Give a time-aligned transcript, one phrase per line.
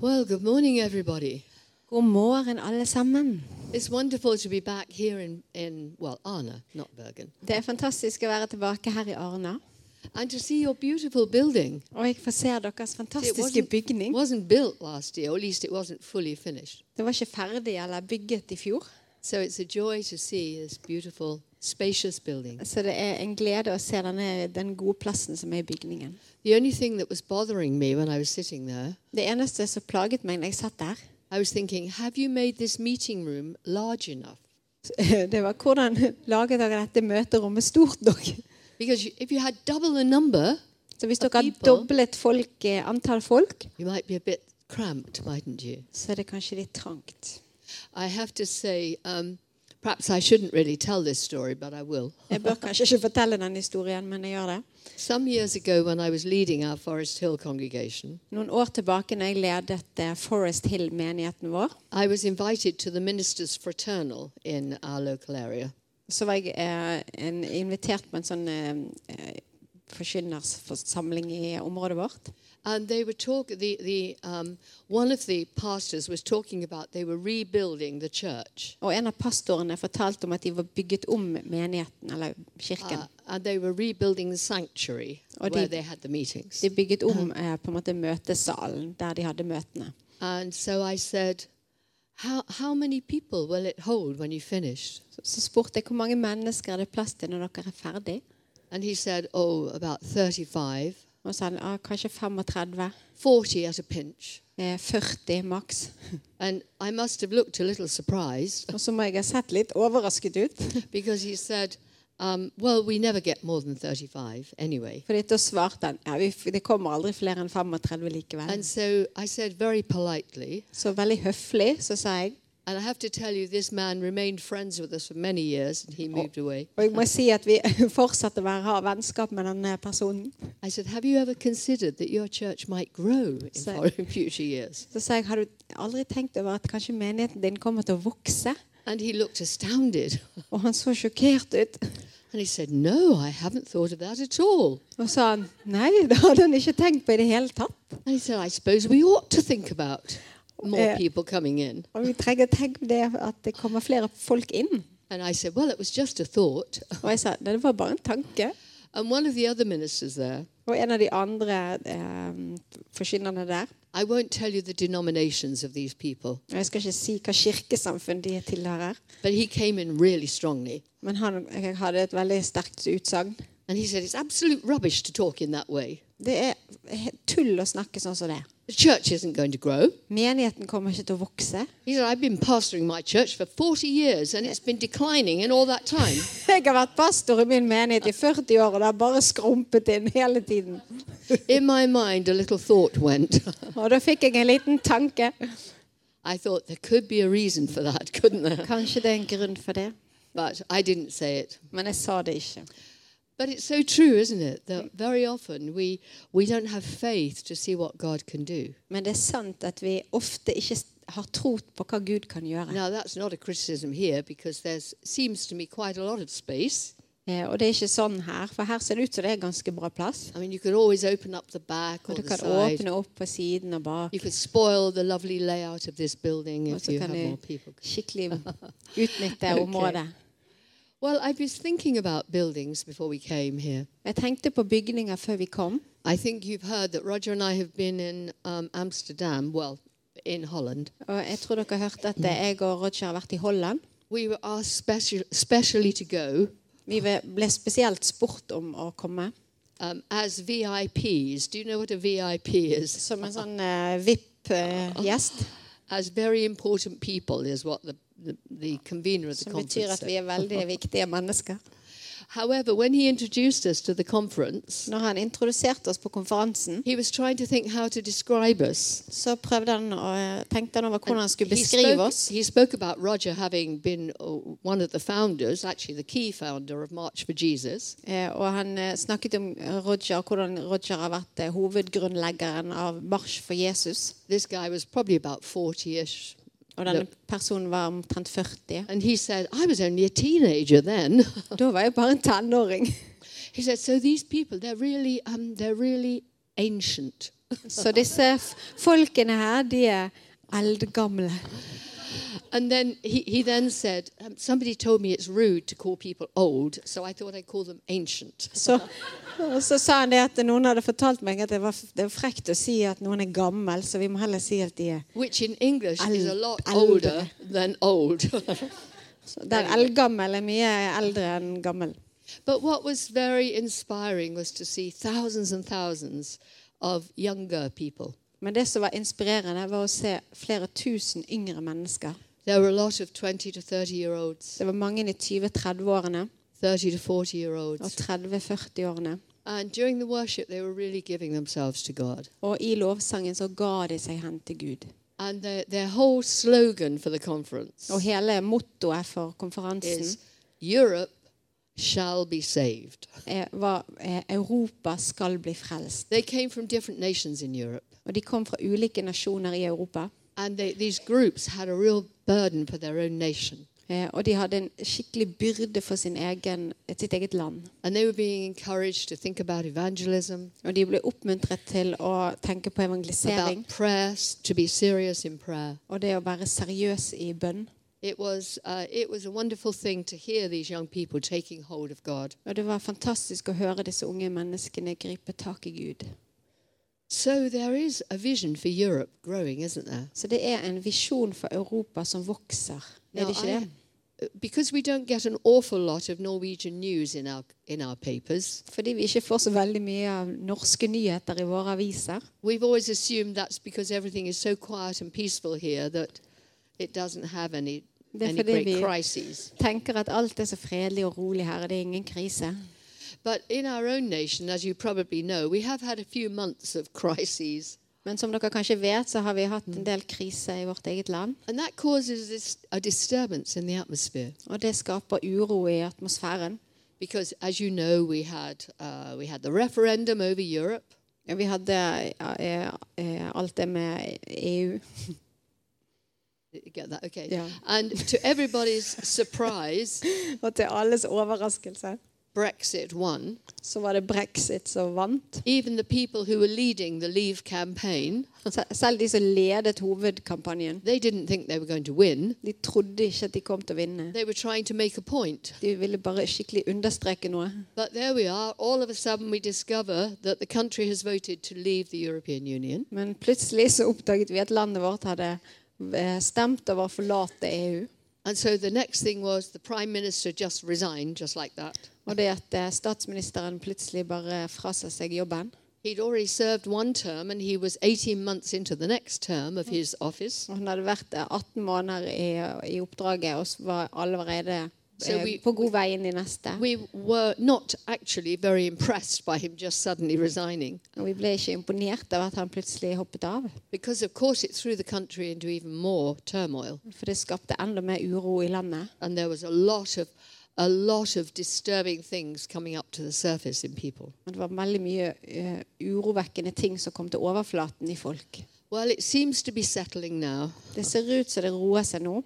[0.00, 1.44] Well, good morning, everybody.
[1.90, 3.42] God morgen, alle sammen.
[3.72, 8.22] It's wonderful to be back here in, in well, Arna, not Bergen, Det er fantastisk
[8.22, 9.58] å være tilbake her i Arna.
[10.14, 11.82] and to see your beautiful building.
[11.94, 14.14] Og jeg får se deres It fantastiske wasn't, bygning.
[14.14, 16.82] wasn't built last year, or at least it wasn't fully finished.
[16.96, 18.86] Det var ikke ferdig eller bygget i fjor.
[19.22, 22.60] So it's a joy to see this beautiful, spacious building.
[22.66, 26.18] Så det er en glede å se denne, den gode plassen som er i bygningen.
[26.44, 29.82] The only thing that was bothering me when I was sitting there, Det eneste som
[29.82, 30.94] plaget meg når jeg satt der,
[31.32, 34.38] I was thinking, have you made this meeting room large enough?
[35.32, 38.22] det var hvordan laget dere dette møterommet stort nok.
[38.78, 40.56] Because you, if you had double the number,
[41.00, 45.20] Så hvis dere har doblet folk, eh, antall folk, you might be a bit cramped,
[45.26, 45.82] mightn't you?
[45.92, 47.40] så er det kanskje litt trangt.
[47.96, 49.38] I have to say, um,
[49.86, 52.12] perhaps I shouldn't really tell this story, but I will.
[52.30, 54.62] Jeg bør kanskje ikke fortelle den historien, men jeg gjør det.
[54.96, 59.26] Some years ago, when I was leading our Forest Hill congregation, Noen år tilbake når
[59.26, 65.00] jeg ledet eh, Forest Hill-menigheten vår, I was invited to the ministers' fraternal in our
[65.00, 65.70] local area.
[66.08, 68.74] så var jeg eh, en, invitert på en sånn eh,
[69.08, 69.38] eh,
[69.94, 72.30] forkynnersforsamling i området vårt.
[72.68, 73.48] And they were talk.
[73.48, 74.58] The the um,
[74.90, 79.12] one of the pastors was talking about they were rebuilding the church, Og en av
[79.12, 82.98] pastorene fortalte om at de var bygget om menigheten, eller kirken.
[82.98, 86.60] uh, and they were rebuilding the sanctuary Oh, where they- had the meetings.
[86.60, 89.92] De bygget om eh, på en måte møtesalen der de hadde møtene.
[90.20, 91.34] And so I said,
[92.18, 95.00] "How how many people will it hold when you finish?
[95.10, 98.22] Så, så spurte jeg hvor mange mennesker er det plass til når dere er ferdig.
[98.70, 100.94] And he said, "Oh, about thirty-five,
[101.26, 102.90] Og så han ah, kanskje 35,
[103.22, 105.90] 40 at a pinch." eh, 40 maks.
[106.40, 109.72] And I must have looked a little surprised Og så må jeg ha sett litt
[109.74, 110.62] overrasket ut.
[110.92, 111.76] because he said,
[112.18, 115.02] um, Well, we never get more than 35 anyway.
[115.06, 118.50] Fordi da svarte han ja, vi, det kommer aldri flere enn 35 likevel.
[118.50, 122.32] And so I said very politely, Så veldig høflig så sa jeg
[122.66, 125.84] and I have to tell you, this man remained friends with us for many years
[125.84, 126.66] and he moved away.
[126.76, 127.60] Og jeg må si at vi
[128.00, 130.32] fortsatte å være, ha vennskap med denne eh, personen.
[130.62, 134.88] I said, Have you ever considered that your church might grow in future years?
[134.92, 135.46] Så sa jeg, har du
[135.76, 138.56] aldri tenkt over at kanskje menigheten din kommer til å vokse?
[138.86, 140.18] And he looked astounded.
[140.50, 141.78] Og han så sjokkert ut.
[142.32, 144.80] And he said, No, I haven't thought of that at all.
[144.98, 147.72] Og sa han, nei, det hadde han ikke tenkt på i det hele tatt.
[148.04, 150.18] And he said, I suppose we ought to think about
[150.64, 150.96] more Eh.
[150.96, 151.86] people coming in.
[151.94, 154.84] Og vi trenger å tenke på det at det kommer flere folk inn.
[155.10, 156.80] And I said, Well, it was just a thought.
[157.02, 158.52] Og jeg sa, det var bare en tanke.
[158.94, 162.56] And one of the other ministers there, Og en av de andre um,
[162.92, 167.20] forkynnerne der, I won't tell you the denominations of these people, jeg skal ikke si
[167.24, 170.80] hva kirkesamfunn de tilhører, but he came in really strongly.
[171.02, 171.46] men han
[171.76, 173.36] hadde et veldig sterkt utsagn.
[173.68, 176.00] And he said, It's absolute rubbish to talk in that way.
[176.24, 176.54] Det er
[177.26, 178.42] tull å snakke sånn som det.
[178.68, 179.92] The church isn't going to grow.
[180.08, 181.60] Menigheten kommer ikke til å vokse.
[181.86, 185.52] He said, I've been pastoring my church for 40 years and it's been declining in
[185.52, 186.18] all that time.
[186.48, 189.88] Jeg har vært pastor i min menighet i 40 år, og det har bare skrumpet
[189.94, 190.80] inn hele tiden.
[191.48, 193.38] in my mind, a little thought went.
[193.76, 195.32] Og da fikk jeg en liten tanke.
[196.24, 198.66] I thought there could be a reason for that, couldn't there?
[198.66, 199.92] Kanskje det er en grunn for det.
[200.34, 201.60] But I didn't say it.
[201.70, 202.66] Men jeg sa det ikke.
[203.38, 204.66] But it's so true, isn't it?
[204.66, 205.98] That very often we,
[206.32, 208.72] we don't have faith to see what God can do.
[208.88, 210.76] Men det er sant at vi ofte ikke
[211.08, 212.72] har tro på hva Gud kan gjøre.
[212.72, 216.30] Now, that's not a criticism here because there seems to me quite a lot of
[216.30, 216.94] space.
[217.28, 219.40] Eh, og det er ikke sånn her, for her ser det ut som det er
[219.42, 220.28] ganske bra plass.
[220.34, 222.78] I mean, you could always open up the back or Og du the kan side.
[222.78, 224.14] åpne opp på siden og bak.
[224.14, 227.22] You could spoil the lovely layout of this building Og if så you kan have
[227.22, 227.72] du more people.
[227.82, 228.30] skikkelig
[229.04, 230.06] utnytte området.
[231.06, 233.86] Well, I was thinking about buildings before we came here.
[234.04, 235.82] Jeg tenkte på bygninger før vi kom.
[236.12, 239.78] I think you've heard that Roger and I have been in um, Amsterdam, well,
[240.24, 240.86] in Holland.
[241.06, 243.80] Og jeg tror dere har hørt at jeg og Roger har vært i Holland.
[244.10, 246.46] We were asked special, specially to go
[246.86, 247.00] Vi
[247.34, 249.32] ble spesielt spurt om å komme.
[249.80, 251.48] um, as VIPs.
[251.48, 252.90] Do you know what a VIP is?
[252.90, 255.32] Som en sånn uh, VIP-gjest.
[255.90, 257.94] As very important people is what the,
[259.34, 261.56] som betyr at vi er veldig viktige mennesker.
[262.28, 266.96] However, when he introduced us to the conference, Når han introduserte oss på konferansen, he
[266.96, 269.02] was trying to think how to describe us.
[269.10, 272.28] så prøvde han å, tenkte han over hvordan han skulle He beskrive spoke, oss.
[272.28, 276.82] he spoke about Roger having been uh, one of the founders, actually the key founder
[276.82, 277.96] of March for Jesus.
[278.06, 279.54] Eh, Og han eh, snakket om
[279.86, 284.14] Roger, hvordan Roger har vært eh, hovedgrunnleggeren av Marsj for Jesus.
[284.28, 286.34] This guy was probably about 40-ish.
[286.76, 288.84] Og denne personen var omtrent 40.
[288.88, 291.24] And he said, I was only a teenager then.
[291.58, 292.94] Da var jeg bare en tenåring.
[293.52, 296.20] he said, so these people, they're really, um, they're really
[296.56, 297.32] ancient.
[297.68, 298.38] Så disse
[298.78, 300.08] folkene her, de er
[300.52, 301.32] eldgamle.
[302.52, 306.26] And then he, he then said, um, Somebody told me it's rude to call people
[306.36, 308.48] old, so I thought I'd call them ancient.
[308.52, 308.78] Så,
[309.38, 312.08] og så sa han det at noen hadde fortalt meg at det var, det er
[312.12, 315.02] frekt å si at noen er gammel, så vi må heller si at de er
[315.14, 318.24] Which in English is a lot older than old.
[319.30, 321.94] så Der eldgammel er mye eldre enn gammel.
[322.44, 326.38] but what was very inspiring was to see thousands and thousands
[326.80, 328.14] of younger people.
[328.40, 332.14] Men det som var inspirerende, var å se flere tusen yngre mennesker.
[332.46, 336.28] There were a lot of 20 to 30 year olds, Det var mange i 20-30-årene
[336.60, 337.96] 30 to 40 year og olds.
[337.96, 339.18] 30-40-årene.
[339.46, 342.28] And during the worship, they were really giving themselves to God.
[342.40, 344.86] Og i lovsangen så ga de seg hen til Gud.
[345.18, 350.18] And their, their whole slogan for the conference Og hele mottoet for konferansen is
[350.60, 351.12] Europe
[351.78, 353.06] shall be saved.
[353.52, 356.06] var eh, 'Europa skal bli frelst'.
[356.10, 357.86] They came from different nations in Europe.
[358.06, 360.08] Og de kom fra ulike nasjoner i Europa.
[360.36, 363.66] And they, these groups had a real burden for their own nation.
[363.88, 367.62] Eh, og de hadde en skikkelig byrde for sin egen, sitt eget land.
[370.64, 375.38] Og de ble oppmuntret til å tenke på evangelisering about prayer, to be serious in
[375.38, 375.76] prayer.
[375.88, 377.68] og det å være seriøs i bønn.
[378.02, 381.90] It was, uh, it was a wonderful thing to hear these young people taking hold
[381.90, 382.34] of God.
[382.44, 386.08] Og det var fantastisk å høre disse unge menneskene gripe tak i Gud.
[387.08, 390.08] So there is a vision for Europe growing, isn't there?
[390.14, 392.80] Så det er en visjon for Europa som vokser.
[393.14, 393.68] Er det ikke det?
[394.40, 398.64] because we don't get an awful lot of Norwegian news in our, in our papers,
[398.72, 402.20] Fordi vi ikke får så veldig mye av norske nyheter i våre aviser.
[402.42, 406.20] we've always assumed that's because everything is so quiet and peaceful here that
[406.78, 407.82] it doesn't have any,
[408.12, 409.52] Det er any fordi great vi crises.
[409.60, 412.56] tenker at alt er så fredelig og rolig her, og det er ingen krise.
[413.26, 416.76] But in our own nation, as you probably know, we have had a few months
[416.76, 417.78] of crises.
[418.04, 421.08] Men som dere kanskje vet, så har vi hatt en del kriser i vårt eget
[421.08, 421.34] land.
[421.48, 424.32] And that causes this, a disturbance in the atmosphere.
[424.46, 426.58] Og det skaper uro i atmosfæren.
[427.00, 430.84] Because, as you know, we had, uh, we had the referendum over Europe.
[431.28, 432.26] Ja, vi hadde uh,
[432.98, 434.78] uh, alt det med EU.
[436.74, 437.04] Get that?
[437.04, 437.28] Okay.
[437.32, 437.50] Yeah.
[437.66, 440.06] And to everybody's surprise,
[440.42, 441.98] Og til alles overraskelse
[442.36, 443.38] Brexit won.
[443.62, 445.42] så var det brexit som vant.
[445.46, 448.26] Even the people who were leading the Leave campaign,
[448.72, 452.34] Selv de som ledet hovedkampanjen, they didn't think they were going to win.
[452.46, 454.12] de trodde ikke at de kom til å vinne.
[454.12, 455.54] They were trying to make a point.
[455.60, 457.50] De ville bare skikkelig understreke noe.
[457.76, 458.54] But there we are.
[458.58, 462.46] All of a sudden, we discover that the country has voted to leave the European
[462.46, 462.86] Union.
[462.90, 465.38] Men plutselig så oppdaget vi at landet vårt hadde
[465.94, 467.86] eh, stemt over å forlate EU.
[468.26, 471.78] And so the next thing was the prime minister just resigned, just like that.
[472.06, 475.52] Og det at eh, statsministeren plutselig bare frasa seg jobben.
[475.84, 479.68] He'd already served one term and he was 18 months into the next term of
[479.68, 480.48] his office.
[480.50, 482.30] Og hun hadde vært eh, 18 måneder i,
[482.74, 486.54] i oppdraget og s- var allerede Så we, på god vei inn i neste.
[486.60, 491.52] We were not actually very impressed by him just suddenly resigning Og vi ble ikke
[491.52, 493.50] imponert av at han plutselig hoppet av.
[493.70, 496.80] because, of course, it threw the country into even more turmoil.
[496.96, 498.88] For det skapte enda mer uro i landet.
[499.00, 500.08] And there was a lot of
[500.58, 504.12] a lot of disturbing things coming up to the surface in people.
[504.24, 508.40] Det var veldig mye uh, urovekkende ting som kom til overflaten i folk.
[508.72, 510.48] Well, it seems to be settling now.
[510.74, 512.22] Det ser ut som det roer seg nå.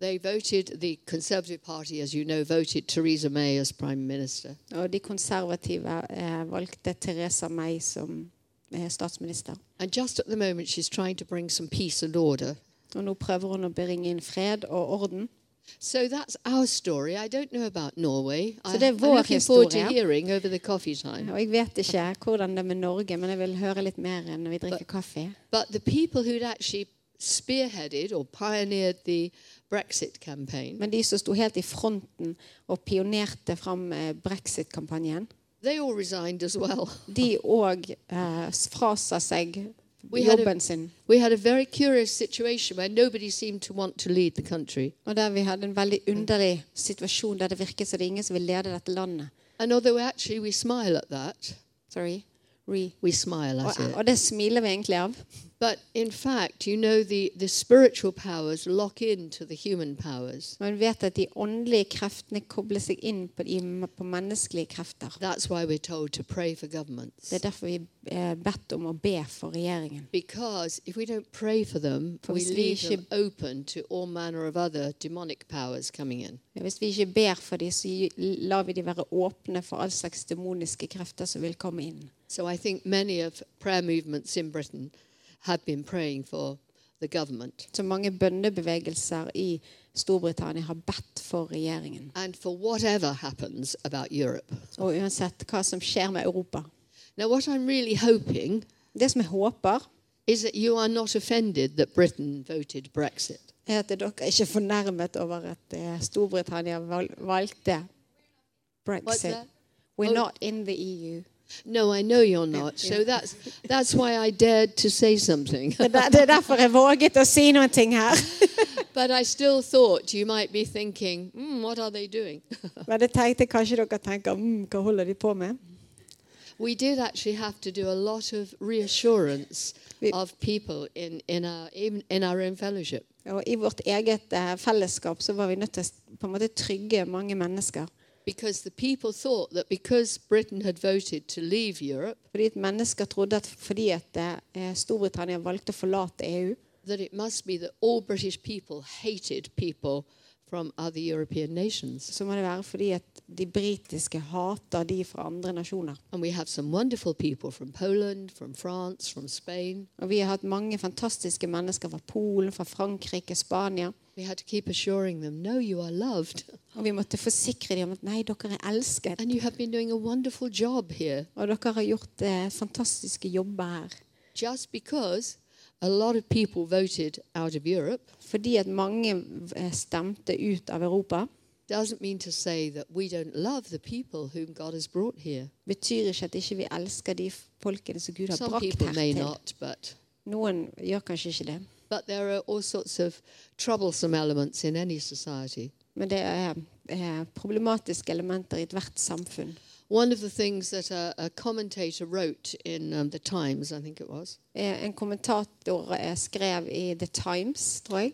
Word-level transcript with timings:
They 0.00 0.16
voted, 0.16 0.80
the 0.80 0.98
Conservative 1.06 1.62
Party, 1.62 2.00
as 2.00 2.14
you 2.14 2.24
know, 2.24 2.42
voted 2.42 2.88
Theresa 2.88 3.28
May 3.28 3.58
as 3.58 3.72
Prime 3.72 4.06
Minister. 4.06 4.54
Og 4.72 4.92
de 4.92 4.98
konservative 4.98 6.04
eh, 6.10 6.50
valgte 6.50 6.94
Theresa 7.00 7.48
May 7.48 7.78
som 7.80 8.30
eh, 8.72 8.88
statsminister. 8.88 9.54
And 9.78 9.96
just 9.96 10.18
at 10.18 10.24
the 10.26 10.36
moment, 10.36 10.68
she's 10.68 10.88
trying 10.88 11.16
to 11.16 11.24
bring 11.24 11.50
some 11.50 11.68
peace 11.68 12.06
and 12.06 12.16
order. 12.16 12.54
Og 12.94 13.04
nå 13.04 13.14
prøver 13.14 13.48
hun 13.48 13.64
å 13.64 13.68
bringe 13.68 14.08
inn 14.10 14.20
fred 14.20 14.64
og 14.64 15.02
orden. 15.02 15.28
So 15.78 16.08
that's 16.08 16.36
our 16.44 16.66
story. 16.66 17.16
I 17.16 17.28
don't 17.28 17.52
know 17.52 17.66
about 17.66 17.96
Norway. 17.96 18.56
Så 18.64 18.78
det 18.78 18.88
er 18.88 18.92
I'm 18.92 19.00
vår 19.00 19.16
looking 19.16 19.42
forward 19.42 19.70
to 19.70 19.78
hearing 19.78 20.32
over 20.32 20.48
the 20.48 20.58
coffee 20.58 20.94
time. 20.94 21.32
Og 21.32 21.40
jeg 21.40 21.50
vet 21.50 21.78
ikke 21.78 22.14
hvordan 22.24 22.50
det 22.50 22.58
er 22.58 22.62
med 22.62 22.76
Norge, 22.76 23.16
men 23.16 23.30
jeg 23.30 23.38
vil 23.38 23.56
høre 23.56 23.82
litt 23.82 23.98
mer 23.98 24.36
når 24.36 24.50
vi 24.50 24.58
drikker 24.58 24.84
kaffe. 24.84 25.34
But 25.50 25.68
the 25.70 25.80
people 25.80 26.22
who'd 26.22 26.42
actually 26.42 26.86
spearheaded 27.18 28.12
or 28.12 28.24
pioneered 28.24 28.96
the 29.04 29.30
Brexit 29.70 30.20
campaign, 30.20 30.78
Men 30.78 30.90
de 30.90 31.02
som 31.04 31.18
sto 31.18 31.32
helt 31.32 31.56
i 31.56 31.62
fronten 31.62 32.36
og 32.66 32.80
pionerte 32.80 33.56
fram 33.56 33.92
eh, 33.92 34.12
brexit-kampanjen, 34.14 35.28
they 35.62 35.78
all 35.78 35.94
resigned 35.94 36.42
as 36.42 36.56
well. 36.58 36.88
de 37.18 37.36
òg 37.44 37.90
eh, 37.90 38.50
frasa 38.70 39.20
seg 39.20 39.66
We 40.10 40.24
had 40.24 40.40
a-. 40.40 40.88
We 41.08 41.18
had 41.18 41.32
a 41.32 41.36
very 41.36 41.66
curious 41.66 42.10
situation 42.10 42.78
where 42.78 42.88
nobody 42.88 43.30
seemed 43.30 43.60
to 43.62 43.74
want 43.74 43.98
to 43.98 44.08
lead 44.08 44.32
the 44.34 44.42
country. 44.42 44.92
Og 45.04 45.16
der 45.16 45.30
vi 45.30 45.40
hadde 45.40 45.64
en 45.64 45.76
veldig 45.76 46.00
underlig 46.08 46.64
situasjon 46.74 47.38
der 47.38 47.48
det 47.48 47.58
virket 47.58 47.88
som 47.88 47.98
det 47.98 48.06
ingen 48.06 48.24
som 48.24 48.34
vil 48.34 48.42
lede 48.42 48.72
dette 48.72 48.92
landet. 48.92 49.28
And 49.58 49.72
although 49.72 50.00
actually 50.00 50.40
we 50.40 50.52
smile 50.52 50.96
at 50.96 51.08
that, 51.10 51.54
Sorry. 51.90 52.24
Re. 52.70 52.90
we 53.02 53.12
smile 53.12 53.64
Og, 53.64 53.70
it. 53.80 53.94
og 53.94 54.06
det 54.06 54.18
smiler 54.18 54.60
vi 54.60 54.68
egentlig 54.68 54.96
av. 54.96 55.14
But 55.60 55.78
in 55.94 56.10
fact, 56.10 56.66
you 56.66 56.76
know, 56.76 57.02
the, 57.04 57.30
the 57.36 57.48
spiritual 57.48 58.12
powers 58.12 58.66
lock 58.66 59.02
into 59.02 59.44
the 59.44 59.54
human 59.54 59.94
powers. 59.96 60.56
Vet 60.58 61.04
at 61.04 61.16
de 61.16 61.26
åndelige 61.36 61.84
kreftene 61.84 62.40
kobler 62.40 62.80
seg 62.80 62.96
inn 63.04 63.26
på, 63.28 63.42
de, 63.42 63.58
på 63.96 64.04
menneskelige 64.04 64.66
krefter. 64.72 65.12
That's 65.20 65.50
why 65.50 65.66
we're 65.66 65.76
told 65.78 66.12
to 66.12 66.22
pray 66.22 66.54
for 66.56 66.66
governments. 66.66 67.28
Det 67.28 67.36
er 67.36 67.50
derfor 67.50 67.66
vi 67.66 67.80
er 68.06 68.34
bedt 68.40 68.72
om 68.72 68.86
å 68.88 68.92
be 68.92 69.18
for 69.28 69.52
regjeringen. 69.52 70.06
Because 70.12 70.80
if 70.86 70.96
we 70.96 71.04
don't 71.04 71.28
pray 71.32 71.64
for 71.64 71.78
them, 71.78 72.18
For 72.24 72.32
we 72.32 72.40
leave 72.40 72.80
them 72.88 73.04
open 73.10 73.64
to 73.64 73.80
all 73.90 74.06
manner 74.06 74.46
of 74.46 74.56
other 74.56 74.92
demonic 75.02 75.46
powers 75.48 75.90
coming 75.90 76.22
in. 76.22 76.40
Hvis 76.54 76.80
vi 76.80 76.86
ikke 76.86 77.06
ber 77.06 77.34
for 77.34 77.56
dem, 77.56 77.70
så 77.70 78.08
lar 78.16 78.62
vi 78.62 78.72
de 78.72 78.86
være 78.86 79.04
åpne 79.12 79.62
for 79.62 79.76
all 79.76 79.90
slags 79.90 80.24
demoniske 80.24 80.86
krefter 80.86 81.24
som 81.24 81.42
vil 81.42 81.54
komme 81.54 81.82
inn. 81.82 82.10
So 82.30 82.46
I 82.46 82.56
think 82.56 82.86
many 82.86 83.20
of 83.26 83.42
prayer 83.58 83.82
movements 83.82 84.36
in 84.36 84.52
Britain 84.52 84.90
have 85.40 85.58
been 85.66 85.82
praying 85.84 86.24
for 86.28 86.58
the 87.00 87.08
government 87.08 87.68
Så 87.72 87.82
mange 87.82 88.10
bønnebevegelser 88.18 89.30
i 89.34 89.60
Storbritannia 89.94 90.62
har 90.62 90.74
bedt 90.74 91.20
for 91.20 91.44
regjeringen. 91.52 92.12
and 92.14 92.34
for 92.36 92.56
whatever 92.56 93.12
happens 93.12 93.76
about 93.84 94.06
Europe. 94.10 94.56
Og 94.78 94.94
uansett 94.94 95.44
hva 95.50 95.62
som 95.62 95.80
skjer 95.80 96.10
med 96.10 96.22
Europa. 96.24 96.62
Now, 97.16 97.28
what 97.28 97.48
I'm 97.48 97.66
really 97.68 97.94
hoping 97.96 98.64
Det 98.98 99.10
som 99.10 99.20
jeg 99.20 99.28
håper, 99.28 99.90
is 100.26 100.40
that 100.40 100.54
you 100.54 100.76
are 100.78 100.88
not 100.88 101.16
offended 101.16 101.68
that 101.76 101.88
Britain 101.94 102.44
voted 102.48 102.82
Brexit. 102.92 103.40
er 103.66 103.78
at 103.78 103.88
dere 103.88 104.12
ikke 104.26 104.42
er 104.42 104.46
fornærmet 104.46 105.16
over 105.16 105.36
at 105.36 105.58
eh, 105.72 106.00
Storbritannia 106.00 106.78
val- 106.78 107.14
valgte 107.18 107.84
brexit. 108.84 109.34
We're 110.00 110.08
Oh. 110.10 110.14
not 110.14 110.38
in 110.40 110.64
the 110.64 110.74
EU. 110.78 111.22
No, 111.64 111.92
I 111.92 112.02
know 112.02 112.20
you're 112.20 112.46
not. 112.46 112.78
So 112.78 113.04
that's 113.04 113.34
that's 113.68 113.94
why 113.94 114.26
I 114.26 114.30
dared 114.30 114.76
to 114.76 114.90
say 114.90 115.16
something. 115.16 115.74
Det 115.78 115.94
er 115.94 116.20
er 116.22 116.26
derfor 116.26 116.54
jeg 116.54 116.72
våget 116.72 117.16
å 117.16 117.24
si 117.24 117.52
noen 117.52 117.70
ting 117.70 117.96
her. 117.96 118.16
but 118.94 119.10
I 119.10 119.22
still 119.24 119.62
thought 119.62 120.14
you 120.14 120.26
might 120.26 120.52
be 120.52 120.64
thinking, 120.64 121.30
mm, 121.34 121.62
what 121.62 121.78
are 121.78 121.90
they 121.90 122.06
doing? 122.06 122.42
Men 122.88 123.00
jeg 123.00 123.12
tenkte 123.12 123.46
kanskje 123.46 123.76
dere 123.76 123.98
tenker 123.98 124.34
mm, 124.34 124.66
hva 124.70 124.82
holder 124.82 125.04
de 125.04 125.14
på 125.14 125.34
med? 125.34 125.56
we 126.60 126.74
did 126.74 126.98
actually 126.98 127.36
have 127.36 127.58
to 127.62 127.72
do 127.72 127.88
a 127.88 127.96
lot 128.10 128.32
of 128.34 128.54
reassurance 128.60 129.72
of 130.12 130.38
people 130.40 130.86
in, 130.94 131.20
in, 131.26 131.44
our, 131.44 131.70
in, 131.72 132.04
in 132.10 132.22
our 132.22 132.40
own 132.42 132.56
fellowship. 132.56 133.06
Og 133.24 133.42
I 133.46 133.56
vårt 133.56 133.80
eget 133.86 134.32
eh, 134.32 134.56
fellesskap 134.56 135.22
så 135.22 135.32
var 135.32 135.48
vi 135.48 135.56
nødt 135.56 135.72
til 135.72 135.84
å 135.84 136.16
på 136.20 136.28
en 136.28 136.34
måte 136.34 136.48
trygge 136.56 137.04
mange 137.08 137.36
mennesker. 137.36 137.88
Because 138.26 138.62
the 138.62 138.70
people 138.70 139.12
thought 139.12 139.50
that 139.50 139.68
because 139.68 140.18
Britain 140.18 140.62
had 140.62 140.78
voted 140.78 141.26
to 141.28 141.40
leave 141.40 141.80
Europe, 141.80 142.18
Fordi 142.30 142.44
at 142.44 142.56
mennesker 142.56 143.04
trodde 143.04 143.36
at 143.36 143.46
fordi 143.46 143.88
at 143.90 144.18
eh, 144.54 144.74
Storbritannia 144.74 145.38
valgte 145.38 145.72
å 145.72 145.74
forlate 145.74 146.24
EU, 146.24 146.54
that 146.86 147.00
it 147.00 147.12
must 147.12 147.46
be 147.46 147.58
that 147.58 147.70
all 147.80 148.00
British 148.00 148.42
people 148.42 148.82
hated 149.02 149.50
people 149.56 150.04
from 150.50 150.72
other 150.76 151.00
European 151.00 151.50
nations. 151.54 152.02
så 152.02 152.24
må 152.24 152.34
det 152.34 152.42
være 152.42 152.62
fordi 152.62 152.90
at 152.90 153.22
de 153.38 153.46
britiske 153.46 154.20
hater 154.20 154.82
de 154.82 155.04
fra 155.04 155.26
andre 155.26 155.52
nasjoner. 155.52 155.94
And 156.12 156.22
we 156.22 156.30
have 156.30 156.46
some 156.46 156.72
wonderful 156.72 157.14
people 157.14 157.50
from 157.50 157.72
Poland, 157.72 158.30
from 158.38 158.54
France, 158.54 159.12
from 159.12 159.28
Spain. 159.28 159.88
Og 159.98 160.08
vi 160.08 160.18
har 160.18 160.30
hatt 160.30 160.44
mange 160.44 160.78
fantastiske 160.78 161.46
mennesker 161.46 161.88
fra 161.88 162.00
Polen, 162.06 162.52
fra 162.52 162.64
Frankrike, 162.64 163.34
Spania. 163.34 163.92
We 164.20 164.26
had 164.26 164.36
to 164.36 164.44
keep 164.44 164.68
assuring 164.68 165.22
them, 165.22 165.42
no, 165.42 165.58
you 165.58 165.80
are 165.80 165.90
loved. 165.90 166.44
Og 166.76 166.84
vi 166.84 166.90
måtte 166.92 167.16
forsikre 167.16 167.74
dem 167.74 167.88
om 167.88 167.92
at 167.96 168.02
nei, 168.04 168.18
dere 168.28 168.50
er 168.52 168.66
elsket. 168.68 169.20
And 169.20 169.32
you 169.32 169.40
have 169.40 169.56
been 169.56 169.72
doing 169.72 169.90
a 169.90 169.96
wonderful 169.96 170.50
job 170.52 170.92
here. 170.92 171.24
Og 171.34 171.48
dere 171.48 171.72
har 171.72 171.82
gjort 171.82 172.22
eh, 172.22 172.50
fantastiske 172.52 173.28
jobber 173.28 173.64
her. 173.64 173.96
Just 174.36 174.72
because 174.72 175.38
a 175.80 175.88
lot 175.88 176.16
of 176.16 176.28
people 176.28 176.66
voted 176.66 177.18
out 177.34 177.56
of 177.56 177.66
Europe 177.66 178.12
Fordi 178.20 178.56
at 178.56 178.66
mange 178.66 179.24
eh, 179.56 179.72
stemte 179.72 180.36
ut 180.36 180.70
av 180.70 180.82
Europa, 180.82 181.26
doesn't 181.70 182.00
mean 182.00 182.18
to 182.18 182.30
say 182.32 182.70
that 182.70 182.84
we 182.90 183.08
don't 183.08 183.34
love 183.34 183.70
the 183.70 183.78
people 183.78 184.28
whom 184.34 184.52
God 184.52 184.74
has 184.74 184.88
brought 184.88 185.18
here. 185.18 185.48
betyr 185.66 186.08
ikke 186.08 186.24
at 186.24 186.34
ikke 186.34 186.56
vi 186.56 186.66
elsker 186.70 187.12
de 187.12 187.30
folkene 187.62 188.00
som 188.00 188.14
Gud 188.14 188.28
har 188.28 188.36
Some 188.36 188.50
brakt 188.50 188.62
people 188.62 188.92
may 188.94 189.12
not, 189.12 189.54
but 189.60 189.96
Noen 190.24 190.68
gjør 190.76 190.98
kanskje 190.98 191.28
ikke 191.28 191.44
det. 191.44 191.60
But 191.90 192.06
there 192.06 192.30
are 192.36 192.42
all 192.46 192.62
sorts 192.62 193.00
of 193.00 193.20
troublesome 193.58 194.14
elements 194.14 194.64
in 194.64 194.76
any 194.76 194.98
society. 194.98 195.68
Men 195.94 196.10
det 196.10 196.18
er 196.18 196.54
eh, 196.88 197.24
problematiske 197.34 198.12
elementer 198.12 198.56
i 198.56 198.62
ethvert 198.62 199.00
samfunn. 199.00 199.58
One 199.90 200.12
of 200.12 200.20
the 200.20 200.30
things 200.30 200.70
that 200.70 200.90
a, 200.90 201.12
a 201.18 201.28
commentator 201.28 202.06
wrote 202.06 202.54
in 202.64 202.92
um, 202.92 203.10
the 203.10 203.18
Times, 203.18 203.72
I 203.72 203.80
think 203.80 204.00
it 204.00 204.08
was, 204.08 204.38
Eh, 204.54 204.84
En 204.84 204.92
kommentator 204.92 205.92
eh, 205.92 206.16
skrev 206.16 206.68
i 206.70 206.94
The 206.94 207.06
Times, 207.06 207.80
tror 207.80 207.98
jeg, 207.98 208.12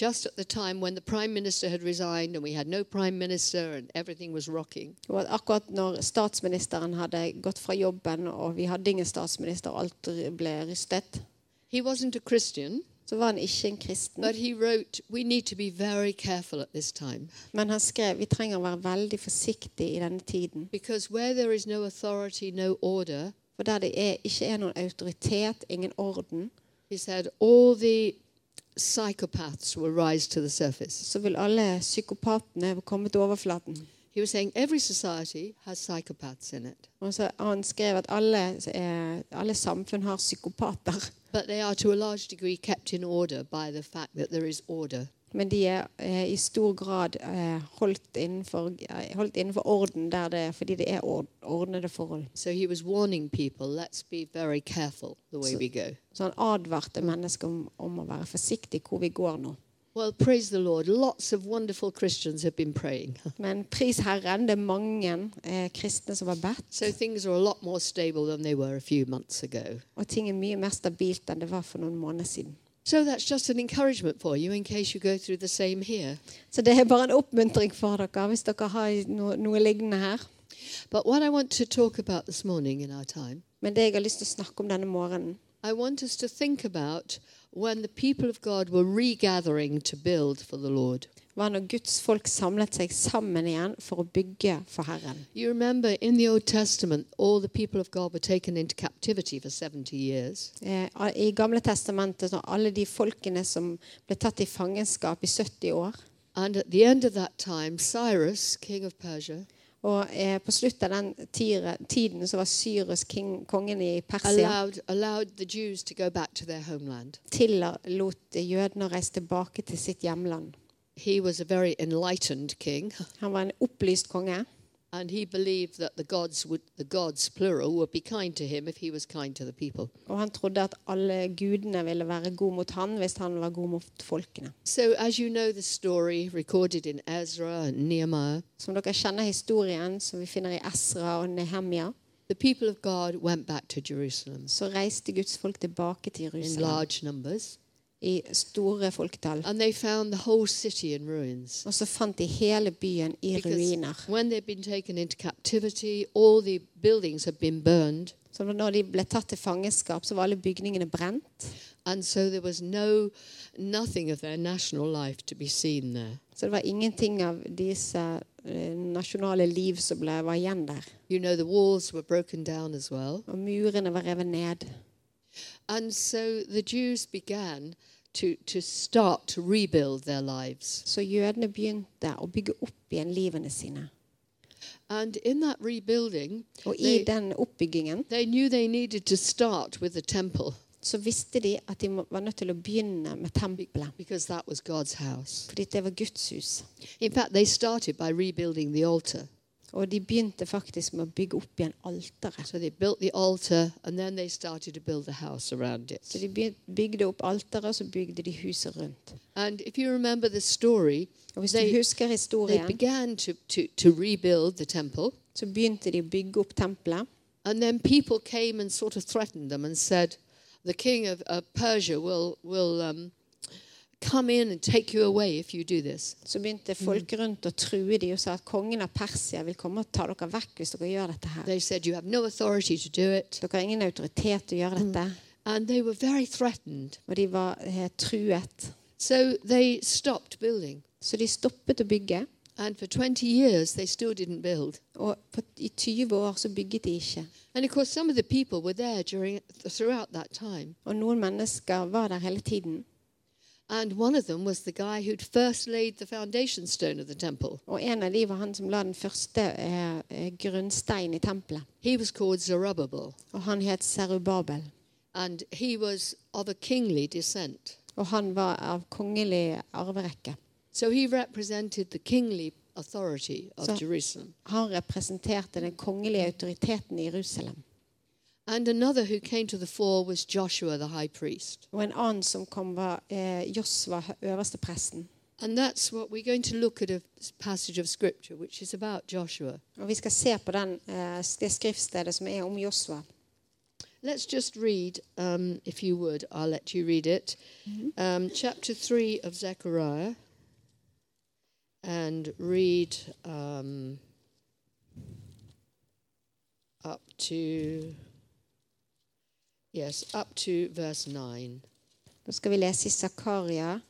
just 0.00 0.26
at 0.26 0.32
the 0.36 0.44
time 0.44 0.80
when 0.80 0.94
the 0.94 1.00
prime 1.00 1.34
minister 1.34 1.68
had 1.68 1.82
resigned 1.82 2.36
and 2.36 2.42
we 2.42 2.52
had 2.52 2.66
no 2.66 2.84
prime 2.84 3.18
minister 3.18 3.72
and 3.72 3.90
everything 3.94 4.32
was 4.32 4.48
rocking, 4.48 4.96
og 5.08 5.20
at 5.20 5.26
akkurat 5.30 5.70
når 5.70 6.00
statsministeren 6.00 6.94
hadde 6.94 7.32
gått 7.42 7.58
fra 7.58 7.74
jobben, 7.74 8.26
og 8.26 8.56
vi 8.56 8.64
hadde 8.64 8.90
ingen 8.90 9.06
statsminister, 9.06 9.70
og 9.70 9.80
alt 9.80 10.36
ble 10.36 10.66
rystet, 10.70 11.22
he 11.68 11.82
wasn't 11.82 12.16
a 12.16 12.20
Christian, 12.28 12.82
så 13.08 13.16
var 13.16 13.26
han 13.26 13.38
ikke 13.38 13.68
en 13.68 13.76
kristen. 13.76 14.24
wrote, 14.24 15.02
We 15.10 15.22
need 15.22 15.42
to 15.42 15.56
be 15.56 15.70
very 15.70 16.12
careful 16.12 16.60
at 16.60 16.68
this 16.74 16.92
time 16.92 17.28
Men 17.52 17.70
han 17.70 17.80
skrev 17.80 18.18
vi 18.18 18.24
trenger 18.26 18.56
å 18.58 18.60
være 18.62 18.82
veldig 18.84 19.20
forsiktige 19.20 19.96
i 19.96 19.98
denne 20.00 20.20
tiden. 20.20 20.68
because 20.72 21.10
where 21.10 21.34
there 21.34 21.54
is 21.54 21.66
no 21.66 21.84
authority, 21.84 22.50
no 22.50 22.76
order, 22.82 23.30
For 23.56 23.62
der 23.62 23.78
det 23.78 23.92
er, 23.96 24.16
ikke 24.24 24.44
er 24.46 24.56
noen 24.56 24.72
autoritet, 24.76 25.64
ingen 25.68 25.92
orden, 25.96 26.50
said, 26.96 27.26
all 27.40 27.74
the 27.76 28.12
psychopaths 28.76 29.76
will 29.76 29.90
rise 29.92 30.28
to 30.28 30.40
the 30.40 30.48
surface. 30.50 31.04
så 31.04 31.18
vil 31.18 31.36
alle 31.36 31.78
psykopatene 31.80 32.80
komme 32.80 33.08
til 33.08 33.20
overflaten. 33.20 33.88
He 34.18 34.22
was 34.22 34.30
saying 34.30 34.52
every 34.54 34.78
society 34.80 35.52
has 35.64 35.78
psychopaths 35.78 36.52
in 36.52 36.66
it, 36.66 36.90
Og 37.00 37.14
så 37.14 37.30
Han 37.40 37.62
skrev 37.62 37.96
at 37.96 38.06
alle, 38.08 38.60
alle 39.30 39.54
samfunn 39.54 40.02
har 40.02 40.16
psykopater. 40.16 41.10
but 41.32 41.42
they 41.48 41.60
are 41.62 41.74
to 41.74 41.92
a 41.92 41.94
large 41.94 42.26
degree 42.30 42.56
kept 42.56 42.92
in 42.92 43.04
order 43.04 43.42
by 43.42 43.70
the 43.72 43.82
fact 43.82 44.10
that 44.16 44.28
there 44.30 44.48
is 44.48 44.62
order. 44.68 45.06
Men 45.34 45.48
de 45.48 45.66
er 45.66 45.86
eh, 45.98 46.32
i 46.32 46.36
stor 46.36 46.72
grad 46.72 47.16
eh, 47.20 47.62
holdt, 47.72 48.16
innenfor, 48.16 48.70
eh, 48.90 49.14
holdt 49.16 49.36
innenfor 49.36 49.66
orden 49.66 50.12
der 50.12 50.28
det, 50.28 50.54
fordi 50.54 50.74
det 50.74 50.90
er 50.92 51.00
ord, 51.04 51.26
ordnede 51.42 51.88
forhold. 51.88 52.24
So 52.34 52.50
he 52.50 52.68
was 52.68 52.84
warning 52.84 53.30
people, 53.30 53.82
let's 53.82 54.02
be 54.10 54.26
very 54.34 54.60
careful 54.66 55.08
So- 55.34 55.58
Så 56.14 56.22
han 56.22 56.32
advarte 56.38 57.00
mennesker 57.02 57.48
om, 57.48 57.68
om 57.78 57.98
å 57.98 58.04
være 58.04 58.26
forsiktige 58.26 58.82
hvor 58.88 58.98
vi 58.98 59.08
går 59.08 59.36
nå. 59.36 59.54
Well, 59.96 60.12
praise 60.12 60.50
the 60.50 60.58
Lord. 60.58 60.86
Lots 60.86 61.32
of 61.32 61.46
wonderful 61.46 61.90
Christians 61.90 62.42
have 62.42 62.56
been 62.56 62.72
praying. 62.72 63.16
Men 63.38 63.64
pris 63.64 63.98
Herren, 63.98 64.46
det 64.46 64.50
er 64.50 64.62
mange 64.62 65.30
eh, 65.44 65.70
kristne 65.74 66.14
som 66.14 66.28
har 66.28 66.36
bedt. 66.36 66.64
So 66.70 66.92
things 66.92 67.26
are 67.26 67.34
a 67.34 67.42
lot 67.42 67.62
more 67.62 67.80
stable 67.80 68.26
than 68.26 68.42
they 68.42 68.54
were 68.54 68.76
a 68.76 68.80
few 68.80 69.04
months 69.08 69.42
ago. 69.42 69.80
Og 69.96 70.08
ting 70.08 70.28
er 70.28 70.34
mye 70.34 70.56
mer 70.56 70.70
stabilt 70.70 71.30
enn 71.30 71.40
det 71.40 71.50
var 71.50 71.62
for 71.62 71.78
noen 71.78 71.96
måneder 71.96 72.24
siden. 72.24 72.56
So 72.84 73.04
that's 73.04 73.30
just 73.30 73.50
an 73.50 73.58
encouragement 73.58 74.20
for 74.20 74.36
you 74.36 74.52
in 74.52 74.64
case 74.64 74.94
you 74.94 75.00
go 75.00 75.18
through 75.18 75.40
the 75.40 75.48
same 75.48 75.82
here. 75.82 76.16
Så 76.50 76.62
det 76.62 76.78
er 76.78 76.84
bare 76.84 77.04
en 77.04 77.10
oppmuntring 77.10 77.74
for 77.74 77.96
dere 77.96 78.28
hvis 78.28 78.42
dere 78.42 78.68
har 78.68 79.08
noe, 79.08 79.36
noe 79.36 79.58
lignende 79.58 79.98
her. 79.98 80.18
But 80.90 81.06
what 81.06 81.22
I 81.22 81.28
want 81.28 81.50
to 81.50 81.64
talk 81.64 81.98
about 81.98 82.24
this 82.24 82.44
morning 82.44 82.82
in 82.82 82.90
our 82.90 83.04
time, 83.04 83.42
Men 83.60 83.76
det 83.76 83.82
jeg 83.82 83.92
har 83.92 84.00
lyst 84.00 84.18
til 84.18 84.24
å 84.26 84.34
snakke 84.36 84.62
om 84.62 84.68
denne 84.68 84.86
morgenen, 84.86 85.38
I 85.64 85.72
want 85.72 86.02
us 86.02 86.16
to 86.16 86.28
think 86.28 86.64
about 86.64 87.18
when 87.50 87.82
the 87.82 87.88
people 87.88 88.28
of 88.28 88.40
God 88.40 88.70
were 88.70 88.84
regathering 88.84 89.80
to 89.82 89.96
build 89.96 90.40
for 90.40 90.56
the 90.56 90.70
Lord. 90.70 91.06
var 91.38 91.48
når 91.48 91.68
Guds 91.70 92.00
folk 92.02 92.26
samlet 92.26 92.74
seg 92.74 92.92
sammen 92.94 93.46
igjen 93.46 93.74
for 93.82 94.02
å 94.02 94.06
bygge 94.16 94.56
for 94.66 94.88
Herren. 94.88 95.20
You 95.34 95.52
remember 95.52 95.94
in 96.00 96.18
the 96.18 96.26
Old 96.28 96.46
Testament, 96.50 97.06
all 97.16 97.40
the 97.40 97.48
people 97.48 97.80
of 97.80 97.90
God 97.90 98.12
were 98.12 98.18
taken 98.18 98.56
into 98.56 98.74
captivity 98.74 99.38
for 99.38 99.50
70 99.50 99.96
years. 99.96 100.52
Eh, 100.62 100.88
I 100.98 101.30
Gamle 101.30 101.60
testamentet 101.60 102.32
var 102.32 102.42
alle 102.44 102.72
de 102.74 102.86
folkene 102.86 103.44
som 103.44 103.76
ble 104.08 104.18
tatt 104.18 104.42
i 104.42 104.48
fangenskap 104.50 105.22
i 105.22 105.30
70 105.30 105.72
år. 105.78 105.94
And 106.34 106.56
at 106.56 106.70
the 106.70 106.84
end 106.84 107.04
of 107.04 107.14
that 107.14 107.38
time, 107.38 107.78
Cyrus, 107.78 108.56
king 108.56 108.84
of 108.84 108.98
Persia, 108.98 109.44
Og 109.86 110.06
eh, 110.12 110.40
på 110.42 110.52
slutten 110.52 110.92
av 110.92 110.96
den 110.96 111.28
tire, 111.32 111.76
tiden 111.88 112.28
så 112.28 112.40
var 112.40 112.44
Cyrus 112.50 113.04
king, 113.06 113.44
kongen 113.46 113.82
i 113.82 114.00
Persia. 114.00 114.30
allowed, 114.30 114.80
allowed 114.88 115.36
the 115.36 115.46
Jews 115.46 115.84
to 115.84 115.94
go 115.94 116.10
back 116.10 116.34
to 116.34 116.46
their 116.46 116.62
homeland. 116.62 117.20
Tillot 117.30 117.78
jødene 118.34 118.88
å 118.88 118.92
reise 118.92 119.12
tilbake 119.12 119.62
til 119.62 119.78
sitt 119.78 120.02
hjemland. 120.02 120.56
He 120.96 121.20
was 121.20 121.40
a 121.40 121.44
very 121.44 121.74
enlightened 121.78 122.58
king, 122.58 122.92
Han 123.20 123.32
var 123.32 123.40
en 123.40 123.52
opplyst 123.60 124.08
konge. 124.08 124.44
And 124.92 125.10
he 125.10 125.24
believed 125.24 125.78
that 125.78 125.96
the 125.96 126.04
gods 126.04 126.46
would, 126.46 126.62
the 126.76 126.84
gods 126.84 127.28
plural, 127.28 127.74
would 127.76 127.90
be 127.90 128.00
kind 128.00 128.34
to 128.36 128.46
him 128.46 128.68
if 128.68 128.76
he 128.78 128.90
was 128.90 129.06
kind 129.06 129.36
to 129.36 129.44
the 129.44 129.52
people. 129.52 129.90
Han 130.08 130.30
trodde 130.30 130.60
at 130.60 130.74
alle 130.86 131.28
gudene 131.28 131.84
ville 131.84 132.08
være 132.08 132.36
god 132.36 132.54
mot 132.54 132.70
han 132.70 132.96
hvis 132.96 133.16
han 133.16 133.40
var 133.40 133.50
god 133.50 133.68
mot 133.68 134.02
folkene. 134.02 134.52
So, 134.64 134.94
as 134.98 135.16
you 135.16 135.28
know 135.28 135.52
the 135.52 135.62
story 135.62 136.28
recorded 136.34 136.86
in 136.86 137.00
Ezra 137.06 137.66
and 137.66 137.88
Nehemiah, 137.88 138.42
Som 138.58 138.74
dere 138.74 138.92
kjenner 138.92 139.22
historien 139.22 140.00
som 140.00 140.20
vi 140.20 140.26
finner 140.26 140.50
i 140.50 140.60
Ezra 140.72 141.20
og 141.20 141.30
Nehemia, 141.30 141.92
the 142.28 142.34
people 142.34 142.68
of 142.68 142.82
God 142.82 143.16
went 143.22 143.46
back 143.46 143.68
to 143.68 143.80
Jerusalem 143.90 144.48
så 144.48 144.68
reiste 144.68 145.12
Guds 145.12 145.38
folk 145.38 145.60
tilbake 145.60 146.10
til 146.10 146.24
in 146.24 146.32
Jerusalem 146.32 146.62
large 146.62 147.04
numbers, 147.04 147.58
i 148.02 148.22
store 148.32 148.90
folketall. 148.90 149.42
and 149.44 149.58
they 149.60 149.72
found 149.72 150.12
the 150.12 150.22
whole 150.30 150.46
city 150.46 150.94
in 150.94 151.06
ruins. 151.08 151.66
Og 151.66 151.74
så 151.74 151.84
fant 151.84 152.18
de 152.18 152.26
hele 152.26 152.70
byen 152.70 153.14
i 153.22 153.34
Because 153.34 153.54
ruiner. 153.56 153.94
when 154.08 154.30
they'd 154.30 154.46
been 154.46 154.62
taken 154.62 154.98
into 154.98 155.16
captivity, 155.16 156.04
all 156.14 156.42
the 156.42 156.60
buildings 156.82 157.24
had 157.24 157.34
been 157.40 157.62
burned, 157.62 158.06
Så 158.32 158.44
når 158.44 158.70
de 158.70 158.82
ble 158.84 159.04
tatt 159.04 159.28
til 159.28 159.38
fangenskap, 159.38 160.04
så 160.04 160.14
var 160.14 160.22
alle 160.22 160.36
bygningene 160.36 160.86
brent. 160.86 161.50
and 161.86 162.02
so 162.02 162.20
there 162.28 162.40
was 162.42 162.62
no 162.62 163.08
nothing 163.58 164.12
of 164.12 164.18
their 164.20 164.36
national 164.36 164.86
life 165.06 165.16
to 165.26 165.34
be 165.34 165.48
seen 165.48 165.94
there. 165.94 166.18
Så 166.36 166.46
det 166.46 166.52
var 166.52 166.60
ingenting 166.64 167.22
av 167.22 167.36
disse 167.58 167.98
eh, 168.44 168.74
nasjonale 168.76 169.46
liv 169.46 169.76
som 169.76 169.98
ble, 169.98 170.22
var 170.22 170.34
igjen 170.34 170.66
der. 170.68 170.84
You 171.10 171.18
know, 171.18 171.34
the 171.34 171.44
walls 171.46 171.92
were 171.94 172.02
broken 172.02 172.44
down 172.44 172.74
as 172.74 172.92
well. 172.92 173.22
Og 173.26 173.38
murene 173.38 173.92
var 173.92 174.02
revet 174.06 174.26
ned. 174.26 174.56
And 175.68 175.92
so 175.94 176.42
the 176.48 176.62
Jews 176.62 177.06
began 177.06 177.74
to, 178.14 178.36
to 178.46 178.60
start 178.62 179.26
to 179.28 179.42
rebuild 179.42 180.02
their 180.04 180.20
lives. 180.22 180.82
Så 180.86 181.00
jødene 181.00 181.48
begynte 181.48 182.14
å 182.18 182.26
bygge 182.26 182.52
opp 182.62 182.74
igjen 182.90 183.12
livene 183.14 183.50
sine. 183.50 183.88
And 184.90 185.16
in 185.24 185.40
that 185.40 185.56
rebuilding, 185.60 186.44
Og 186.64 186.74
i 186.78 186.82
they, 186.82 187.04
den 187.04 187.32
oppbyggingen 187.38 188.04
they 188.08 188.24
knew 188.24 188.48
they 188.48 188.66
needed 188.66 189.04
to 189.06 189.16
start 189.16 189.80
with 189.80 189.92
the 189.92 190.00
temple 190.02 190.54
så 190.80 190.98
visste 190.98 191.40
de 191.40 191.58
at 191.68 191.80
de 191.80 191.88
må- 191.88 192.06
var 192.10 192.20
nødt 192.20 192.36
til 192.36 192.50
å 192.50 192.54
begynne 192.54 193.16
med 193.16 193.30
tempelet. 193.34 193.90
because 193.98 194.26
that 194.26 194.44
was 194.48 194.60
God's 194.60 194.94
house. 194.94 195.46
Fordi 195.48 195.64
det 195.64 195.84
var 195.84 195.90
Guds 195.90 196.28
hus. 196.30 196.64
In 197.00 197.12
fact, 197.12 197.32
they 197.32 197.44
started 197.44 197.96
by 197.96 198.10
rebuilding 198.12 198.72
the 198.72 198.84
altar. 198.86 199.26
Og 199.72 199.90
de 199.90 200.00
begynte 200.00 200.46
faktisk 200.46 200.94
med 200.96 201.04
å 201.04 201.12
bygge 201.12 201.36
opp 201.36 201.60
igjen 201.60 201.74
alteret. 201.84 202.46
So 202.48 202.58
they 202.58 202.70
altar 203.14 203.70
they 204.16 204.28
Så 206.02 206.18
de 206.18 206.54
bygde 206.66 207.04
opp 207.04 207.20
alteret, 207.24 207.64
og 207.64 207.74
så 207.74 207.84
bygde 207.84 208.22
de 208.22 208.32
huset 208.32 208.76
rundt. 208.76 209.14
Story, 210.40 211.06
Og 211.34 211.40
hvis 211.40 211.52
du 211.52 211.76
husker 211.76 212.06
historien, 212.06 213.16
to, 213.16 213.32
to, 213.48 213.62
to 213.76 214.64
temple. 214.64 215.10
så 215.34 215.46
begynte 215.46 215.90
de 215.90 216.00
å 216.02 216.10
bygge 216.10 216.40
opp 216.40 216.54
tempelet. 216.56 217.06
And 217.44 217.60
then 217.62 217.78
people 217.78 218.18
came 218.18 218.60
and 218.60 218.72
sort 218.72 218.96
of 218.96 219.04
threatened 219.04 219.50
them 219.50 219.64
and 219.64 219.78
said, 219.78 220.16
the 220.64 220.74
king 220.74 221.06
of, 221.06 221.22
of 221.26 221.44
Persia 221.54 222.00
will, 222.00 222.36
will 222.42 222.82
um, 222.82 223.10
come 224.00 224.30
in 224.30 224.50
and 224.50 224.62
take 224.62 224.94
you 224.94 225.04
away 225.04 225.38
if 225.38 225.54
you 225.54 225.64
do 225.64 225.82
this. 225.82 226.16
Så 226.24 226.38
begynte 226.38 226.74
folk 226.74 227.12
rundt 227.12 227.46
å 227.46 227.50
true 227.50 227.98
de 227.98 228.12
og 228.14 228.20
sa 228.20 228.36
at 228.38 228.44
kongen 228.44 228.82
av 228.82 228.92
Persia 228.94 229.42
vil 229.46 229.56
komme 229.58 229.82
og 229.82 229.92
ta 229.92 230.06
dere 230.06 230.30
vekk 230.32 230.60
hvis 230.60 230.74
dere 230.76 230.90
gjør 230.92 231.12
dette 231.14 231.32
her. 231.34 231.44
They 231.44 231.60
said, 231.60 231.86
you 231.86 231.94
have 231.94 232.06
no 232.06 232.24
authority 232.24 232.78
to 232.78 232.88
do 232.88 233.10
it. 233.12 233.40
Dere 233.42 233.52
har 233.52 233.66
ingen 233.66 233.82
autoritet 233.82 234.48
til 234.48 234.58
å 234.58 234.62
gjøre 234.66 234.84
dette. 234.84 235.06
And 235.44 235.66
they 235.66 235.82
were 235.82 235.94
very 235.94 236.26
threatened. 236.26 236.98
Og 237.08 237.16
de 237.16 237.26
var 237.32 237.58
eh, 237.64 237.88
truet. 237.96 238.72
So 238.98 239.36
they 239.44 239.80
stopped 239.82 240.38
building. 240.40 240.82
Så 241.00 241.16
de 241.16 241.26
stoppet 241.26 241.80
å 241.80 241.88
bygge. 241.88 242.26
And 242.58 242.76
for 242.76 242.86
20 242.86 243.24
years, 243.24 243.72
they 243.74 243.86
still 243.86 244.12
didn't 244.12 244.42
build. 244.42 244.80
Og 244.96 245.16
på, 245.32 245.42
i 245.56 245.68
20 245.68 246.16
år 246.16 246.32
så 246.36 246.48
bygget 246.48 246.84
de 246.84 246.90
ikke. 246.90 247.26
And 247.54 247.64
of 247.64 247.70
course, 247.70 247.90
some 247.90 248.10
of 248.10 248.16
the 248.16 248.22
people 248.22 248.58
were 248.58 248.74
there 248.74 249.02
during, 249.02 249.40
throughout 249.68 250.08
that 250.12 250.30
time. 250.32 250.74
Og 250.84 250.96
noen 250.96 251.20
mennesker 251.20 251.86
var 251.86 252.08
der 252.08 252.18
hele 252.18 252.40
tiden. 252.40 252.84
And 253.70 253.92
one 253.98 254.14
of 254.18 254.24
them 254.26 254.44
was 254.44 254.60
the 254.60 254.72
guy 254.72 255.02
who'd 255.02 255.22
first 255.22 255.66
laid 255.68 255.98
the 255.98 256.06
foundation 256.06 256.66
stone 256.66 257.00
of 257.00 257.06
the 257.06 257.14
temple. 257.14 257.58
Og 257.66 257.82
en 257.82 258.02
av 258.02 258.12
de 258.12 258.28
var 258.28 258.36
han 258.36 258.54
som 258.54 258.70
la 258.70 258.82
den 258.82 258.94
første 258.94 259.40
eh, 259.40 259.98
eh, 260.10 261.14
i 261.14 261.18
tempelet. 261.18 261.62
He 261.80 261.98
was 261.98 262.10
called 262.10 262.40
Zerubbabel. 262.40 263.14
Og 263.32 263.42
han 263.42 263.62
het 263.62 263.84
Zerubabel. 263.84 264.62
And 265.14 265.42
he 265.52 265.76
was 265.76 266.14
of 266.32 266.48
a 266.48 266.54
kingly 266.54 267.06
descent. 267.06 267.78
Og 267.96 268.06
han 268.06 268.34
var 268.34 268.56
av 268.56 268.82
kongelig 268.90 269.60
arverekke. 269.72 270.36
So 270.72 270.90
he 270.90 271.06
represented 271.06 271.90
the 271.90 271.98
kingly 271.98 272.52
authority 272.76 273.50
of 273.56 273.66
So- 273.66 273.76
Jerusalem. 273.80 274.34
Han 274.42 274.70
representerte 274.70 275.60
den 275.60 275.72
kongelige 275.72 276.26
autoriteten 276.26 276.98
i 276.98 277.04
Jerusalem. 277.04 277.62
And 278.48 278.66
another 278.66 279.04
who 279.04 279.20
came 279.20 279.46
to 279.48 279.58
the 279.58 279.66
fore 279.66 280.06
was 280.06 280.24
Joshua 280.24 280.78
the 280.78 280.86
high 280.86 281.08
priest. 281.08 281.68
Og 281.72 281.82
en 281.82 281.92
annen 281.92 282.22
som 282.22 282.46
kom, 282.46 282.76
var 282.76 283.02
eh, 283.10 283.44
Josva. 283.44 284.02
And 285.40 285.58
that's 285.58 285.92
what 285.92 286.10
we're 286.10 286.24
going 286.24 286.42
to 286.42 286.56
look 286.56 286.80
at 286.82 286.90
a 286.90 287.02
passage 287.38 287.78
of 287.78 287.88
scripture 287.88 288.36
which 288.36 288.62
is 288.62 288.74
about 288.74 289.06
Joshua. 289.06 289.60
Og 289.76 289.88
vi 289.88 289.94
skal 289.94 290.10
se 290.10 290.38
på 290.38 290.52
den, 290.52 290.80
eh, 290.88 291.22
det 291.40 291.52
skriftstedet 291.52 292.14
som 292.14 292.26
er 292.26 292.42
om 292.42 292.58
Josva. 292.58 293.02
Let's 294.02 294.26
just 294.32 294.56
read, 294.56 295.00
um, 295.18 295.60
if 295.64 295.82
you 295.82 295.96
would, 295.96 296.24
I'll 296.30 296.48
let 296.48 296.74
you 296.74 296.86
read 296.86 297.06
it. 297.06 297.36
Um, 297.98 298.30
chapter 298.30 298.72
3 298.72 299.20
of 299.24 299.34
Zechariah. 299.34 300.14
And 301.82 302.32
read 302.38 302.96
um, 303.24 303.98
up 306.84 307.02
to, 307.18 307.94
yes, 309.72 310.04
up 310.14 310.34
to 310.34 310.68
verse 310.74 311.10
9. 311.10 311.62
Nå 312.26 312.32
skal 312.32 312.50
vi 312.50 312.56
lese 312.56 312.86
i 312.86 312.90
Zakaria, 312.90 313.80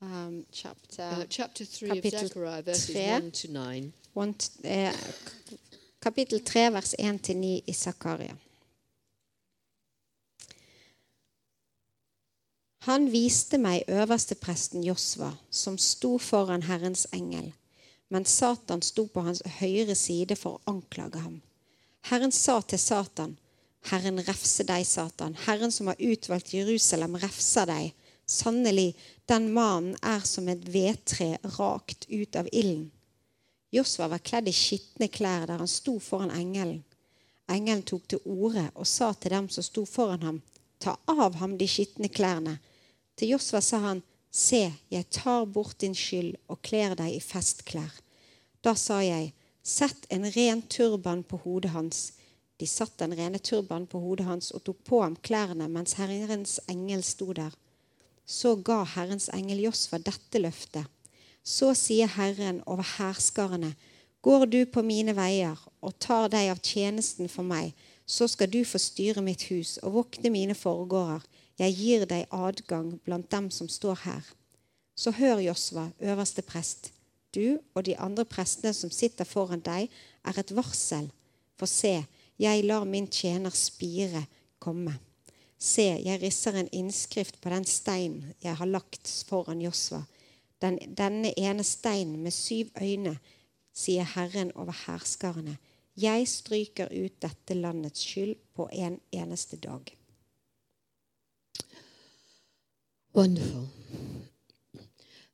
um, 0.00 0.46
chapter, 0.52 1.20
Uh, 1.20 1.24
chapter 1.28 1.64
3 1.64 1.90
of 1.90 1.96
Kapittel 1.96 2.28
Zechariah, 2.28 2.62
verses 2.62 2.86
tre. 2.86 3.16
1 3.16 3.30
to 3.32 3.48
9. 3.48 3.92
one, 4.14 4.34
eh, 4.62 4.94
kapittel 6.00 6.40
3, 6.40 6.70
vers 6.70 6.94
1-9 6.98 7.62
i 7.66 7.72
Zakaria. 7.72 8.36
Han 12.78 13.12
viste 13.12 13.58
meg 13.58 13.82
øverstepresten 13.88 14.84
Josva, 14.84 15.32
som 15.50 15.78
sto 15.78 16.18
foran 16.18 16.62
Herrens 16.62 17.06
engel, 17.12 17.52
men 18.08 18.24
Satan 18.24 18.82
sto 18.82 19.06
på 19.06 19.20
hans 19.20 19.42
høyre 19.58 19.94
side 19.94 20.36
for 20.36 20.56
å 20.56 20.72
anklage 20.72 21.20
ham. 21.20 21.42
Herren 22.08 22.32
sa 22.32 22.60
til 22.60 22.78
Satan, 22.78 23.38
Herren 23.86 24.20
refse 24.26 24.66
deg, 24.66 24.84
Satan. 24.86 25.36
Herren 25.46 25.72
som 25.72 25.86
har 25.86 25.98
utvalgt 25.98 26.52
Jerusalem, 26.54 27.16
refser 27.16 27.68
deg. 27.70 27.94
Sannelig, 28.28 28.92
den 29.28 29.52
mannen 29.54 29.96
er 30.02 30.20
som 30.28 30.48
et 30.52 30.66
vedtre 30.68 31.38
rakt 31.56 32.04
ut 32.10 32.36
av 32.36 32.48
ilden. 32.52 32.90
Josva 33.72 34.08
var 34.08 34.24
kledd 34.24 34.48
i 34.48 34.54
skitne 34.56 35.08
klær 35.12 35.46
der 35.48 35.60
han 35.60 35.68
sto 35.68 35.98
foran 36.00 36.32
engelen. 36.32 36.82
Engelen 37.48 37.84
tok 37.88 38.04
til 38.08 38.20
orde 38.24 38.66
og 38.74 38.86
sa 38.88 39.12
til 39.14 39.32
dem 39.32 39.48
som 39.52 39.64
sto 39.64 39.84
foran 39.88 40.24
ham, 40.24 40.38
ta 40.80 40.96
av 41.08 41.36
ham 41.40 41.56
de 41.60 41.68
skitne 41.68 42.08
klærne. 42.12 42.58
Til 43.16 43.34
Josva 43.34 43.60
sa 43.64 43.80
han, 43.84 44.02
se, 44.30 44.68
jeg 44.92 45.08
tar 45.12 45.46
bort 45.48 45.80
din 45.80 45.96
skyld 45.96 46.36
og 46.48 46.60
kler 46.64 46.96
deg 46.96 47.16
i 47.16 47.24
festklær. 47.24 47.92
Da 48.64 48.74
sa 48.76 49.00
jeg, 49.04 49.32
sett 49.64 50.06
en 50.12 50.28
ren 50.32 50.62
turban 50.68 51.24
på 51.24 51.40
hodet 51.44 51.72
hans. 51.72 52.12
De 52.58 52.66
satte 52.66 53.06
den 53.06 53.14
rene 53.18 53.38
turbanen 53.38 53.86
på 53.86 54.00
hodet 54.02 54.26
hans 54.26 54.50
og 54.56 54.64
tok 54.66 54.80
på 54.86 55.02
ham 55.04 55.16
klærne 55.22 55.68
mens 55.70 55.94
Herrens 55.98 56.58
engel 56.70 57.04
sto 57.06 57.30
der. 57.32 57.54
Så 58.26 58.56
ga 58.56 58.82
Herrens 58.96 59.28
engel 59.34 59.62
Josva 59.68 60.00
dette 60.02 60.42
løftet. 60.42 60.84
Så 61.44 61.70
sier 61.78 62.10
Herren 62.18 62.60
over 62.66 62.84
hærskarene, 62.98 63.72
går 64.20 64.44
du 64.50 64.58
på 64.66 64.82
mine 64.82 65.14
veier 65.16 65.56
og 65.80 65.94
tar 66.02 66.26
deg 66.32 66.50
av 66.52 66.58
tjenesten 66.60 67.30
for 67.30 67.46
meg, 67.46 67.72
så 68.04 68.26
skal 68.28 68.50
du 68.50 68.60
få 68.64 68.80
styre 68.80 69.22
mitt 69.24 69.46
hus 69.52 69.76
og 69.84 69.94
vokte 69.94 70.32
mine 70.32 70.56
forgårder. 70.58 71.24
Jeg 71.58 71.74
gir 71.78 72.04
deg 72.10 72.28
adgang 72.34 72.92
blant 73.04 73.30
dem 73.30 73.48
som 73.54 73.68
står 73.68 74.02
her. 74.04 74.26
Så 74.98 75.12
hør, 75.14 75.38
Josva, 75.38 75.88
øverste 76.00 76.42
prest. 76.42 76.90
Du 77.34 77.58
og 77.74 77.84
de 77.86 77.96
andre 77.98 78.24
prestene 78.24 78.72
som 78.74 78.90
sitter 78.90 79.28
foran 79.28 79.62
deg, 79.62 79.90
er 80.24 80.38
et 80.40 80.54
varsel. 80.56 81.10
For 81.58 81.70
se, 81.70 82.00
jeg 82.38 82.64
lar 82.64 82.84
min 82.84 83.08
tjener 83.10 83.50
Spire 83.50 84.24
komme. 84.58 84.94
Se, 85.58 85.82
jeg 85.82 86.22
risser 86.22 86.54
en 86.54 86.70
innskrift 86.72 87.40
på 87.42 87.50
den 87.50 87.64
stein 87.66 88.34
jeg 88.42 88.54
har 88.60 88.70
lagt 88.70 89.10
foran 89.28 89.62
Josva. 89.62 90.04
Den, 90.62 90.78
denne 90.94 91.32
ene 91.38 91.64
steinen 91.66 92.22
med 92.22 92.34
syv 92.34 92.70
øyne, 92.82 93.18
sier 93.74 94.06
Herren 94.14 94.52
over 94.54 94.74
herskarene. 94.86 95.58
Jeg 95.98 96.28
stryker 96.30 96.90
ut 96.94 97.22
dette 97.22 97.54
landets 97.54 98.06
skyld 98.06 98.36
på 98.54 98.68
en 98.72 99.00
eneste 99.12 99.56
dag. 99.56 99.94
Wonderful. 103.14 103.68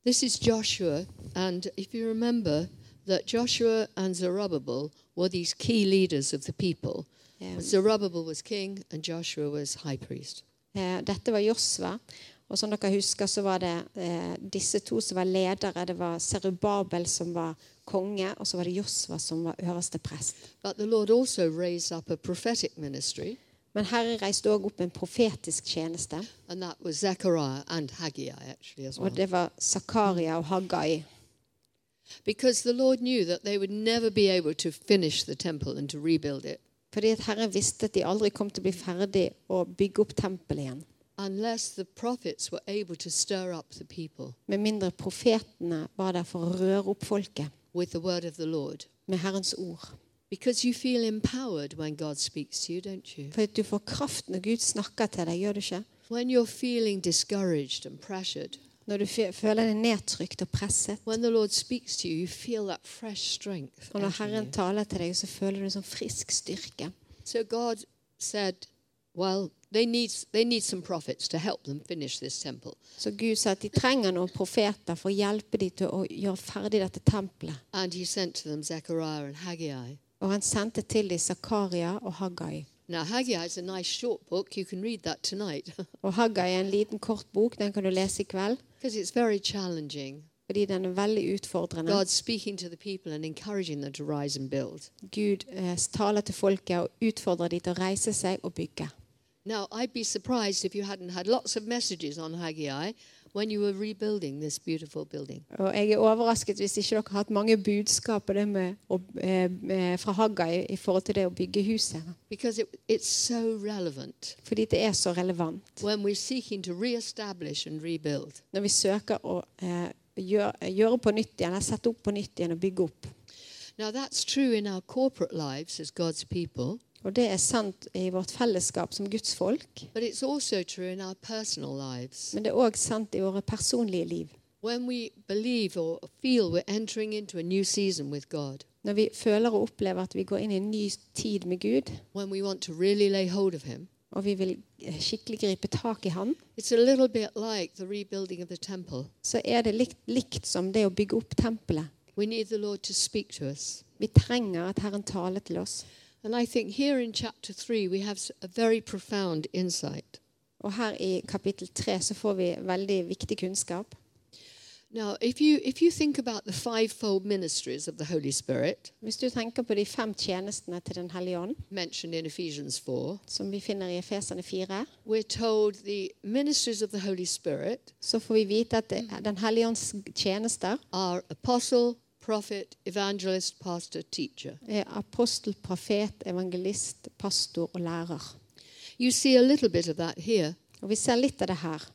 This 0.04 0.22
is 0.22 0.38
Joshua, 0.38 1.06
and 1.34 1.66
if 1.76 1.94
you 1.94 2.08
remember 2.08 2.68
that 3.06 3.26
Joshua 3.26 3.86
and 3.96 4.14
Zerubbabel 4.14 4.90
were 5.16 5.28
these 5.28 5.54
key 5.54 5.84
leaders 5.84 6.32
of 6.34 6.44
the 6.44 6.52
people. 6.52 7.04
Ja. 7.38 7.60
Zerubbabel 7.60 8.24
was 8.24 8.42
king, 8.42 8.84
and 8.92 9.02
Joshua 9.02 9.50
was 9.50 9.74
high 9.74 9.98
priest. 9.98 10.44
Uh, 10.76 11.00
Dette 11.02 11.32
var 11.32 11.38
Josva, 11.40 11.98
og 12.48 12.58
som 12.58 12.70
dere 12.70 12.90
husker, 12.92 13.26
så 13.26 13.42
var 13.42 13.58
det 13.58 13.76
eh, 13.96 14.34
disse 14.52 14.78
to 14.84 15.00
som 15.00 15.16
var 15.16 15.24
ledere. 15.24 15.84
Det 15.86 15.96
var 15.98 16.18
Serubabel 16.18 17.06
som 17.06 17.32
var 17.34 17.54
konge, 17.84 18.34
og 18.38 18.46
så 18.46 18.56
var 18.56 18.64
det 18.64 18.76
Josva 18.76 19.18
som 19.18 19.44
var 19.44 19.56
øverste 19.58 19.98
prest. 19.98 20.36
But 20.62 20.76
the 20.76 20.86
Lord 20.86 21.10
also 21.10 21.48
raised 21.48 21.96
up 21.96 22.10
a 22.10 22.16
prophetic 22.16 22.76
ministry, 22.76 23.36
Men 23.74 23.88
Herre 23.90 24.18
reiste 24.22 24.46
òg 24.54 24.68
opp 24.68 24.80
en 24.80 24.90
profetisk 24.94 25.66
tjeneste, 25.66 26.20
and 26.48 26.62
that 26.62 26.76
was 26.84 27.00
Zechariah 27.02 27.64
and 27.66 27.90
Haggai, 27.90 28.30
actually, 28.46 28.86
well. 28.86 29.10
og 29.10 29.16
det 29.16 29.30
var 29.30 29.50
Zakaria 29.58 30.36
og 30.36 30.44
Haggai. 30.44 31.02
Because 32.24 32.62
the 32.62 32.72
Lord 32.72 33.00
knew 33.00 33.24
that 33.24 33.44
they 33.44 33.58
would 33.58 33.70
never 33.70 34.10
be 34.10 34.28
able 34.28 34.54
to 34.54 34.70
finish 34.72 35.24
the 35.24 35.34
temple 35.34 35.78
and 35.78 35.88
to 35.90 35.98
rebuild 36.00 36.44
it 36.44 36.60
Fordi 36.92 37.10
at 37.10 37.20
Herren 37.26 37.50
visste 37.52 37.84
at 37.84 37.94
de 37.94 38.04
aldri 38.04 38.30
kom 38.30 38.50
til 38.50 38.60
å 38.62 38.66
bli 38.68 38.72
ferdig 38.72 39.30
å 39.50 39.64
bygge 39.64 40.00
opp 40.00 40.14
tempelet 40.14 40.58
igjen. 40.64 40.84
unless 41.18 41.68
the 41.74 41.84
prophets 41.84 42.50
were 42.52 42.62
able 42.66 42.96
to 42.96 43.10
stir 43.10 43.52
up 43.52 43.66
the 43.70 43.84
people 43.84 44.34
Med 44.46 44.58
mindre 44.60 44.90
profetene 44.90 45.88
var 45.96 46.12
der 46.12 46.22
for 46.24 46.40
å 46.46 46.58
røre 46.58 46.86
opp 46.90 47.04
folket 47.04 47.50
with 47.74 47.90
the 47.90 48.00
word 48.00 48.24
of 48.24 48.36
the 48.36 48.46
Lord. 48.46 48.86
med 49.06 49.18
Herrens 49.18 49.54
ord. 49.58 49.88
Because 50.30 50.64
you 50.66 50.74
feel 50.74 51.04
empowered 51.04 51.74
when 51.78 51.94
God 51.96 52.16
speaks 52.18 52.60
to 52.66 52.72
you, 52.72 52.80
don't 52.80 53.18
you? 53.18 53.30
For 53.32 53.42
at 53.42 53.54
du 53.56 53.62
får 53.62 53.78
kraft 53.86 54.28
når 54.28 54.40
Gud 54.40 54.56
snakker 54.58 55.06
til 55.06 55.26
deg, 55.26 55.38
gjør 55.40 55.52
du 55.52 55.60
ikke? 55.60 55.84
When 56.10 56.30
you're 56.30 56.46
feeling 56.46 57.00
discouraged 57.04 57.86
and 57.86 57.98
pressured, 58.00 58.58
Når 58.86 59.00
du 59.00 59.06
føler 59.32 59.70
deg 59.70 59.76
nedtrykt 59.80 60.42
og 60.44 60.48
presset. 60.52 60.98
when 61.06 61.22
the 61.22 61.30
Lord 61.30 61.50
speaks 61.50 61.96
to 61.96 62.08
you, 62.08 62.14
you 62.14 62.26
feel 62.26 62.66
that 62.66 62.80
fresh 62.84 63.22
strength. 63.22 63.90
Og 63.94 64.00
når 64.00 64.08
Herren 64.18 64.50
taler 64.52 64.84
til 64.84 64.98
deg, 64.98 65.16
så 65.16 65.26
føler 65.26 65.58
du 65.58 65.64
en 65.64 65.76
sånn 65.78 65.86
frisk 65.86 66.30
styrke. 66.30 66.90
So 67.24 67.42
God 67.42 67.84
said, 68.18 68.66
well, 69.14 69.50
they 69.72 69.86
need, 69.86 70.10
they 70.32 70.44
need 70.44 70.62
some 70.62 70.82
prophets 70.82 71.28
to 71.28 71.38
help 71.38 71.64
them 71.64 71.80
finish 71.88 72.18
this 72.18 72.40
temple. 72.40 72.72
Så 72.98 73.10
Gud 73.10 73.36
sa 73.36 73.50
at 73.50 73.62
de 73.62 73.68
trenger 73.68 74.12
noen 74.12 74.28
profeter 74.28 74.94
for 74.94 75.10
å 75.10 75.14
hjelpe 75.14 75.58
dem 75.58 75.70
til 75.70 75.88
å 75.88 76.04
gjøre 76.04 76.36
ferdig 76.36 76.80
dette 76.84 77.00
tempelet. 77.00 77.56
And 77.72 77.94
he 77.94 78.04
sent 78.04 78.34
to 78.42 78.48
them 78.48 78.62
Zechariah 78.62 79.24
and 79.24 79.36
Haggai. 79.36 79.96
Og 80.20 80.30
han 80.30 80.42
sendte 80.42 80.82
til 80.82 81.08
dem 81.08 81.18
Zakaria 81.18 81.98
og 82.02 82.12
Haggai. 82.20 82.64
Now, 82.88 83.04
Haggai 83.04 83.46
is 83.46 83.56
a 83.56 83.62
nice 83.62 83.88
short 83.88 84.26
book. 84.28 84.56
You 84.56 84.64
can 84.64 84.82
read 84.82 85.02
that 85.04 85.22
tonight 85.22 85.72
Og 86.04 86.14
Haggai 86.14 86.50
er 86.52 86.60
en 86.60 86.70
liten 86.70 86.98
kort 86.98 87.26
bok, 87.32 87.58
den 87.58 87.72
kan 87.72 87.84
du 87.84 87.90
lese 87.90 88.22
i 88.22 88.28
kveld, 88.28 88.58
because 88.84 89.00
it's 89.00 89.14
very 89.14 89.38
challenging. 89.38 90.24
fordi 90.46 90.64
den 90.64 90.84
er 90.84 90.88
veldig 90.88 91.34
utfordrende. 91.34 91.92
God 91.92 92.06
speaking 92.06 92.58
to 92.58 92.68
the 92.68 92.76
people 92.76 93.12
and 93.12 93.24
encouraging 93.24 93.82
them 93.82 93.92
to 93.92 94.04
rise 94.04 94.40
and 94.40 94.50
build. 94.50 94.90
Gud 95.00 95.44
eh, 95.48 95.78
taler 95.78 96.20
til 96.20 96.34
folket 96.34 96.78
og 96.78 96.88
utfordrer 97.02 97.48
dem 97.48 97.60
til 97.60 97.72
å 97.72 97.80
reise 97.80 98.12
seg 98.12 98.38
og 98.42 98.54
bygge. 98.54 98.88
Now, 99.46 99.66
I'd 99.72 99.92
be 99.94 100.04
surprised 100.04 100.64
if 100.64 100.74
you 100.74 100.84
hadn't 100.84 101.10
had 101.10 101.26
lots 101.26 101.56
of 101.56 101.62
messages 101.62 102.18
on 102.18 102.34
Haggai 102.34 102.92
when 103.34 103.50
you 103.50 103.60
were 103.60 103.72
rebuilding 103.72 104.40
this 104.40 104.58
beautiful 104.58 105.04
building. 105.04 105.44
Og 105.58 105.74
jeg 105.74 105.90
er 105.90 105.98
overrasket 105.98 106.56
hvis 106.56 106.76
ikke 106.76 106.90
dere 106.90 107.02
har 107.10 107.18
hatt 107.18 107.30
mange 107.30 107.56
budskap 107.56 108.26
på 108.26 108.32
det 108.32 108.48
med, 108.48 108.74
eh, 109.20 109.50
med, 109.50 109.98
fra 109.98 110.12
Haggai 110.12 110.66
i 110.70 110.76
forhold 110.76 111.02
til 111.02 111.14
det 111.14 111.26
å 111.26 111.30
bygge 111.34 111.64
huset. 111.66 112.02
Because 112.30 112.62
it, 112.62 112.68
it's 112.92 113.10
so 113.10 113.58
relevant 113.62 114.36
Fordi 114.44 114.64
det 114.64 114.80
er 114.82 114.92
så 114.92 115.12
relevant. 115.12 115.62
when 115.82 116.02
we're 116.04 116.14
seeking 116.14 116.62
to 116.62 116.72
re-establish 116.72 117.66
and 117.66 117.82
rebuild. 117.82 118.42
Når 118.52 118.60
vi 118.60 118.68
søker 118.68 119.18
å 119.24 119.42
eh, 119.62 119.90
gjøre, 120.16 120.52
gjøre 120.70 120.98
på 120.98 121.10
nytt 121.10 121.40
igjen, 121.40 121.60
sette 121.62 121.88
opp 121.90 122.02
på 122.02 122.10
nytt 122.14 122.38
igjen 122.38 122.52
og 122.52 122.60
bygge 122.60 122.82
opp. 122.82 123.06
Now, 123.78 123.90
that's 123.90 124.24
true 124.24 124.52
in 124.52 124.68
our 124.68 124.80
corporate 124.80 125.34
lives 125.34 125.80
as 125.80 125.90
God's 125.90 126.22
people, 126.22 126.78
Og 127.04 127.12
det 127.12 127.26
er 127.28 127.36
sant 127.36 127.88
i 127.92 128.08
vårt 128.12 128.32
fellesskap 128.32 128.94
som 128.96 129.10
Guds 129.12 129.34
folk, 129.36 129.82
men 129.94 130.02
det 132.44 132.50
er 132.50 132.56
òg 132.56 132.76
sant 132.80 133.14
i 133.14 133.20
våre 133.20 133.42
personlige 133.44 134.04
liv. 134.08 134.28
Når 138.84 138.92
vi 138.92 139.08
føler 139.14 139.50
og 139.50 139.62
opplever 139.62 140.02
at 140.02 140.14
vi 140.14 140.24
går 140.24 140.38
inn 140.38 140.50
i 140.52 140.56
en 140.56 140.70
ny 140.70 140.90
tid 141.14 141.44
med 141.44 141.60
Gud, 141.60 141.92
really 142.16 143.28
Him, 143.64 143.88
og 144.10 144.24
vi 144.24 144.34
vil 144.34 144.56
eh, 144.80 145.00
skikkelig 145.00 145.38
gripe 145.40 145.68
tak 145.68 146.06
i 146.06 146.12
bit 147.08 147.30
like 147.36 147.74
så 149.22 149.40
er 149.44 149.62
det 149.62 149.74
likt, 149.74 149.98
likt 150.06 150.46
som 150.46 150.72
det 150.72 150.86
å 150.86 150.90
bygge 150.90 151.16
opp 151.16 151.36
tempelet. 151.36 151.84
To 152.16 152.22
to. 152.22 153.44
Vi 153.98 154.06
trenger 154.06 154.68
at 154.68 154.78
Herren 154.78 155.02
taler 155.02 155.40
til 155.40 155.58
oss. 155.58 155.84
And 156.24 156.34
I 156.34 156.46
think 156.46 156.72
here 156.72 156.98
in 156.98 157.12
chapter 157.12 157.52
3, 157.52 157.88
we 157.88 158.00
have 158.00 158.18
a 158.42 158.48
very 158.48 158.80
profound 158.80 159.46
insight. 159.52 160.20
Og 160.60 160.72
her 160.72 160.96
i 161.00 161.20
kapittel 161.28 161.68
3 161.68 162.00
så 162.00 162.14
får 162.14 162.32
vi 162.34 162.56
veldig 162.60 163.08
viktig 163.08 163.38
kunnskap. 163.38 163.94
Now, 164.94 165.16
if 165.20 165.40
you, 165.40 165.58
if 165.64 165.82
you 165.82 165.90
think 165.90 166.18
about 166.18 166.44
the 166.44 166.52
fivefold 166.52 167.24
ministries 167.24 167.88
of 167.88 167.94
the 167.98 168.04
Holy 168.04 168.30
Spirit 168.30 168.92
Hvis 169.00 169.16
du 169.16 169.30
tenker 169.30 169.62
på 169.62 169.74
de 169.74 169.86
fem 169.86 170.14
tjenestene 170.14 170.80
til 170.80 170.94
Den 170.94 171.10
hellige 171.10 171.38
ånd, 171.38 171.56
mentioned 171.70 172.14
in 172.14 172.26
Ephesians 172.26 172.80
4, 172.80 173.18
som 173.26 173.52
vi 173.52 173.60
finner 173.60 173.88
i 173.88 173.98
Efeserne 173.98 174.42
4, 174.42 174.86
we're 175.06 175.22
told 175.22 175.74
the 175.74 176.08
ministries 176.22 176.82
of 176.82 176.90
the 176.90 177.00
Holy 177.00 177.24
Spirit 177.24 177.94
så 178.00 178.18
får 178.18 178.34
vi 178.34 178.44
vite 178.44 178.76
at 178.76 178.90
det 178.90 179.08
er 179.12 179.20
Den 179.20 179.38
hellige 179.38 179.68
ånds 179.68 179.94
tjenester 180.14 180.76
are 180.92 181.22
apostle, 181.30 181.94
prophet, 182.24 182.76
evangelist, 182.86 183.58
pastor, 183.60 184.00
teacher. 184.10 184.56
er 184.68 184.84
apostel, 184.86 185.54
profet, 185.62 186.12
evangelist, 186.26 187.08
pastor 187.18 187.70
og 187.74 187.80
lærer. 187.80 188.36
You 189.00 189.10
see 189.10 189.36
a 189.36 189.42
little 189.42 189.68
bit 189.68 189.88
of 189.88 189.96
that 189.96 190.14
here. 190.18 190.54
Og 190.80 190.88
vi 190.88 190.94
ser 190.94 191.16
litt 191.16 191.42
av 191.42 191.48
det 191.48 191.56
her. 191.56 191.90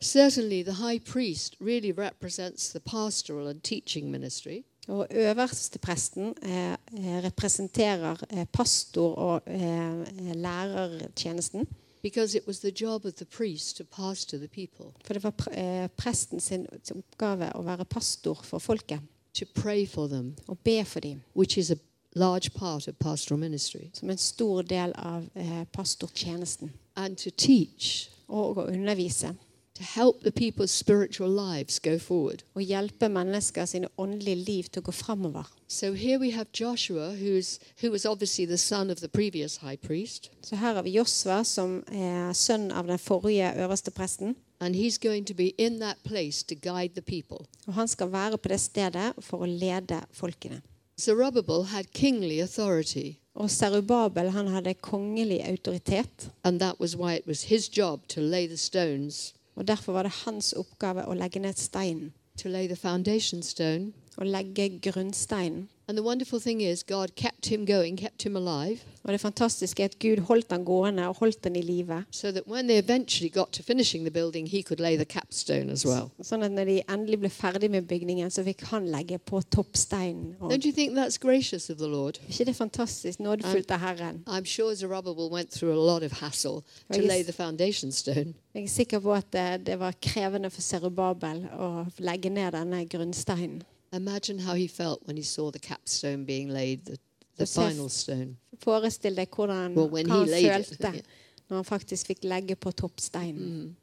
Certainly, 0.00 0.62
the 0.62 0.72
high 0.72 0.98
priest 0.98 1.54
really 1.60 1.92
represents 1.92 2.70
the 2.70 2.80
pastoral 2.80 3.48
and 3.48 3.60
teaching 3.60 4.10
ministry. 4.10 4.64
Og 4.88 5.06
øverstepresten 5.10 6.34
eh, 6.42 6.72
eh, 6.72 7.24
representerer 7.24 8.16
eh, 8.30 8.46
pastor- 8.52 9.14
og 9.14 9.42
eh, 9.46 10.34
lærertjenesten. 10.34 11.66
Because 12.02 12.38
it 12.38 12.46
was 12.46 12.58
the 12.58 12.72
job 12.80 13.04
of 13.04 13.12
the 13.12 13.24
priest 13.24 13.76
to 13.76 13.84
pastor 13.84 14.38
the 14.38 14.48
people, 14.48 14.86
For 15.04 15.12
det 15.12 15.24
var 15.24 15.30
pre 15.30 15.52
eh, 15.52 15.88
presten 15.96 16.40
sin 16.40 16.66
oppgave 16.94 17.52
å 17.54 17.62
være 17.62 17.84
pastor 17.84 18.40
for 18.44 18.58
folket. 18.58 19.00
To 19.38 19.46
pray 19.62 19.86
for 19.86 20.08
them, 20.08 20.34
Og 20.48 20.58
be 20.64 20.84
for 20.84 21.00
dem, 21.00 21.22
which 21.34 21.58
is 21.58 21.70
a 21.70 21.76
large 22.16 22.50
part 22.54 22.88
of 22.88 22.94
pastoral 22.98 23.38
ministry, 23.38 23.90
som 23.94 24.10
en 24.10 24.18
stor 24.18 24.62
del 24.62 24.92
av 24.96 25.24
eh, 25.36 25.64
pastortjenesten. 25.72 26.70
and 26.96 27.16
to 27.16 27.30
teach, 27.30 28.10
Og 28.28 28.56
å 28.58 28.66
undervise. 28.68 29.34
to 29.74 29.84
help 29.84 30.22
the 30.24 30.30
people's 30.32 30.70
spiritual 30.72 31.30
lives 31.30 31.78
go 31.78 31.98
forward. 31.98 32.42
Og 32.54 32.62
hjelpe 32.62 33.08
mennesker 33.08 33.64
sine 33.64 33.86
åndelige 33.98 34.34
liv 34.44 34.64
til 34.64 34.82
å 34.82 34.84
gå 34.84 34.92
framover. 34.92 35.44
So 35.68 35.92
here 35.92 36.18
we 36.18 36.30
have 36.30 36.46
Joshua, 36.52 37.12
who's, 37.14 37.58
who 37.82 37.90
was 37.92 38.04
obviously 38.04 38.44
the 38.46 38.56
son 38.58 38.90
of 38.90 38.96
the 39.00 39.08
previous 39.08 39.56
high 39.56 39.76
priest, 39.76 40.30
Så 40.42 40.56
her 40.56 40.74
har 40.74 40.82
vi 40.82 40.90
Josva, 40.98 41.44
som 41.44 41.84
er 41.92 42.32
sønn 42.32 42.72
av 42.72 42.86
den 42.86 42.98
forrige 42.98 43.52
øverste 43.56 43.90
presten. 43.90 44.34
And 44.60 44.74
he's 44.74 44.98
going 44.98 45.26
to 45.26 45.34
be 45.34 45.48
in 45.58 45.78
that 45.80 45.96
place 46.04 46.42
to 46.42 46.54
guide 46.54 46.90
the 46.94 47.02
people. 47.02 47.46
Og 47.66 47.74
han 47.74 47.88
skal 47.88 48.12
være 48.12 48.38
på 48.38 48.48
det 48.48 48.60
stedet 48.60 49.12
for 49.20 49.38
å 49.38 49.46
lede 49.46 50.00
folkene. 50.12 50.62
Zerubbabel 51.00 51.62
had 51.64 51.84
kingly 51.92 52.40
authority, 52.40 53.12
Og 53.34 53.50
Serubabel 53.50 54.30
han 54.30 54.46
hadde 54.48 54.74
kongelig 54.74 55.40
autoritet. 55.48 56.30
and 56.44 56.58
that 56.60 56.80
was 56.80 56.96
why 56.96 57.14
it 57.14 57.26
was 57.26 57.42
his 57.42 57.68
job 57.78 58.00
to 58.08 58.20
lay 58.20 58.46
the 58.48 58.56
stones, 58.56 59.34
Og 59.56 59.66
Derfor 59.68 59.92
var 59.92 60.02
det 60.02 60.12
hans 60.24 60.52
oppgave 60.52 61.04
å 61.06 61.14
legge 61.14 61.38
ned 61.40 61.54
steinen. 61.56 62.12
to 62.36 62.48
lay 62.48 62.66
the 62.68 62.76
foundation 62.76 63.42
stone. 63.42 63.92
Å 64.18 64.24
legge 64.24 64.80
grunnsteinen. 64.80 65.68
And 65.88 65.96
the 65.96 66.02
wonderful 66.04 66.38
thing 66.40 66.60
is, 66.60 66.82
God 66.82 67.14
kept 67.16 67.46
him 67.46 67.64
going, 67.66 67.96
kept 67.96 68.22
him 68.22 68.36
alive, 68.36 68.78
Og 69.04 69.12
det 69.12 69.20
fantastiske 69.20 69.82
er 69.82 69.84
at 69.88 69.98
Gud 69.98 70.20
holdt 70.20 70.50
han 70.52 70.64
gående 70.64 71.08
og 71.08 71.16
holdt 71.16 71.38
han 71.42 71.56
i 71.56 71.62
live. 71.62 72.04
so 72.10 72.30
that 72.30 72.42
when 72.46 72.68
they 72.68 72.78
eventually 72.78 73.30
got 73.30 73.48
to 73.52 73.62
finishing 73.62 74.04
the 74.04 74.10
building, 74.10 74.48
he 74.50 74.62
could 74.62 74.80
lay 74.80 74.96
the 74.96 75.04
capstone 75.04 75.72
as 75.72 75.86
well. 75.86 76.10
Sånn 76.22 76.44
at 76.44 76.52
når 76.52 76.64
de 76.64 76.82
endelig 76.92 77.18
ble 77.22 77.30
ferdig 77.30 77.70
med 77.70 77.82
bygningen, 77.88 78.30
så 78.30 78.44
fikk 78.44 78.66
han 78.68 78.86
legge 78.92 79.18
på 79.18 79.40
toppsteinen. 79.50 80.34
Og 80.40 80.52
Don't 80.52 80.66
you 80.66 80.72
think 80.72 80.92
that's 80.92 81.16
gracious 81.18 81.70
of 81.70 81.78
the 81.78 81.88
Lord? 81.88 82.18
er 82.20 82.28
ikke 82.28 82.44
det 82.44 82.56
fantastisk 82.56 83.18
nådefullt 83.20 83.70
av 83.70 83.78
Herren? 83.78 84.20
I'm 84.26 84.44
sure 84.44 84.76
Zerubbabel 84.76 85.30
went 85.32 85.50
through 85.50 85.72
a 85.72 85.80
lot 85.92 86.02
of 86.02 86.12
hassle 86.20 86.60
to 86.92 87.00
lay 87.00 87.22
the 87.22 87.32
foundation 87.32 87.92
stone. 87.92 88.34
Jeg 88.54 88.62
er 88.64 88.68
sikker 88.68 88.98
på 89.00 89.12
at 89.14 89.32
det, 89.32 89.66
det 89.66 89.78
var 89.78 89.94
krevende 90.02 90.50
for 90.50 90.60
Serubabel 90.60 91.46
å 91.58 91.86
legge 91.98 92.28
ned 92.30 92.52
denne 92.52 92.84
grunnsteinen. 92.88 93.62
Imagine 93.92 94.38
how 94.38 94.54
he 94.54 94.68
felt 94.68 95.06
when 95.06 95.16
he 95.16 95.22
saw 95.22 95.50
the 95.50 95.58
capstone 95.58 96.24
being 96.24 96.48
laid, 96.48 96.84
the, 96.84 96.98
the 97.36 97.46
final 97.46 97.88
stone. 97.88 98.36
Forestill 98.60 99.14
deg 99.14 99.28
hvordan 99.30 99.74
Well, 99.74 99.88
when 99.88 100.06
hva 100.06 100.14
he 100.14 100.18
han 100.18 100.30
laid 100.30 100.60
it, 100.60 100.80
yeah. 100.80 101.00
når 101.48 101.56
han 101.56 101.64
faktisk 101.64 102.06
fikk 102.06 102.24
legge 102.24 102.56
på 102.56 102.70
toppsteinen. 102.70 103.76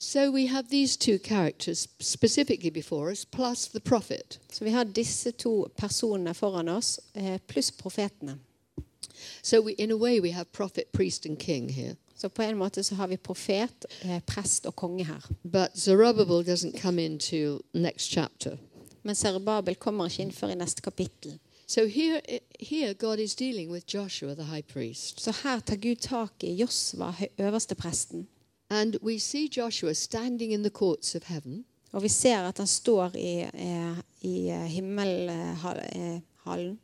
So 0.00 0.30
we 0.30 0.46
have 0.46 0.68
these 0.70 0.96
two 0.96 1.18
characters 1.18 1.88
specifically 2.00 2.70
before 2.70 3.10
us, 3.10 3.24
plus 3.24 3.66
the 3.66 3.80
prophet. 3.80 4.38
So 4.52 4.64
we 4.64 4.70
har 4.70 4.84
disse 4.84 5.32
to 5.32 5.66
personene 5.76 6.34
foran 6.34 6.68
oss, 6.68 7.00
eh, 7.14 7.38
pluss 7.48 7.70
profetene. 7.70 8.38
So 9.42 9.60
we, 9.60 9.72
in 9.72 9.90
a 9.90 9.96
way, 9.96 10.20
we 10.20 10.30
have 10.30 10.52
prophet, 10.52 10.92
priest, 10.92 11.26
and 11.26 11.38
king 11.38 11.68
here. 11.68 11.96
Så 12.14 12.28
på 12.28 12.42
en 12.42 12.58
måte 12.58 12.84
så 12.84 12.94
har 12.94 13.06
vi 13.06 13.16
profet, 13.16 13.86
eh, 14.02 14.20
prest 14.20 14.66
og 14.66 14.76
konge 14.76 15.04
her. 15.04 15.30
But 15.44 15.78
Zerubbabel 15.78 16.44
doesn't 16.44 16.80
come 16.80 17.04
into 17.04 17.60
next 17.72 18.10
chapter. 18.10 18.56
Men 19.02 19.14
Serubabel 19.14 19.74
kommer 19.76 20.06
ikke 20.08 20.22
inn 20.22 20.32
før 20.32 20.48
i 20.48 20.54
neste 20.58 20.82
kapittel. 20.82 21.38
So 21.66 21.86
here, 21.86 22.20
here 22.60 22.94
God 22.94 23.18
is 23.18 23.34
dealing 23.34 23.70
with 23.70 23.94
Joshua, 23.94 24.34
the 24.34 24.44
high 24.44 24.62
priest. 24.64 25.20
Så 25.20 25.32
her 25.42 25.60
tar 25.60 25.76
Gud 25.76 25.96
tak 25.96 26.32
i 26.44 26.62
Josva, 26.62 27.14
øverste 27.38 27.74
presten. 27.74 28.28
And 28.70 28.94
we 29.02 29.18
see 29.18 29.48
Joshua 29.56 29.94
standing 29.94 30.52
in 30.52 30.62
the 30.62 30.70
courts 30.70 31.14
of 31.14 31.22
heaven. 31.26 31.64
Og 31.92 32.02
vi 32.02 32.08
ser 32.08 32.38
at 32.38 32.58
han 32.58 32.66
står 32.66 33.16
i, 33.16 33.40
eh, 33.54 33.96
i 34.20 34.48
eh, 34.48 34.64
himmelhallen. 34.64 36.78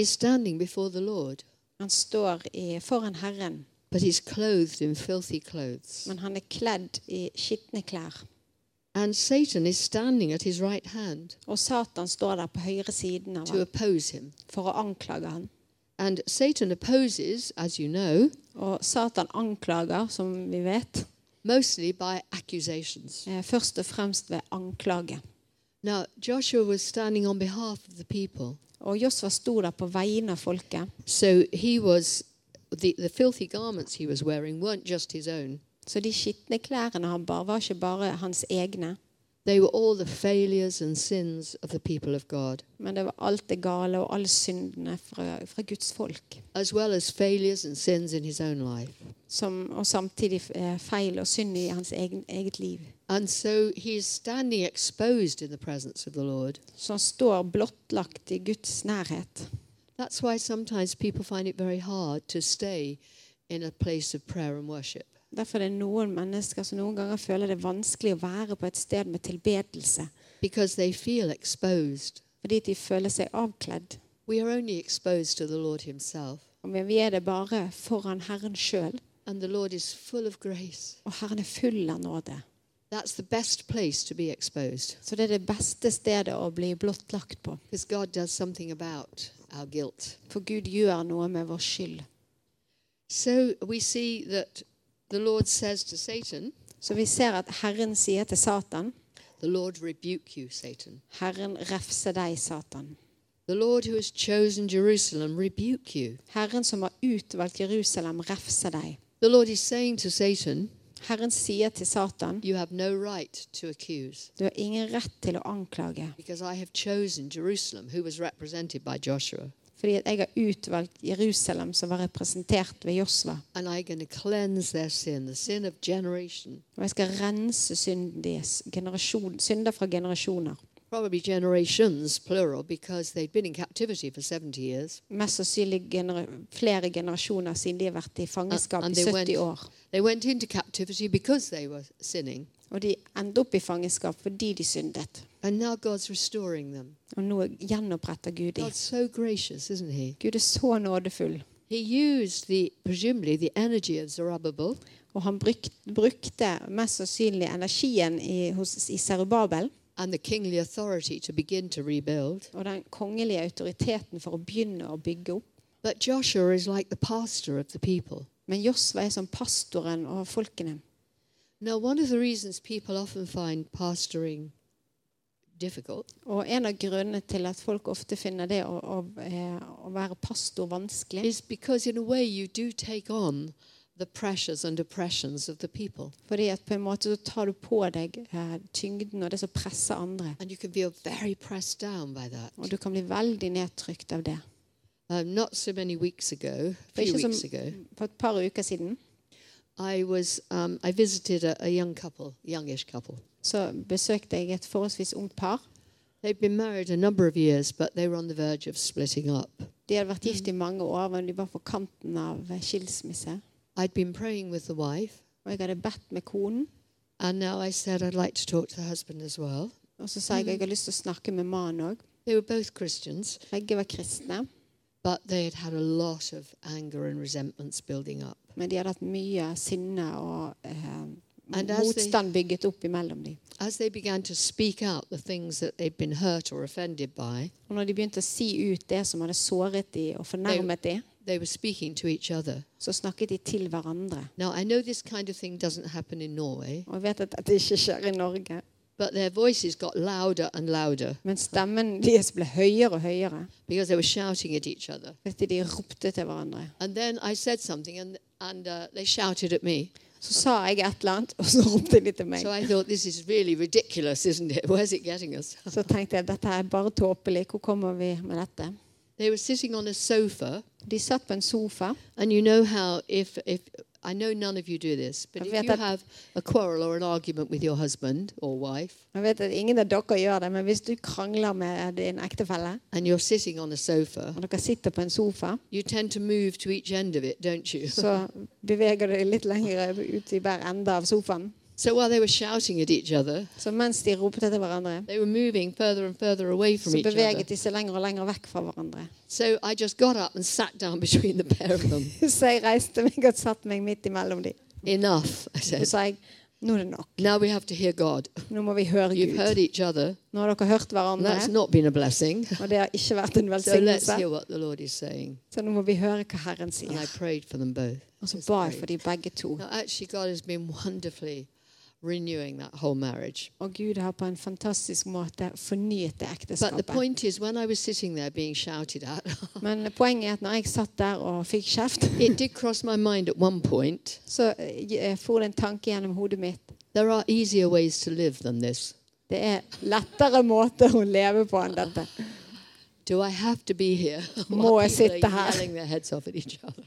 He's 0.00 0.04
standing 0.04 0.58
before 0.58 0.90
the 0.90 1.00
Lord, 1.00 1.36
Han 1.80 1.90
står 1.90 2.40
i, 2.54 2.80
foran 2.80 3.14
Herren, 3.14 3.66
but 3.90 4.02
he's 4.02 4.20
clothed 4.34 4.80
in 4.80 4.96
filthy 4.96 5.40
clothes. 5.40 6.06
men 6.06 6.18
han 6.18 6.36
er 6.36 6.40
kledd 6.50 7.00
i 7.08 7.30
skitne 7.36 7.82
klær. 7.82 8.24
And 9.02 9.14
Satan 9.16 9.66
is 9.66 9.76
standing 9.76 10.32
at 10.32 10.42
his 10.42 10.60
right 10.60 10.86
hand 10.86 11.36
Og 11.46 11.58
Satan 11.58 12.08
står 12.08 12.36
der 12.36 12.46
på 12.46 12.60
høyre 12.60 12.92
siden 12.92 13.36
av 13.36 13.46
to 13.46 13.52
ham 13.52 13.60
oppose 13.62 14.12
him. 14.12 14.32
for 14.50 14.62
å 14.62 14.72
anklage 14.86 15.30
ham. 15.30 15.48
And 15.98 16.18
Satan 16.26 16.70
opposes, 16.72 17.52
as 17.56 17.76
you 17.76 17.88
know, 17.88 18.30
Og 18.54 18.78
Satan 18.84 19.26
anklager, 19.34 20.08
som 20.08 20.50
vi 20.52 20.60
vet, 20.64 21.06
mostly 21.44 21.92
by 21.92 22.20
accusations. 22.32 23.26
eh, 23.26 23.42
først 23.44 23.78
og 23.78 23.84
fremst 23.86 24.30
ved 24.30 24.40
anklage. 24.52 25.20
Now, 25.82 26.04
Joshua 26.28 26.64
was 26.64 26.80
standing 26.82 27.26
on 27.28 27.38
behalf 27.38 27.78
of 27.88 27.94
the 27.94 28.04
people. 28.04 28.56
Og 28.80 28.96
Josva 29.02 29.28
sto 29.28 29.60
der 29.60 29.70
på 29.70 29.86
vegne 29.86 30.32
av 30.32 30.36
folket. 30.36 30.88
So 31.06 31.42
he 31.52 31.80
was, 31.80 32.22
the, 32.78 32.94
the 32.98 33.08
filthy 33.08 33.46
garments 33.46 33.94
he 33.94 34.06
was 34.06 34.24
wearing 34.24 34.60
weren't 34.62 34.90
just 34.90 35.12
his 35.12 35.28
own. 35.28 35.60
Så 35.88 36.00
de 36.00 36.12
skitne 36.12 36.58
klærne 36.58 37.08
han 37.08 37.26
bar, 37.26 37.44
var 37.44 37.56
ikke 37.56 37.74
bare 37.74 38.16
hans 38.16 38.44
egne, 38.50 38.96
They 39.46 39.60
were 39.60 39.70
all 39.74 39.96
the 39.96 40.06
failures 40.06 40.82
and 40.82 40.96
sins 40.96 41.56
of 41.62 41.70
the 41.70 41.78
people 41.78 42.14
of 42.14 42.28
God, 42.28 42.56
men 42.78 42.96
det 42.96 43.04
var 43.04 43.14
alt 43.18 43.48
det 43.48 43.62
gale 43.62 43.98
og 43.98 44.14
alle 44.14 44.28
syndene 44.28 44.98
fra, 44.98 45.44
fra 45.44 45.62
Guds 45.62 45.92
folk. 45.92 46.42
as 46.54 46.74
well 46.74 46.92
as 46.92 47.12
failures 47.12 47.64
and 47.64 47.76
sins 47.76 48.12
in 48.12 48.24
his 48.24 48.40
own 48.40 48.78
life. 48.78 48.92
Som, 49.28 49.70
og 49.70 49.86
samtidig 49.86 50.42
eh, 50.54 50.78
feil 50.78 51.18
og 51.18 51.26
synd 51.26 51.56
i 51.58 51.66
hans 51.66 51.92
egen, 51.92 52.24
eget 52.28 52.58
liv. 52.58 52.78
And 53.08 53.28
so 53.28 53.70
he 53.76 53.96
is 53.96 54.06
standing 54.06 54.66
exposed 54.66 55.42
in 55.42 55.48
the 55.48 55.56
presence 55.56 56.06
of 56.06 56.12
the 56.12 56.22
Lord. 56.22 56.58
Så 56.76 56.92
han 56.92 56.98
står 56.98 57.42
blottlagt 57.42 58.30
i 58.30 58.38
Guds 58.38 58.84
nærhet. 58.84 59.50
That's 60.00 60.22
why 60.22 60.38
sometimes 60.38 60.96
people 60.96 61.24
find 61.24 61.48
it 61.48 61.58
very 61.58 61.80
hard 61.80 62.20
to 62.28 62.40
stay 62.40 62.98
in 63.50 63.62
a 63.62 63.70
place 63.70 64.18
of 64.18 64.22
prayer 64.22 64.58
and 64.58 64.68
worship 64.68 65.17
Derfor 65.36 65.58
er 65.60 65.68
det 65.68 65.76
noen 65.78 66.14
mennesker 66.16 66.62
som 66.64 66.78
noen 66.80 66.96
ganger 66.96 67.16
føler 67.20 67.46
det 67.52 67.58
vanskelig 67.62 68.14
å 68.16 68.20
være 68.22 68.56
på 68.56 68.66
et 68.66 68.76
sted 68.80 69.06
med 69.12 69.20
tilbedelse. 69.22 70.08
Fordi 72.40 72.60
de 72.66 72.74
føler 72.74 73.12
seg 73.12 73.28
avkledd. 73.36 73.98
We 74.28 74.40
are 74.42 74.56
only 74.58 74.78
exposed 74.78 75.38
to 75.38 75.46
the 75.46 75.56
Lord 75.58 75.82
Himself, 75.82 76.40
Men 76.64 76.86
vi 76.88 76.98
er 76.98 77.10
det 77.10 77.24
bare 77.24 77.70
foran 77.72 78.20
Herren 78.20 78.54
sjøl. 78.56 78.98
and 79.26 79.40
the 79.40 79.48
Lord 79.48 79.72
is 79.74 79.94
full 79.94 80.26
of 80.26 80.38
grace. 80.40 80.96
Og 81.04 81.12
Herren 81.20 81.38
er 81.38 81.44
full 81.44 81.90
av 81.90 82.00
nåde. 82.00 82.42
That's 82.94 83.12
the 83.16 83.22
best 83.22 83.66
place 83.68 84.06
to 84.08 84.14
be 84.14 84.30
exposed 84.32 84.96
Så 85.02 85.16
det 85.16 85.24
er 85.24 85.38
det 85.38 85.46
beste 85.46 85.90
stedet 85.90 86.32
å 86.34 86.50
bli 86.50 86.74
blottlagt 86.74 87.42
på. 87.42 87.58
because 87.70 87.84
God 87.88 88.06
does 88.14 88.30
something 88.30 88.70
about 88.72 89.30
our 89.52 89.66
guilt. 89.66 90.18
For 90.28 90.40
Gud 90.40 90.62
gjør 90.68 91.02
noe 91.04 91.28
med 91.28 91.46
vår 91.46 91.58
skyld. 91.58 92.02
So 93.08 93.52
we 93.66 93.80
see 93.80 94.24
that 94.30 94.62
the 95.10 95.18
Lord 95.18 95.48
says 95.48 95.84
to 95.84 95.96
Satan, 95.96 96.52
Så 96.80 96.94
vi 96.94 97.06
ser 97.06 97.32
at 97.32 97.48
Herren 97.62 97.94
sier 97.94 98.24
til 98.24 98.36
Satan, 98.36 98.92
The 99.40 99.48
Lord 99.48 99.82
rebuke 99.82 100.40
you, 100.40 100.48
Satan. 100.50 101.02
Herren 101.20 101.56
refser 101.56 102.12
deg, 102.12 102.38
Satan. 102.38 102.96
The 103.46 103.54
Lord 103.54 103.86
who 103.86 103.94
has 103.94 104.10
chosen 104.10 104.68
Jerusalem 104.68 105.36
rebuke 105.36 105.96
you. 105.96 106.16
Herren 106.28 106.64
som 106.64 106.82
har 106.82 106.92
utvalgt 107.02 107.60
Jerusalem, 107.60 108.20
refser 108.20 108.70
deg. 108.70 108.98
The 109.20 109.28
Lord 109.28 109.48
is 109.48 109.60
saying 109.60 109.98
to 109.98 110.10
Satan, 110.10 110.70
Herren 111.00 111.30
sier 111.30 111.68
til 111.68 111.86
Satan, 111.86 112.40
You 112.44 112.56
have 112.56 112.72
no 112.72 112.94
right 112.94 113.48
to 113.52 113.68
accuse 113.68 114.30
du 114.38 114.44
har 114.44 114.52
ingen 114.54 114.92
rett 114.92 115.12
til 115.22 115.36
å 115.36 115.42
anklage, 115.44 116.12
because 116.16 116.42
I 116.42 116.54
have 116.54 116.70
chosen 116.74 117.30
Jerusalem, 117.34 117.88
who 117.88 118.02
was 118.02 118.20
represented 118.20 118.82
by 118.84 118.98
Joshua, 119.06 119.50
fordi 119.78 119.92
at 119.94 120.02
jeg 120.06 120.18
har 120.18 120.48
utvalgt 120.48 120.92
Jerusalem, 121.04 121.72
som 121.72 121.90
var 121.90 121.98
representert 122.02 122.76
ved 122.84 122.94
Josva. 122.94 123.36
sin, 124.88 125.34
sin. 125.34 125.72
Og 126.76 126.82
jeg 126.82 126.90
skal 126.90 127.08
rense 127.20 127.76
synden 127.76 128.24
deres, 128.24 128.62
synder 129.38 129.70
fra 129.70 129.86
generasjoner. 129.86 130.54
Probably 130.90 131.20
generations, 131.20 132.18
plural, 132.20 132.64
because 132.64 133.12
they'd 133.12 133.32
been 133.32 133.44
in 133.46 133.54
captivity 133.54 134.10
for 134.14 134.20
70 134.22 134.58
years. 134.60 135.02
Mest 135.10 135.36
sannsynlig 135.36 135.82
genera 135.90 136.24
flere 136.52 136.90
generasjoner 136.90 137.54
siden 137.54 137.78
de 137.80 137.84
har 137.84 137.92
vært 137.92 138.18
i 138.18 138.26
fangenskap 138.26 138.84
i 138.84 138.94
they 138.94 139.04
70 139.04 139.14
went- 139.14 139.38
år. 139.38 139.68
They 139.92 140.00
went 140.02 140.24
into 140.24 140.46
captivity 140.46 141.06
because 141.08 141.50
they 141.56 141.66
were 141.68 141.84
sinning, 142.00 142.46
Og 142.70 142.82
de 142.82 142.94
endte 143.16 143.40
opp 143.40 143.54
i 143.54 143.60
fangenskap 143.60 144.16
fordi 144.22 144.52
de 144.52 144.64
syndet. 144.64 145.24
Og 147.16 147.22
nå 147.24 147.46
gjenoppretter 147.60 148.30
Gud 148.30 148.52
dem. 148.52 148.70
So 148.72 149.06
gracious. 149.12 149.68
Gud 150.20 150.34
er 150.34 150.38
så 150.38 150.78
nådefull. 150.78 151.42
The 151.70 152.70
the 153.36 153.50
energy 153.56 154.02
of 154.02 154.10
Zerubbabel 154.10 154.76
Og 155.14 155.22
han 155.22 155.38
bruk, 155.38 155.68
brukte 155.94 156.58
mest 156.68 157.00
sannsynlig 157.00 157.48
energien 157.48 158.20
i, 158.20 158.50
hos, 158.50 158.88
i 158.88 158.96
Serubabel 158.96 159.70
and 159.96 160.12
the 160.12 160.18
kingly 160.18 160.58
authority 160.58 161.18
to 161.18 161.32
begin 161.32 161.68
to 161.68 161.82
rebuild. 161.82 162.42
og 162.52 162.64
den 162.64 162.84
kongelige 162.90 163.42
autoriteten 163.42 164.20
for 164.20 164.36
å 164.36 164.38
begynne 164.38 164.86
å 164.86 164.96
bygge 164.96 165.32
opp. 165.32 165.44
But 165.82 166.06
Joshua 166.06 166.54
is 166.54 166.68
like 166.68 166.90
the 166.90 166.96
pastor 166.96 167.58
of 167.58 167.66
the 167.72 167.78
people. 167.78 168.26
Men 168.46 168.62
Joshua 168.62 169.02
er 169.02 169.08
som 169.08 169.26
pastoren 169.26 170.06
over 170.06 170.24
folkene. 170.24 170.78
Now, 171.60 171.76
one 171.78 171.98
of 171.98 172.08
the 172.08 172.18
reasons 172.18 172.60
people 172.60 172.96
often 172.96 173.26
find 173.26 173.66
pastoring 173.72 174.52
difficult 175.60 176.12
Og 176.26 176.44
en 176.48 176.66
av 176.66 176.76
grunnene 176.78 177.20
til 177.20 177.46
at 177.46 177.56
folk 177.56 177.88
ofte 177.88 178.16
finner 178.16 178.46
det 178.46 178.60
å, 178.64 178.76
å, 178.78 178.98
eh, 179.24 179.58
å 179.58 179.90
være 179.90 180.14
pastor 180.22 180.68
vanskelig, 180.70 181.24
is 181.24 181.40
because, 181.40 181.86
in 181.90 181.98
a 181.98 182.02
way, 182.02 182.22
you 182.22 182.46
do 182.46 182.70
take 182.70 183.10
on 183.10 183.52
the 183.98 184.06
pressures 184.06 184.64
and 184.64 184.78
oppressions 184.78 185.48
of 185.48 185.58
the 185.58 185.66
people, 185.68 186.12
fordi 186.28 186.48
at 186.52 186.60
på 186.64 186.74
en 186.74 186.80
måte 186.84 187.10
så 187.10 187.16
tar 187.24 187.46
du 187.46 187.52
på 187.52 187.80
deg 187.90 188.20
eh, 188.30 188.58
tyngden 188.72 189.22
og 189.26 189.30
det 189.32 189.40
som 189.40 189.48
presser 189.48 189.96
andre. 189.98 190.36
and 190.38 190.50
you 190.50 190.56
can 190.56 190.72
feel 190.72 190.92
very 191.04 191.34
pressed 191.34 191.80
down 191.80 192.14
by 192.14 192.28
that. 192.28 192.52
Og 192.56 192.70
du 192.70 192.76
kan 192.76 192.92
bli 192.92 193.02
veldig 193.02 193.50
nedtrykt 193.50 194.12
av 194.12 194.22
det. 194.22 194.38
Um, 195.10 195.34
not 195.34 195.56
so 195.56 195.72
many 195.72 195.96
weeks 195.96 196.32
ago, 196.32 196.74
a 196.94 197.02
few 197.02 197.14
weeks 197.14 197.40
så- 197.40 197.46
ago, 197.46 197.72
For 197.96 198.04
et 198.04 198.18
par 198.18 198.34
uker 198.38 198.62
siden 198.62 198.96
I 199.78 200.04
was 200.04 200.40
um, 200.50 200.78
I 200.82 200.92
visited 200.92 201.44
a, 201.44 201.56
a 201.60 201.68
young 201.68 201.94
couple, 201.94 202.34
youngish 202.44 202.84
couple. 202.92 203.14
så 203.42 203.72
besøkte 203.88 204.36
jeg 204.36 204.50
et 204.50 204.66
forholdsvis 204.66 205.14
ungt 205.14 205.36
par. 205.36 205.62
They'd 206.24 206.40
been 206.40 206.56
married 206.56 206.90
a 206.90 206.96
number 206.96 207.26
of 207.28 207.36
years, 207.36 207.72
but 207.72 207.88
they 207.94 208.08
were 208.08 208.18
on 208.18 208.28
the 208.28 208.34
verge 208.36 208.66
of 208.70 208.76
splitting 208.76 209.30
up. 209.30 209.62
De 209.88 209.94
hadde 209.94 210.08
vært 210.08 210.20
gift 210.20 210.48
i 210.48 210.52
mange 210.52 210.82
år, 210.84 211.08
men 211.08 211.26
de 211.28 211.36
var 211.36 211.44
på 211.46 211.58
kanten 211.58 212.16
av 212.16 212.40
skilsmisse. 212.60 213.40
I'd 213.78 213.94
been 213.94 214.12
praying 214.12 214.50
with 214.50 214.64
the 214.64 214.74
wife, 214.74 215.22
Og 215.44 215.50
jeg 215.52 215.58
hadde 215.60 215.76
bedt 215.82 216.12
med 216.12 216.22
konen. 216.22 216.66
and 217.20 217.38
now 217.38 217.60
I 217.60 217.70
said 217.72 218.02
I'd 218.02 218.14
like 218.24 218.34
to 218.34 218.46
talk 218.46 218.68
to 218.68 218.76
the 218.76 218.88
husband 218.88 219.22
as 219.22 219.38
well. 219.38 219.70
Og 219.98 220.10
så 220.10 220.20
sa 220.20 220.34
jeg 220.34 220.46
jeg 220.46 220.58
har 220.60 220.66
lyst 220.66 220.84
til 220.84 220.90
å 220.92 221.02
snakke 221.02 221.32
med 221.32 221.44
mannen 221.44 221.80
òg. 221.90 221.96
They 222.26 222.34
were 222.34 222.42
both 222.42 222.70
Christians, 222.76 223.38
Begge 223.50 223.76
var 223.76 223.84
kristne, 223.84 224.46
but 225.10 225.18
they 225.28 225.44
had 225.44 225.54
had 225.54 225.72
a 225.74 225.80
lot 225.80 226.32
of 226.32 226.44
anger 226.76 227.06
and 227.10 227.20
resentments 227.20 227.80
building 227.80 228.22
up. 228.22 228.36
men 228.56 228.68
de 228.70 228.76
hadde 228.76 228.88
hatt 228.88 229.02
mye 229.02 229.52
sinne 229.56 230.06
og 230.16 230.54
eh, 230.64 230.72
they- 231.52 231.84
motstand 231.84 232.32
bygget 232.32 232.64
opp 232.64 232.84
imellom 232.84 233.24
dem. 233.24 233.36
As 233.60 233.76
they 233.76 233.88
began 233.90 234.22
to 234.22 234.34
speak 234.34 234.82
out 234.82 235.04
the 235.10 235.18
things 235.18 235.58
that 235.58 235.72
they'd 235.78 235.96
been 235.98 236.12
hurt 236.12 236.52
or 236.52 236.62
offended 236.62 237.08
by, 237.16 237.50
Og 237.68 237.74
når 237.76 237.84
de 237.84 237.94
begynte 237.94 238.18
å 238.18 238.22
si 238.22 238.72
ut 238.72 238.88
det 238.88 239.06
som 239.06 239.20
hadde 239.20 239.34
såret 239.34 239.94
dem 239.94 240.16
og 240.18 240.26
fornærmet 240.26 240.82
dem, 240.84 241.02
they 241.26 241.38
were 241.38 241.46
speaking 241.46 241.94
to 241.96 242.06
each 242.06 242.30
other. 242.30 242.62
så 242.78 242.92
snakket 242.92 243.28
de 243.28 243.36
til 243.36 243.68
hverandre. 243.68 244.28
Now, 244.36 244.52
I 244.60 244.64
know 244.64 244.80
this 244.82 245.02
kind 245.02 245.28
of 245.30 245.36
thing 245.36 245.58
doesn't 245.64 245.86
happen 245.88 246.20
in 246.22 246.30
Norway, 246.30 246.84
Og 246.86 246.94
jeg 246.94 247.02
vet 247.02 247.20
at 247.20 247.32
dette 247.36 247.52
ikke 247.54 247.76
skjer 247.76 248.06
i 248.06 248.10
Norge. 248.10 248.62
But 248.98 249.08
their 249.12 249.30
voices 249.30 249.76
got 249.76 249.92
louder 249.96 250.48
and 250.54 250.68
louder 250.68 251.14
Men 251.22 251.36
stemmen 251.36 252.02
deres 252.02 252.32
ble 252.32 252.44
høyere 252.44 252.90
og 252.92 253.00
høyere 253.00 253.46
because 253.68 253.86
they 253.88 253.96
were 253.96 254.02
shouting 254.02 254.56
at 254.56 254.66
each 254.66 254.90
other. 254.90 255.12
fordi 255.22 255.46
de 255.46 255.62
ropte 255.76 256.10
til 256.10 256.24
hverandre. 256.24 256.70
And 256.80 256.94
then 256.94 257.18
I 257.32 257.34
said 257.34 257.58
something, 257.58 257.98
and, 257.98 258.16
and 258.40 258.66
uh, 258.68 258.72
they 258.94 259.04
shouted 259.06 259.52
at 259.52 259.62
me. 259.62 259.88
Så 260.20 260.32
sa 260.32 260.50
jeg 260.66 260.78
et 260.78 260.96
eller 261.00 261.12
annet, 261.12 261.34
og 261.38 261.44
så 261.44 261.60
ropte 261.62 262.00
de 262.00 262.12
til 262.12 262.26
meg. 262.26 262.40
So 262.42 262.52
I 262.52 262.64
thought, 262.66 262.86
this 262.86 263.06
is 263.06 263.24
really 263.28 263.54
ridiculous, 263.54 264.26
isn't 264.26 264.50
it? 264.50 264.60
Where's 264.70 264.92
it 264.92 265.04
getting 265.04 265.38
us? 265.38 265.56
Så 265.74 265.82
tenkte 265.82 266.16
jeg 266.16 266.28
dette 266.28 266.48
er 266.48 266.62
bare 266.62 266.90
tåpelig. 266.90 267.46
Hvor 267.50 267.58
kommer 267.58 267.92
vi 267.92 268.18
med 268.24 268.36
dette? 268.36 268.72
They 269.18 269.30
were 269.30 269.36
sitting 269.38 269.76
on 269.76 269.88
a 269.88 269.92
sofa, 269.92 270.60
De 270.90 270.98
satt 270.98 271.26
på 271.26 271.32
en 271.34 271.42
sofa. 271.42 271.92
and 272.16 272.32
you 272.32 272.40
know 272.42 272.64
how 272.64 273.00
if 273.08 273.38
if 273.46 273.60
I 274.10 274.14
know 274.14 274.32
none 274.32 274.56
of 274.56 274.68
you 274.68 274.78
do 274.78 274.96
this, 274.96 275.26
but 275.26 275.46
if 275.46 275.52
you 275.52 275.76
have 275.76 276.00
a 276.34 276.40
quarrel 276.42 276.82
or 276.82 276.96
an 276.96 277.02
argument 277.02 277.50
with 277.50 277.62
your 277.62 277.76
husband 277.76 278.32
or 278.36 278.58
wife, 278.58 278.94
Jeg 279.14 279.22
vet 279.22 279.40
at 279.40 279.50
ingen 279.50 279.78
av 279.78 279.84
dere 279.90 280.18
gjør 280.18 280.38
det, 280.38 280.52
men 280.52 280.64
hvis 280.64 280.80
du 280.80 280.94
krangler 281.02 281.52
med 281.52 281.92
din 281.92 282.18
ektefelle, 282.18 282.78
and 282.92 283.06
you're 283.06 283.18
sitting 283.18 283.60
on 283.60 283.72
a 283.72 283.76
sofa, 283.76 284.32
og 284.36 284.42
dere 284.42 284.60
sitter 284.60 284.90
på 284.90 285.00
en 285.00 285.10
sofa, 285.10 285.56
you 285.72 285.82
tend 285.82 286.10
to 286.10 286.20
move 286.20 286.52
to 286.52 286.70
each 286.70 286.92
end 286.92 287.16
of 287.16 287.24
it, 287.24 287.34
don't 287.46 287.74
you? 287.74 287.88
så 287.88 288.26
beveger 288.68 289.06
du 289.06 289.12
deg 289.12 289.26
litt 289.26 289.44
lenger 289.44 289.92
ut 289.98 290.32
i 290.32 290.38
hver 290.38 290.70
ende 290.70 290.92
av 290.92 291.04
sofaen. 291.04 291.52
So 291.78 291.94
while 291.94 292.08
they 292.10 292.18
were 292.18 292.26
shouting 292.26 292.80
at 292.82 292.90
each 292.90 293.12
other, 293.12 293.44
Så 293.58 293.70
mens 293.70 294.02
de 294.02 294.14
ropte 294.16 294.40
til 294.40 294.58
hverandre, 294.58 295.04
they 295.06 295.18
were 295.18 295.26
moving 295.26 295.72
further 295.76 296.06
and 296.06 296.14
further 296.18 296.50
away 296.50 296.76
from 296.78 296.90
så 296.90 296.96
each 296.98 297.06
other. 297.06 297.16
beveget 297.16 297.48
de 297.48 297.56
seg 297.56 297.72
lenger 297.72 297.94
og 297.94 298.02
lenger 298.02 298.24
vekk 298.26 298.46
fra 298.50 298.60
hverandre. 298.60 299.04
So 299.28 299.44
I 299.62 299.74
just 299.80 299.96
got 299.96 300.16
up 300.16 300.34
and 300.34 300.42
sat 300.44 300.72
down 300.80 300.98
between 301.06 301.38
the 301.38 301.44
pair 301.54 301.74
of 301.74 301.80
them. 301.80 302.02
Så 302.28 302.46
jeg 302.46 302.62
reiste 302.64 303.02
meg 303.02 303.24
og 303.24 303.34
satte 303.38 303.68
meg 303.68 303.82
midt 303.82 304.06
imellom 304.10 304.42
dem. 304.42 304.52
Enough, 304.86 305.46
I 305.54 305.58
Så 305.58 305.68
said. 305.70 305.86
sa 305.86 305.98
jeg 306.08 306.16
nå 306.60 306.74
er 306.74 306.78
det 306.78 306.86
nok. 306.90 307.06
Now 307.20 307.38
we 307.38 307.48
have 307.48 307.64
to 307.66 307.74
hear 307.74 307.92
God. 307.92 308.26
Nå 308.50 308.62
må 308.62 308.72
vi 308.74 308.84
høre 308.84 309.10
You've 309.14 309.30
Gud. 309.30 309.36
heard 309.38 309.58
each 309.58 309.78
other. 309.80 310.14
Nå 310.32 310.40
har 310.40 310.54
dere 310.54 310.66
hørt 310.68 310.88
hverandre, 310.90 311.30
That's 311.38 311.46
not 311.50 311.70
been 311.70 311.86
a 311.86 311.90
blessing. 311.90 312.46
og 312.60 312.68
det 312.70 312.78
har 312.78 312.88
ikke 312.92 313.14
vært 313.14 313.36
en 313.36 313.46
So 313.48 313.54
let's 313.54 313.70
velsignelse. 313.70 314.16
hear 314.16 314.28
what 314.28 314.44
the 314.50 314.58
Lord 314.58 314.80
is 314.80 314.90
saying. 314.92 315.38
Så 315.54 315.62
nå 315.62 315.70
må 315.70 315.82
vi 315.82 315.94
høre 315.94 316.24
hva 316.24 316.38
Herren 316.44 316.60
And 316.62 316.72
I 316.72 316.74
sier. 317.06 317.18
prayed 317.18 317.42
for 317.50 317.56
them 317.58 317.72
both. 317.74 318.00
Og 318.22 318.28
så 318.28 318.42
ba 318.48 318.64
jeg 318.64 318.74
for 318.80 318.86
de 318.86 318.98
begge 318.98 319.30
to. 319.30 319.56
Now, 319.56 319.68
actually, 319.70 320.06
God 320.10 320.28
has 320.28 320.42
been 320.42 320.68
wonderfully 320.84 321.46
renewing 322.02 322.58
that 322.58 322.70
whole 322.74 322.94
marriage. 322.94 323.50
Og 323.58 323.72
Gud 323.74 323.98
har 323.98 324.12
på 324.12 324.24
en 324.24 324.36
fantastisk 324.36 325.06
måte 325.06 325.50
fornyet 325.56 326.20
det 326.20 326.28
But 326.28 326.46
the 326.48 326.54
ekteskapet. 326.54 326.86
point 326.86 327.24
is, 327.24 327.40
when 327.40 327.56
I 327.56 327.66
was 327.66 327.78
sitting 327.78 328.16
there 328.16 328.30
being 328.30 328.56
shouted 328.56 329.02
at, 329.02 329.36
Men 329.62 329.92
poenget 329.96 330.28
er 330.28 330.32
at 330.32 330.42
når 330.42 330.50
jeg 330.52 330.66
satt 330.66 330.98
der 330.98 331.14
og 331.14 331.46
fikk 331.46 331.64
kjeft, 331.64 332.04
it 332.20 332.38
did 332.38 332.48
cross 332.54 332.84
my 332.84 332.96
mind 332.96 333.28
at 333.28 333.34
one 333.38 333.60
point 333.60 334.20
så 334.26 334.54
eh, 334.58 335.16
for 335.16 335.38
det 335.38 335.46
en 335.46 335.52
tanke 335.52 335.90
gjennom 335.90 336.14
hodet 336.14 336.38
mitt. 336.38 336.60
there 336.94 337.10
are 337.10 337.24
easier 337.28 337.68
ways 337.68 338.00
to 338.00 338.10
live 338.10 338.34
than 338.42 338.60
this. 338.62 338.94
Det 339.30 339.38
er 339.44 339.60
lettere 339.82 340.42
måter 340.42 340.94
å 340.96 341.02
leve 341.04 341.44
på 341.46 341.60
enn 341.60 341.74
dette. 341.76 342.06
Do 343.08 343.22
I 343.22 343.30
have 343.30 343.64
to 343.64 343.74
be 343.74 343.94
here? 343.94 344.22
Må 344.48 344.80
jeg 344.80 344.90
sitte 344.90 345.28
her? 345.28 345.50
yelling 345.54 345.74
their 345.74 345.86
heads 345.86 346.12
off 346.12 346.26
at 346.26 346.36
each 346.36 346.58
other. 346.62 346.82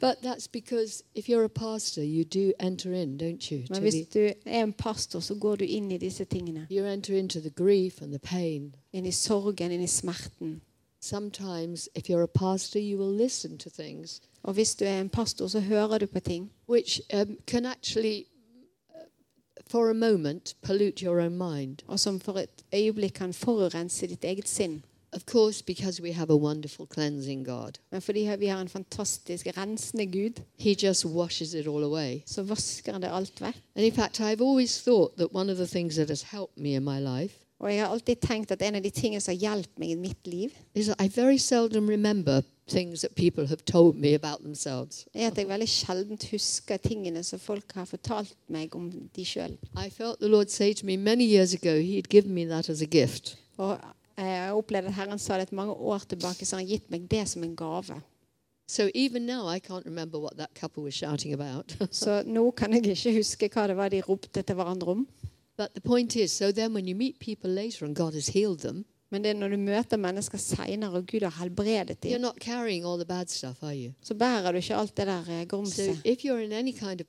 But 0.00 0.20
that's 0.22 0.46
because 0.46 1.02
if 1.14 1.28
you're 1.28 1.44
a 1.44 1.48
pastor, 1.48 2.02
you 2.02 2.24
do 2.24 2.52
enter 2.60 2.92
in, 2.92 3.16
don't 3.16 3.50
you? 3.50 3.64
Men 3.70 3.82
hvis 3.82 4.06
du 4.14 4.20
er 4.46 4.62
en 4.62 4.72
pastor, 4.72 5.20
så 5.20 5.34
går 5.34 5.56
du 5.56 5.64
inn 5.64 5.90
i 5.92 5.96
disse 5.98 6.24
tingene. 6.24 6.66
you 6.70 6.84
enter 6.84 7.14
into 7.14 7.40
the 7.40 7.50
grief 7.50 8.02
and 8.02 8.12
the 8.12 8.18
pain. 8.18 8.74
Inn 8.92 9.06
i 9.06 9.10
sorgen, 9.10 9.70
inn 9.70 9.80
i 9.80 9.86
smerten. 9.86 10.60
Sometimes, 11.00 11.88
if 11.94 12.10
you're 12.10 12.22
a 12.22 12.26
pastor, 12.26 12.78
you 12.78 12.98
will 12.98 13.16
listen 13.16 13.58
to 13.58 13.70
things 13.70 14.20
Og 14.42 14.54
hvis 14.54 14.74
du 14.74 14.84
er 14.84 15.00
en 15.00 15.08
pastor, 15.08 15.46
så 15.46 15.60
hører 15.60 15.98
du 15.98 16.06
på 16.06 16.20
ting 16.20 16.50
which 16.68 17.00
um, 17.14 17.38
can 17.46 17.66
actually, 17.66 18.26
uh, 18.90 19.00
for 19.66 19.90
a 19.90 19.94
moment, 19.94 20.56
pollute 20.62 21.04
your 21.04 21.20
own 21.20 21.36
mind. 21.38 21.78
og 21.86 22.00
som 22.00 22.20
for 22.20 22.38
et 22.38 22.64
øyeblikk 22.74 23.12
kan 23.14 23.32
forurense 23.32 24.06
ditt 24.06 24.24
eget 24.24 24.48
sinn. 24.48 24.82
Of 25.14 25.26
course, 25.26 25.62
because 25.64 26.02
we 26.02 26.12
have 26.12 26.30
a 26.32 26.36
wonderful 26.36 26.86
cleansing 26.86 27.44
God. 27.46 27.78
Men 27.90 28.02
fordi 28.02 28.28
vi 28.38 28.46
har 28.46 28.60
en 28.60 28.68
fantastisk 28.68 29.46
rensende 29.56 30.06
Gud, 30.06 30.42
He 30.58 30.74
just 30.86 31.04
washes 31.06 31.54
it 31.54 31.66
all 31.66 31.84
away. 31.84 32.20
så 32.26 32.42
vasker 32.42 32.98
det 32.98 33.10
alt 33.12 33.40
vekk. 33.40 33.56
And 33.76 33.84
in 33.86 33.92
fact, 33.92 34.20
I've 34.20 34.40
always 34.40 34.82
thought 34.82 35.16
that 35.16 35.28
one 35.32 35.52
of 35.52 35.56
the 35.58 35.66
things 35.66 35.94
that 35.96 36.08
has 36.08 36.22
helped 36.22 36.58
me 36.58 36.76
in 36.76 36.84
my 36.84 36.98
life 37.00 37.34
Og 37.58 37.74
jeg 37.74 37.82
har 37.84 37.88
alltid 37.92 38.16
tenkt 38.16 38.50
at 38.50 38.62
en 38.62 38.74
av 38.74 38.82
de 38.82 38.90
tingene 38.90 39.20
som 39.20 39.34
har 39.36 39.38
hjulpet 39.40 39.78
meg 39.78 39.90
i 39.90 39.94
mitt 39.94 40.26
liv, 40.26 40.50
is 40.74 40.86
that 40.86 41.00
I 41.04 41.08
very 41.20 41.36
seldom 41.38 41.88
remember 41.88 42.40
things 42.68 43.00
that 43.00 43.14
people 43.14 43.46
have 43.46 43.60
told 43.66 43.94
me 43.96 44.14
about 44.14 44.38
themselves. 44.44 45.06
er 45.14 45.26
at 45.26 45.38
jeg 45.38 45.48
veldig 45.48 45.68
sjelden 45.68 46.18
husker 46.30 46.76
tingene 46.76 47.22
som 47.22 47.38
folk 47.38 47.72
har 47.74 47.84
fortalt 47.84 48.34
meg 48.48 48.74
om 48.74 48.90
de 49.16 49.24
sjøl. 49.24 49.58
I 49.86 49.90
felt 49.90 50.18
the 50.18 50.28
Lord 50.28 50.48
say 50.48 50.72
to 50.74 50.86
me 50.86 50.96
many 50.96 51.24
years 51.36 51.54
ago, 51.54 51.80
He'd 51.80 52.08
given 52.08 52.34
me 52.34 52.44
that 52.46 52.68
as 52.68 52.82
a 52.82 52.84
gift. 52.86 53.38
Og 53.56 53.78
jeg 54.16 54.52
opplevde 54.52 54.88
at 54.88 54.94
Herren 54.94 55.18
sa 55.18 55.38
det 55.38 55.48
et 55.48 55.52
mange 55.52 55.72
år 55.72 55.98
tilbake, 56.08 56.46
så 56.46 56.56
han 56.56 56.66
gitt 56.66 56.90
meg 56.90 57.08
det 57.10 57.26
som 57.28 57.44
en 57.44 57.56
gave. 57.56 58.00
So 58.68 58.88
even 58.94 59.26
now, 59.26 59.48
I 59.48 59.58
can't 59.58 59.84
remember 59.84 60.18
what 60.18 60.36
that 60.38 60.54
couple 60.54 60.82
was 60.82 60.94
shouting 60.94 61.34
about. 61.34 61.76
Så 61.90 62.22
nå 62.26 62.50
kan 62.50 62.72
jeg 62.72 62.86
ikke 62.86 63.12
huske 63.16 63.48
hva 63.52 63.66
det 63.68 63.76
var 63.76 63.90
de 63.92 64.00
ropte 64.00 64.42
til 64.42 64.54
hverandre 64.54 64.90
om. 64.90 65.06
but 65.56 65.74
the 65.74 65.80
point 65.80 66.16
is, 66.16 66.32
so 66.32 66.50
then 66.50 66.74
when 66.74 66.88
you 66.88 66.94
meet 66.94 67.18
people 67.18 67.50
later 67.50 67.84
and 67.84 67.94
God 67.94 68.14
has 68.14 68.28
healed 68.28 68.60
them, 68.60 68.84
Men 69.12 69.24
det 69.24 69.30
er 69.30 69.36
når 69.36 69.48
du 69.52 69.56
møter 69.60 69.98
mennesker 70.00 70.40
seinere, 70.40 70.96
og 70.96 71.06
Gud 71.10 71.20
har 71.26 71.34
helbredet 71.42 71.98
dem, 72.02 72.20
not 72.20 72.38
carrying 72.40 72.84
all 72.88 72.96
the 72.96 73.04
bad 73.04 73.28
stuff, 73.28 73.60
så 74.02 74.14
bærer 74.14 74.52
du 74.52 74.56
ikke 74.58 74.76
alt 74.76 74.96
det 74.96 75.06
der 75.06 75.20
eh, 75.28 75.42
So 75.42 75.48
grumset. 75.56 76.00
if 76.04 76.24
you're 76.24 76.40
in 76.40 76.52
any 76.52 76.72
kind 76.72 77.00
of 77.00 77.06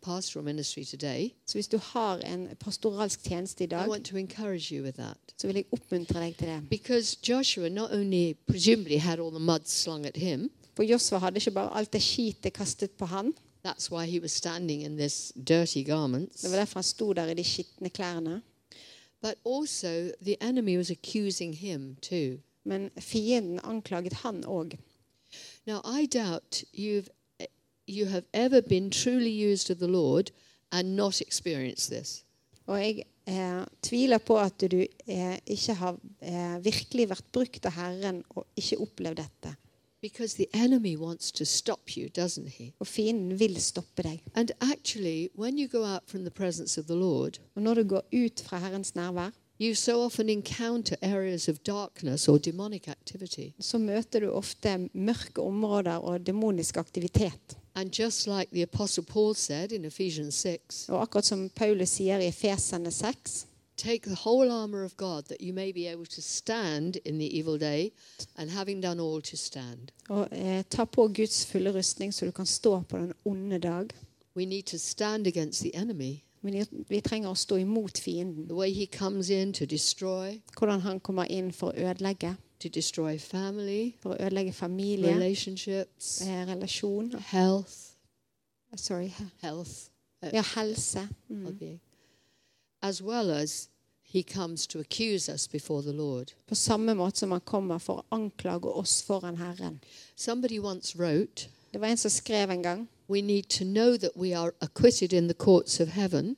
today, 0.91 1.29
Så 1.45 1.53
hvis 1.53 1.67
du 1.67 1.77
har 1.77 2.17
en 2.17 2.47
pastoralsk 2.59 3.23
tjeneste 3.23 3.63
i 3.63 3.67
dag, 3.67 3.87
want 3.89 4.05
to 4.05 4.17
encourage 4.17 4.75
you 4.75 4.83
with 4.83 4.97
that. 4.97 5.17
så 5.37 5.47
vil 5.47 5.55
jeg 5.55 5.65
oppmuntre 5.71 6.19
deg 6.19 6.35
til 6.37 6.47
det. 6.47 6.69
Because 6.69 7.17
Joshua 7.29 7.69
not 7.69 7.91
only 7.93 8.33
presumably 8.47 8.97
had 8.99 9.19
all 9.19 9.31
the 9.31 9.39
mud 9.39 9.65
slung 9.65 10.05
at 10.05 10.17
him, 10.17 10.51
For 10.75 10.83
Josva 10.83 11.17
hadde 11.17 11.37
ikke 11.37 11.51
bare 11.51 11.77
alt 11.77 11.93
det 11.93 12.01
skitet 12.01 12.53
kastet 12.53 12.91
på 12.91 13.05
han. 13.05 13.33
that's 13.67 13.91
why 13.91 14.05
he 14.05 14.19
was 14.21 14.31
standing 14.31 14.83
in 14.83 14.97
this 14.97 15.31
dirty 15.47 15.83
garments, 15.85 16.41
Det 16.41 16.51
var 16.51 16.57
derfor 16.57 16.79
han 16.79 16.83
sto 16.83 17.13
der 17.13 17.27
i 17.27 17.33
de 17.33 17.43
skitne 17.43 17.89
klærne. 17.89 18.41
But 19.23 19.37
also 19.45 20.11
the 20.21 20.37
enemy 20.41 20.77
was 20.77 20.91
accusing 20.91 21.53
him 21.53 21.95
too. 22.01 22.39
Men 22.65 22.91
fienden 22.99 23.59
anklaget 23.63 24.13
han 24.13 24.43
òg. 24.43 24.77
Now, 25.65 25.81
I 25.85 26.05
doubt 26.05 26.63
you've, 26.73 27.09
you 27.87 28.05
have 28.05 28.25
ever 28.33 28.61
been 28.61 28.89
truly 28.89 29.31
used 29.51 29.71
of 29.71 29.79
the 29.79 29.87
Lord 29.87 30.31
and 30.71 30.95
not 30.95 31.21
experienced 31.21 31.89
this. 31.89 32.23
Og 32.67 32.79
jeg 32.79 33.03
eh, 33.27 33.63
tviler 33.81 34.17
på 34.17 34.37
at 34.39 34.61
du 34.71 34.85
eh, 35.07 35.37
ikke 35.47 35.73
har 35.73 35.97
eh, 36.21 36.57
virkelig 36.63 37.09
vært 37.09 37.31
brukt 37.31 37.65
av 37.65 37.75
Herren 37.75 38.23
og 38.35 38.45
ikke 38.59 38.79
opplevd 38.83 39.19
dette. 39.23 39.55
Because 40.03 40.35
the 40.35 40.49
enemy 40.53 40.97
wants 40.97 41.31
to 41.31 41.45
stop 41.45 41.97
you, 41.97 42.09
doesn't 42.09 42.47
he? 42.47 42.73
Og 42.79 42.87
fienden 42.87 43.39
vil 43.39 43.61
stoppe 43.61 44.03
deg. 44.03 44.23
And 44.35 44.51
actually, 44.61 45.29
when 45.35 45.57
you 45.57 45.67
go 45.67 45.85
out 45.85 46.01
from 46.07 46.21
the 46.21 46.29
presence 46.29 46.79
of 46.81 46.85
the 46.87 46.95
Lord, 46.95 47.39
du 47.55 47.83
går 47.83 48.01
ut 48.13 48.41
fra 48.45 48.57
Herrens 48.57 48.95
nærvær, 48.95 49.31
you 49.61 49.75
so 49.75 50.01
often 50.01 50.29
encounter 50.29 50.95
areas 51.01 51.47
of 51.49 51.55
darkness 51.65 52.27
or 52.27 52.37
demonic 52.37 52.87
activity. 52.87 53.49
så 53.59 53.77
møter 53.77 54.19
du 54.19 54.31
ofte 54.31 54.89
mørke 54.93 55.41
områder 55.41 55.95
og 55.95 56.27
demonisk 56.27 56.77
aktivitet. 56.77 57.57
And 57.75 57.99
just 57.99 58.27
like 58.27 58.47
the 58.51 58.63
Apostle 58.63 59.03
Paul 59.03 59.35
said 59.35 59.71
in 59.71 59.85
Ephesians 59.85 60.35
6, 60.35 60.89
Og 60.89 61.01
akkurat 61.01 61.25
som 61.25 61.49
Paulus 61.49 61.89
sier 61.89 62.19
i 62.19 62.27
Efesene 62.27 62.91
6, 62.91 63.47
take 63.77 63.99
the 64.09 64.15
whole 64.15 64.51
armor 64.51 64.83
of 64.83 64.97
God 64.97 65.23
that 65.27 65.41
you 65.41 65.53
may 65.53 65.71
be 65.71 65.87
able 65.87 66.05
to 66.05 66.21
stand 66.21 66.97
in 67.05 67.17
the 67.19 67.37
evil 67.39 67.57
day, 67.59 67.91
and 68.37 68.49
having 68.51 68.81
done 68.81 68.99
all, 69.01 69.21
to 69.21 69.37
stand. 69.37 69.91
og 70.09 70.27
eh, 70.31 70.63
ta 70.69 70.85
på 70.85 71.07
Guds 71.07 71.45
fulle 71.45 71.73
rustning 71.77 72.13
så 72.13 72.25
du 72.25 72.31
kan 72.31 72.45
stå 72.45 72.81
på 72.89 72.97
den 72.97 73.13
onde 73.25 73.57
dag. 73.59 73.89
We 74.35 74.45
need 74.45 74.63
to 74.63 74.77
stand 74.77 75.27
against 75.27 75.61
the 75.61 75.75
enemy, 75.75 76.23
Men 76.41 76.65
vi 76.89 76.99
trenger 77.01 77.29
å 77.29 77.35
stå 77.35 77.55
imot 77.55 77.97
fienden. 77.97 78.47
the 78.47 78.55
way 78.55 78.73
he 78.73 78.85
comes 78.85 79.29
in 79.29 79.53
to 79.53 79.65
destroy, 79.65 80.41
Hvordan 80.57 80.79
han 80.81 80.99
kommer 80.99 81.23
inn 81.25 81.51
for 81.51 81.71
å 81.71 81.75
ødelegge. 81.91 82.35
to 82.59 82.69
destroy 82.69 83.17
family, 83.19 83.95
For 84.01 84.09
å 84.13 84.17
ødelegge 84.25 84.53
familie, 84.53 85.15
relationships, 85.15 86.21
eh, 86.21 86.45
relasjon 86.47 87.11
health, 87.19 87.73
Sorry. 88.75 89.13
health, 89.41 89.89
Ja, 90.33 90.41
helse. 90.55 91.07
Mm. 91.29 91.79
As 92.83 93.01
well 93.01 93.31
as 93.31 93.69
he 94.03 94.23
comes 94.23 94.67
to 94.67 94.79
accuse 94.79 95.33
us 95.33 95.47
before 95.47 95.81
the 95.81 95.93
Lord. 95.93 96.33
På 96.47 96.55
samme 96.55 96.93
måte 96.93 97.19
som 97.19 97.31
han 97.31 97.41
kommer 97.41 97.79
for 97.79 97.93
å 97.93 98.03
anklage 98.09 98.65
oss 98.65 99.01
foran 99.01 99.37
Herren. 99.37 99.79
Somebody 100.15 100.59
once 100.59 100.97
wrote, 100.97 101.49
Det 101.71 101.79
var 101.79 101.87
en 101.87 101.97
som 101.97 102.11
skrev 102.11 102.49
en 102.49 102.61
gang 102.61 102.87
"We 103.07 103.21
need 103.21 103.49
to 103.49 103.63
know 103.63 103.97
that 103.97 104.11
we 104.15 104.37
are 104.37 104.51
acquitted 104.59 105.13
in 105.13 105.27
the 105.27 105.33
courts 105.33 105.79
of 105.79 105.87
heaven, 105.87 106.35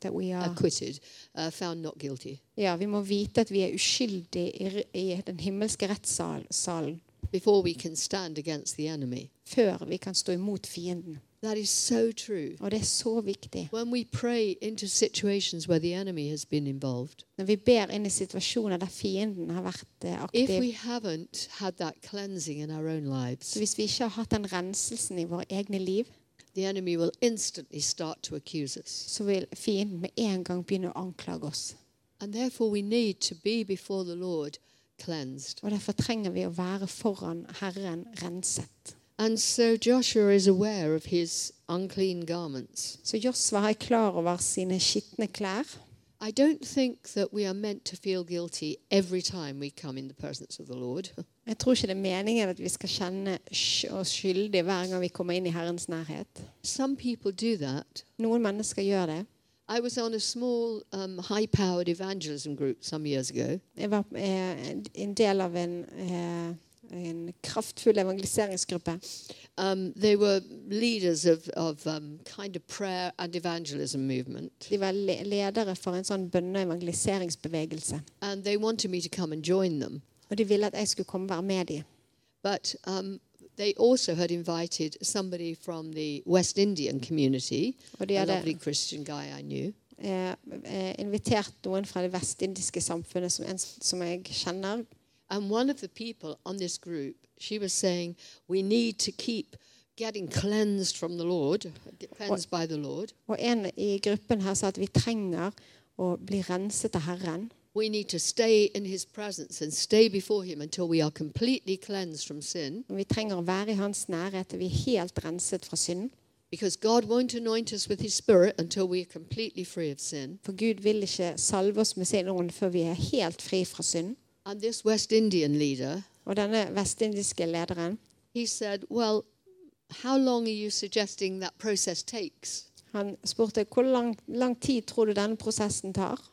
That 0.00 0.14
we 0.14 0.32
are, 0.32 0.50
acquitted, 0.50 1.00
uh, 1.34 1.50
found 1.50 1.82
not 1.82 1.98
guilty, 1.98 2.36
ja, 2.56 2.76
vi 2.76 2.86
må 2.86 3.00
vite 3.00 3.40
at 3.40 3.50
vi 3.50 3.60
er 3.60 3.74
uskyldige 3.74 4.50
i, 4.62 4.84
i 4.94 5.22
den 5.26 5.40
himmelske 5.40 5.88
rettssalen 5.88 7.00
before 7.32 7.62
we 7.62 7.74
can 7.74 7.96
stand 7.96 8.38
against 8.38 8.74
the 8.74 8.88
enemy." 8.88 9.30
før 9.44 9.84
vi 9.86 9.96
kan 9.96 10.14
stå 10.14 10.32
imot 10.32 10.66
fienden. 10.66 11.18
That 11.42 11.56
is 11.58 11.68
so 11.68 12.12
true. 12.12 12.50
Og 12.60 12.70
det 12.70 12.80
er 12.80 12.84
så 12.84 13.20
viktig. 13.20 13.68
When 13.72 13.92
we 13.92 14.04
pray 14.12 14.54
into 14.62 14.86
situations 14.86 15.68
where 15.68 15.78
the 15.78 15.94
enemy 15.94 16.28
has 16.30 16.44
been 16.46 16.66
involved, 16.66 17.24
Når 17.38 17.44
vi 17.44 17.56
ber 17.56 17.86
inn 17.86 18.06
i 18.06 18.08
situasjoner 18.10 18.76
der 18.76 18.86
fienden 18.86 19.50
har 19.50 19.62
vært 19.62 19.84
aktiv. 20.04 20.42
if 20.42 20.50
we 20.50 20.72
haven't 20.72 21.48
had 21.50 21.72
that 21.72 21.94
cleansing 22.10 22.60
in 22.62 22.70
our 22.70 22.88
own 22.88 23.04
lives, 23.04 23.54
hvis 23.54 23.78
vi 23.78 23.82
ikke 23.82 23.98
har 23.98 24.08
hatt 24.08 24.30
den 24.30 24.52
renselsen 24.52 25.18
i 25.18 25.24
våre 25.24 25.44
egne 25.50 25.78
liv, 25.78 26.04
the 26.54 26.68
enemy 26.68 26.96
will 26.96 27.10
instantly 27.22 27.80
start 27.80 28.18
to 28.22 28.34
accuse 28.36 28.80
us. 28.80 28.90
så 28.90 29.24
vil 29.24 29.46
fienden 29.54 30.00
med 30.00 30.10
en 30.16 30.44
gang 30.44 30.66
begynne 30.66 30.88
å 30.88 30.98
anklage 30.98 31.42
oss. 31.46 31.76
And 32.20 32.32
therefore, 32.32 32.70
we 32.70 32.82
need 32.82 33.14
to 33.14 33.34
be 33.44 33.64
before 33.64 34.04
the 34.04 34.14
Lord 34.14 34.58
cleansed. 35.02 35.58
Og 35.62 35.70
Derfor 35.70 35.92
trenger 35.92 36.30
vi 36.30 36.44
å 36.46 36.50
være 36.50 36.86
foran 36.86 37.46
Herren 37.60 38.04
renset. 38.22 38.96
And 39.20 39.38
so 39.38 39.76
Joshua 39.76 40.32
is 40.32 40.46
aware 40.46 40.94
of 40.94 41.04
his 41.04 41.52
unclean 41.68 42.24
garments. 42.24 42.98
Så 43.04 43.18
Joshua 43.18 43.68
er 43.68 43.72
klar 43.72 44.10
over 44.10 44.36
sine 44.36 44.80
skitne 44.80 45.26
klær. 45.26 45.76
I 46.22 46.30
don't 46.30 46.64
think 46.64 47.02
that 47.02 47.32
we 47.32 47.44
are 47.44 47.54
meant 47.54 47.84
to 47.84 47.96
feel 47.96 48.24
guilty 48.24 48.76
every 48.90 49.20
time 49.20 49.60
we 49.60 49.70
come 49.70 49.98
in 49.98 50.08
the 50.08 50.14
presence 50.14 50.62
of 50.62 50.66
the 50.66 50.74
Lord. 50.74 51.12
Jeg 51.46 51.58
tror 51.58 51.72
ikke 51.72 51.86
det 51.86 51.90
er 51.90 51.94
meningen 51.94 52.48
at 52.48 52.58
vi 52.58 52.68
skal 52.68 52.88
kjenne 52.88 53.38
oss 53.90 54.08
skyldige 54.08 54.62
hver 54.62 54.86
gang 54.86 55.00
vi 55.00 55.08
kommer 55.08 55.32
inn 55.32 55.46
i 55.46 55.50
Herrens 55.50 55.88
nærhet. 55.88 56.42
Some 56.62 56.96
people 56.96 57.32
do 57.32 57.56
that. 57.56 58.04
Noen 58.18 58.42
mennesker 58.42 58.82
gjør 58.82 59.06
det. 59.06 59.26
I 59.68 59.80
was 59.80 59.98
on 59.98 60.14
a 60.14 60.18
small, 60.18 60.82
um, 60.92 61.18
high 61.18 61.46
powered 61.46 61.88
evangelism 61.88 62.54
group 62.54 62.76
some 62.80 63.06
years 63.06 63.30
ago, 63.30 63.58
Jeg 63.76 63.90
var 63.90 64.04
eh, 64.16 64.70
en 64.94 65.14
del 65.14 65.40
av 65.40 65.56
en, 65.56 65.84
eh, 65.84 66.54
en 66.90 67.32
kraftfull 67.42 67.98
evangeliseringsgruppe. 67.98 69.00
Um, 69.58 69.92
they 69.92 70.16
were 70.16 70.40
leaders 70.70 71.26
of, 71.26 71.48
of 71.56 71.86
um, 71.86 72.18
kind 72.24 72.56
of 72.56 72.62
prayer 72.62 73.10
and 73.18 73.36
evangelism 73.36 74.00
movement. 74.00 74.52
De 74.70 74.80
var 74.80 74.92
le 74.92 75.22
ledere 75.24 75.76
for 75.76 75.94
en 75.94 76.04
sånn 76.04 76.30
bønne- 76.30 76.58
og 76.58 76.66
evangeliseringsbevegelse. 76.66 78.00
And 78.20 78.44
they 78.44 78.56
wanted 78.56 78.90
me 78.90 79.00
to 79.00 79.08
come 79.08 79.32
and 79.32 79.44
join 79.44 79.80
them. 79.80 80.02
Og 80.30 80.38
de 80.38 80.48
ville 80.48 80.66
at 80.66 80.74
jeg 80.74 80.88
skulle 80.88 81.06
komme 81.06 81.24
og 81.24 81.30
være 81.30 81.42
med 81.42 81.64
dem. 81.66 81.82
But 82.42 82.76
um, 82.86 83.20
they 83.56 83.72
also 83.80 84.14
had 84.14 84.30
invited 84.30 84.96
somebody 85.02 85.54
from 85.64 85.92
the 85.92 86.22
West 86.26 86.58
Indian 86.58 87.00
community, 87.00 87.72
de 88.08 88.16
a 88.18 88.24
lovely 88.24 88.56
Christian 88.62 89.04
guy 89.04 89.38
I 89.38 89.42
knew. 89.42 89.72
eh, 90.00 90.34
eh, 90.64 90.94
invitert 90.98 91.52
noen 91.66 91.84
fra 91.84 92.02
det 92.04 92.12
vestindiske 92.14 92.80
samfunnet 92.80 93.32
som, 93.32 93.46
en, 93.48 93.58
som 93.60 94.02
jeg 94.04 94.24
kjenner. 94.24 94.84
And 95.30 95.50
one 95.50 95.70
of 95.70 95.80
the 95.80 95.88
people 95.88 96.38
on 96.44 96.56
this 96.56 96.78
group, 96.78 97.14
she 97.38 97.58
was 97.58 97.72
saying, 97.72 98.16
we 98.48 98.62
need 98.62 98.98
to 98.98 99.12
keep 99.12 99.56
getting 99.96 100.28
cleansed 100.28 100.96
from 100.96 101.18
the 101.18 101.24
Lord, 101.24 101.72
cleansed 102.16 102.50
by 102.50 102.66
the 102.66 102.76
Lord. 102.76 103.12
Og 103.28 103.36
en 103.38 103.70
i 103.76 103.98
gruppen 103.98 104.40
her 104.40 104.54
sa 104.54 104.68
at 104.68 104.78
vi 104.78 104.86
trenger 104.86 105.52
å 105.98 106.16
bli 106.16 106.42
renset 106.42 106.96
av 106.96 107.02
Herren. 107.02 107.50
We 107.74 107.88
need 107.88 108.08
to 108.08 108.18
stay 108.18 108.64
in 108.74 108.84
his 108.84 109.04
presence 109.04 109.62
and 109.62 109.72
stay 109.72 110.08
before 110.08 110.42
him 110.42 110.60
until 110.60 110.88
we 110.88 111.00
are 111.00 111.10
completely 111.10 111.76
cleansed 111.76 112.26
from 112.26 112.42
sin. 112.42 112.84
Vi 112.88 113.04
trenger 113.04 113.36
å 113.36 113.46
være 113.46 113.72
i 113.72 113.78
hans 113.78 114.08
nærhet 114.08 114.50
til 114.50 114.58
vi 114.58 114.66
er 114.66 114.82
helt 114.86 115.24
renset 115.24 115.64
fra 115.64 115.76
synd. 115.76 116.10
Because 116.50 116.76
God 116.76 117.04
won't 117.04 117.36
anoint 117.36 117.72
us 117.72 117.88
with 117.88 118.00
his 118.00 118.14
spirit 118.14 118.58
until 118.58 118.88
we 118.88 119.00
are 119.00 119.12
completely 119.12 119.64
free 119.64 119.92
of 119.92 120.00
sin. 120.00 120.40
For 120.42 120.52
Gud 120.52 120.82
vil 120.82 121.02
ikke 121.02 121.34
salve 121.36 121.80
oss 121.80 121.96
med 121.96 122.06
sin 122.06 122.28
ånd 122.28 122.50
før 122.50 122.68
vi 122.74 122.82
er 122.82 122.98
helt 123.12 123.42
fri 123.42 123.64
fra 123.64 123.82
synd. 123.82 124.16
And 124.50 124.60
this 124.60 124.84
West 124.84 125.12
Indian 125.12 125.54
leader, 125.58 126.00
Og 126.24 126.36
denne 126.36 126.68
vestindiske 126.74 127.46
lederen 127.46 127.98
he 128.34 128.46
said, 128.46 128.78
Well, 128.90 129.22
how 130.02 130.16
long 130.18 130.46
are 130.46 130.62
you 130.64 130.70
suggesting 130.70 131.40
that 131.40 131.52
process 131.58 132.02
takes? 132.02 132.66
han 132.92 133.16
spurte 133.24 133.64
hvor 133.74 133.82
lang, 133.82 134.16
lang 134.26 134.60
tid 134.60 134.82
tror 134.82 135.04
du 135.04 135.12
denne 135.12 135.36
prosessen 135.36 135.92
tar. 135.94 136.30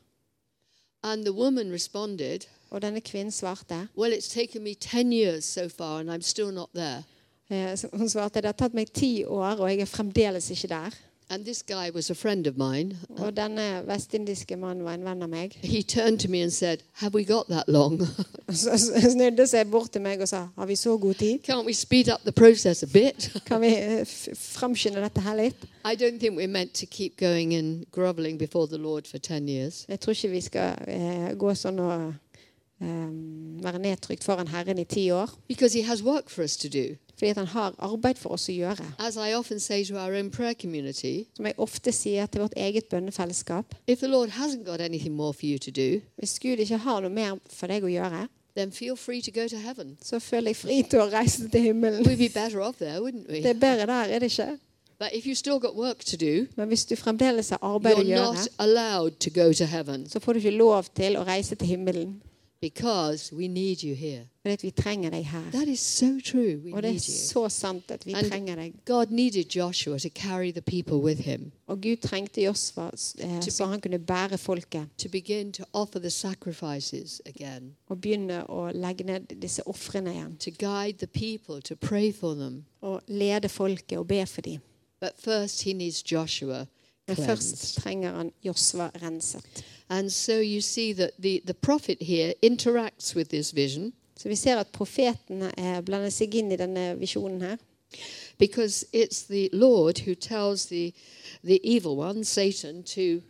And 1.03 1.23
the 1.25 1.31
woman 1.33 1.71
responded, 1.71 2.39
Og 2.69 2.81
denne 2.81 3.01
kvinnen 3.01 3.31
svarte. 3.31 3.87
Well, 3.97 4.13
it's 4.13 4.33
taken 4.33 4.63
me 4.63 4.73
10 4.73 5.11
years 5.13 5.45
so 5.45 5.69
far 5.69 5.99
and 5.99 6.09
I'm 6.09 6.21
still 6.21 6.51
not 6.51 6.69
there. 6.75 7.03
Eh, 7.49 7.77
Hun 7.93 8.09
svarte 8.09 8.41
det 8.41 8.45
har 8.45 8.51
tatt 8.57 8.73
meg 8.73 8.91
ti 8.93 9.23
år, 9.25 9.55
og 9.61 9.69
jeg 9.69 9.79
er 9.79 9.85
fremdeles 9.85 10.49
ikke 10.51 10.67
der. 10.67 10.89
And 11.29 11.43
this 11.43 11.61
guy 11.61 11.89
was 11.89 12.09
a 12.09 12.15
friend 12.15 12.47
of 12.47 12.55
mine. 12.57 12.97
Og 13.09 13.37
denne 13.37 13.83
vestindiske 13.87 14.55
mannen 14.55 14.85
var 14.85 14.93
en 14.93 15.03
venn 15.03 15.23
av 15.23 15.29
meg. 15.29 15.57
He 15.63 15.81
turned 15.83 16.19
to 16.19 16.29
me 16.29 16.41
and 16.41 16.51
said, 16.51 16.77
Have 16.93 17.13
we 17.13 17.25
got 17.25 17.47
that 17.49 17.67
long? 17.67 17.99
Så 18.49 18.77
så 18.77 19.11
snudde 19.11 19.47
seg 19.47 19.67
bort 19.71 19.91
til 19.91 20.01
meg 20.01 20.21
og 20.23 20.27
sa 20.27 20.45
har 20.55 20.65
vi 20.65 20.75
så 20.75 20.97
god 20.97 21.13
tid? 21.19 21.39
Can't 21.43 21.65
we 21.67 21.73
speed 21.73 22.07
up 22.07 22.21
the 22.23 22.31
process 22.31 22.83
a 22.83 22.87
bit? 22.93 23.31
Kan 23.47 23.61
vi 23.61 23.67
eh, 23.75 24.01
f- 24.05 24.63
dette 25.03 25.21
her 25.21 25.35
litt? 25.35 25.67
I 25.85 25.95
don't 25.95 26.19
think 26.19 26.37
we're 26.37 26.47
meant 26.47 26.73
to 26.73 26.85
keep 26.85 27.17
going 27.19 27.53
and 27.55 27.85
groveling 27.91 28.37
before 28.39 28.67
the 28.67 28.77
Lord 28.77 29.07
for 29.07 29.17
10 29.17 29.49
years. 29.49 29.85
Jeg 29.89 29.99
tror 29.99 30.11
ikke 30.11 30.29
vi 30.29 30.41
skal 30.41 30.75
eh, 30.87 31.35
gå 31.37 31.53
sånn 31.55 31.79
og 31.79 32.13
eh, 32.81 33.63
være 33.63 33.79
nedtrykt 33.79 34.23
foran 34.23 34.47
Herren 34.47 34.77
i 34.79 34.83
ti 34.83 35.11
år. 35.11 35.29
He 35.49 35.55
for 36.27 36.43
us 36.43 36.57
to 36.57 36.67
do. 36.69 36.95
Fordi 37.17 37.29
at 37.29 37.37
han 37.37 37.47
har 37.47 37.75
arbeid 37.79 38.15
for 38.15 38.29
oss 38.29 38.49
å 38.49 38.53
gjøre. 38.53 38.85
As 38.99 39.15
I 39.15 39.33
often 39.33 39.59
say 39.59 39.83
to 39.85 39.97
our 39.97 40.13
own 40.13 40.29
prayer 40.29 40.53
community, 40.53 41.23
Som 41.35 41.45
jeg 41.45 41.53
ofte 41.57 41.91
sier 41.91 42.25
til 42.25 42.41
vårt 42.41 42.53
eget 42.57 42.85
bønnefellesskap. 42.85 43.65
if 43.87 43.99
the 43.99 44.07
Lord 44.07 44.29
hasn't 44.29 44.63
got 44.65 44.81
anything 44.81 45.15
more 45.15 45.33
for 45.33 45.45
you 45.45 45.57
to 45.57 45.71
do, 45.71 46.01
Hvis 46.17 46.39
Gud 46.39 46.57
ikke 46.57 46.77
har 46.77 47.01
noe 47.01 47.09
mer 47.09 47.39
for 47.49 47.67
deg 47.67 47.83
å 47.83 47.87
gjøre, 47.87 48.27
then 48.55 48.71
feel 48.71 48.95
free 48.95 49.21
to 49.21 49.31
go 49.31 49.47
to 49.47 49.57
heaven. 49.57 49.97
så 50.03 50.19
føler 50.19 50.47
jeg 50.49 50.55
fri 50.55 50.83
til 50.83 50.99
å 50.99 51.09
reise 51.11 51.49
til 51.49 51.61
himmelen. 51.61 52.05
We'd 52.05 52.17
be 52.17 52.29
better 52.29 52.61
off 52.61 52.75
there, 52.77 52.99
wouldn't 53.01 53.27
Det 53.27 53.45
er 53.45 53.53
bedre 53.53 53.85
der, 53.85 54.13
er 54.15 54.19
det 54.19 54.31
ikke? 54.31 54.57
But 54.99 55.09
if 55.13 55.25
you 55.27 55.35
still 55.35 55.59
got 55.59 55.75
work 55.75 55.99
to 56.05 56.17
do, 56.17 56.45
Men 56.55 56.67
hvis 56.67 56.85
du 56.85 56.95
fremdeles 56.95 57.49
har 57.49 57.59
arbeid 57.61 57.95
å 57.95 57.97
you're 57.99 58.03
gjøre, 58.05 58.33
not 58.33 58.47
allowed 58.59 59.11
to 59.19 59.29
go 59.29 59.53
to 59.53 59.65
heaven 59.65 60.09
så 60.09 60.19
får 60.19 60.33
du 60.33 60.39
ikke 60.39 60.57
lov 60.57 60.83
til 60.95 61.17
å 61.17 61.23
reise 61.25 61.55
til 61.55 61.67
himmelen. 61.67 62.21
Because 62.61 63.35
we 63.35 63.47
need 63.47 63.83
you 63.83 63.95
here. 63.95 64.27
Vi 64.61 64.69
trenger 64.71 65.09
deg 65.09 65.25
her. 65.25 65.51
That 65.51 65.67
is 65.67 65.79
so 65.79 66.19
true. 66.25 66.57
We 66.65 66.73
Og 66.73 66.83
det 66.83 66.95
er 66.95 66.99
så 66.99 67.49
sant 67.49 67.91
at 67.91 68.05
vi 68.05 68.13
And- 68.13 68.29
trenger 68.29 68.55
deg. 68.55 68.73
God 68.85 69.05
needed 69.09 69.43
Joshua 69.55 69.99
to 69.99 70.09
carry 70.09 70.51
the 70.51 70.61
people 70.61 70.95
with 70.97 71.21
him, 71.21 71.51
Og 71.67 71.81
Gud 71.81 71.97
trengte 71.97 72.41
Joshua 72.41 72.91
eh, 73.19 73.41
så 73.49 73.65
han 73.65 73.81
kunne 73.81 73.99
bære 73.99 74.37
folket 74.37 74.87
to 74.97 75.09
begin 75.09 75.51
to 75.53 75.63
offer 75.73 75.99
the 75.99 76.09
sacrifices 76.09 77.21
again, 77.25 77.75
og 77.89 78.01
begynne 78.01 78.43
å 78.49 78.71
legge 78.73 79.03
ned 79.03 79.19
disse 79.41 79.67
ofrene 79.67 80.11
igjen. 80.11 80.37
to 80.39 80.49
guide 80.51 80.97
the 80.97 81.07
people, 81.07 81.61
to 81.61 81.75
pray 81.75 82.13
for 82.13 82.33
them. 82.33 82.65
Og 82.81 83.01
lede 83.07 83.49
folket 83.49 83.97
og 83.97 84.07
be 84.07 84.25
for 84.25 84.41
dem. 84.41 84.59
But 85.01 85.11
first, 85.19 85.63
he 85.63 85.73
needs 85.73 86.11
Joshua 86.11 86.65
Men 87.07 87.15
først 87.17 87.73
trenger 87.75 88.15
han 88.17 88.31
Joshua 88.45 88.91
renset. 89.03 89.41
And 89.89 90.09
so 90.11 90.31
you 90.39 90.61
see 90.61 90.93
that 90.93 91.11
the, 91.21 91.41
the 91.45 91.53
prophet 91.53 91.97
here 92.01 92.33
interacts 92.43 93.15
with 93.15 93.29
this 93.29 93.51
vision 93.55 93.93
Så 94.17 94.29
vi 94.29 94.35
ser 94.35 94.57
at 94.57 94.67
profeten 94.67 95.51
blander 95.85 96.09
seg 96.09 96.33
inn 96.35 96.51
i 96.51 96.55
denne 96.57 96.95
visjonen 96.99 97.41
her. 97.41 97.57
because 98.39 98.85
it's 98.93 99.23
the 99.27 99.49
Lord 99.53 99.99
who 99.99 100.13
tells 100.15 100.65
the, 100.65 100.93
the 101.43 101.59
evil 101.63 101.95
one, 101.97 102.23
Satan, 102.23 102.83
to, 102.83 103.21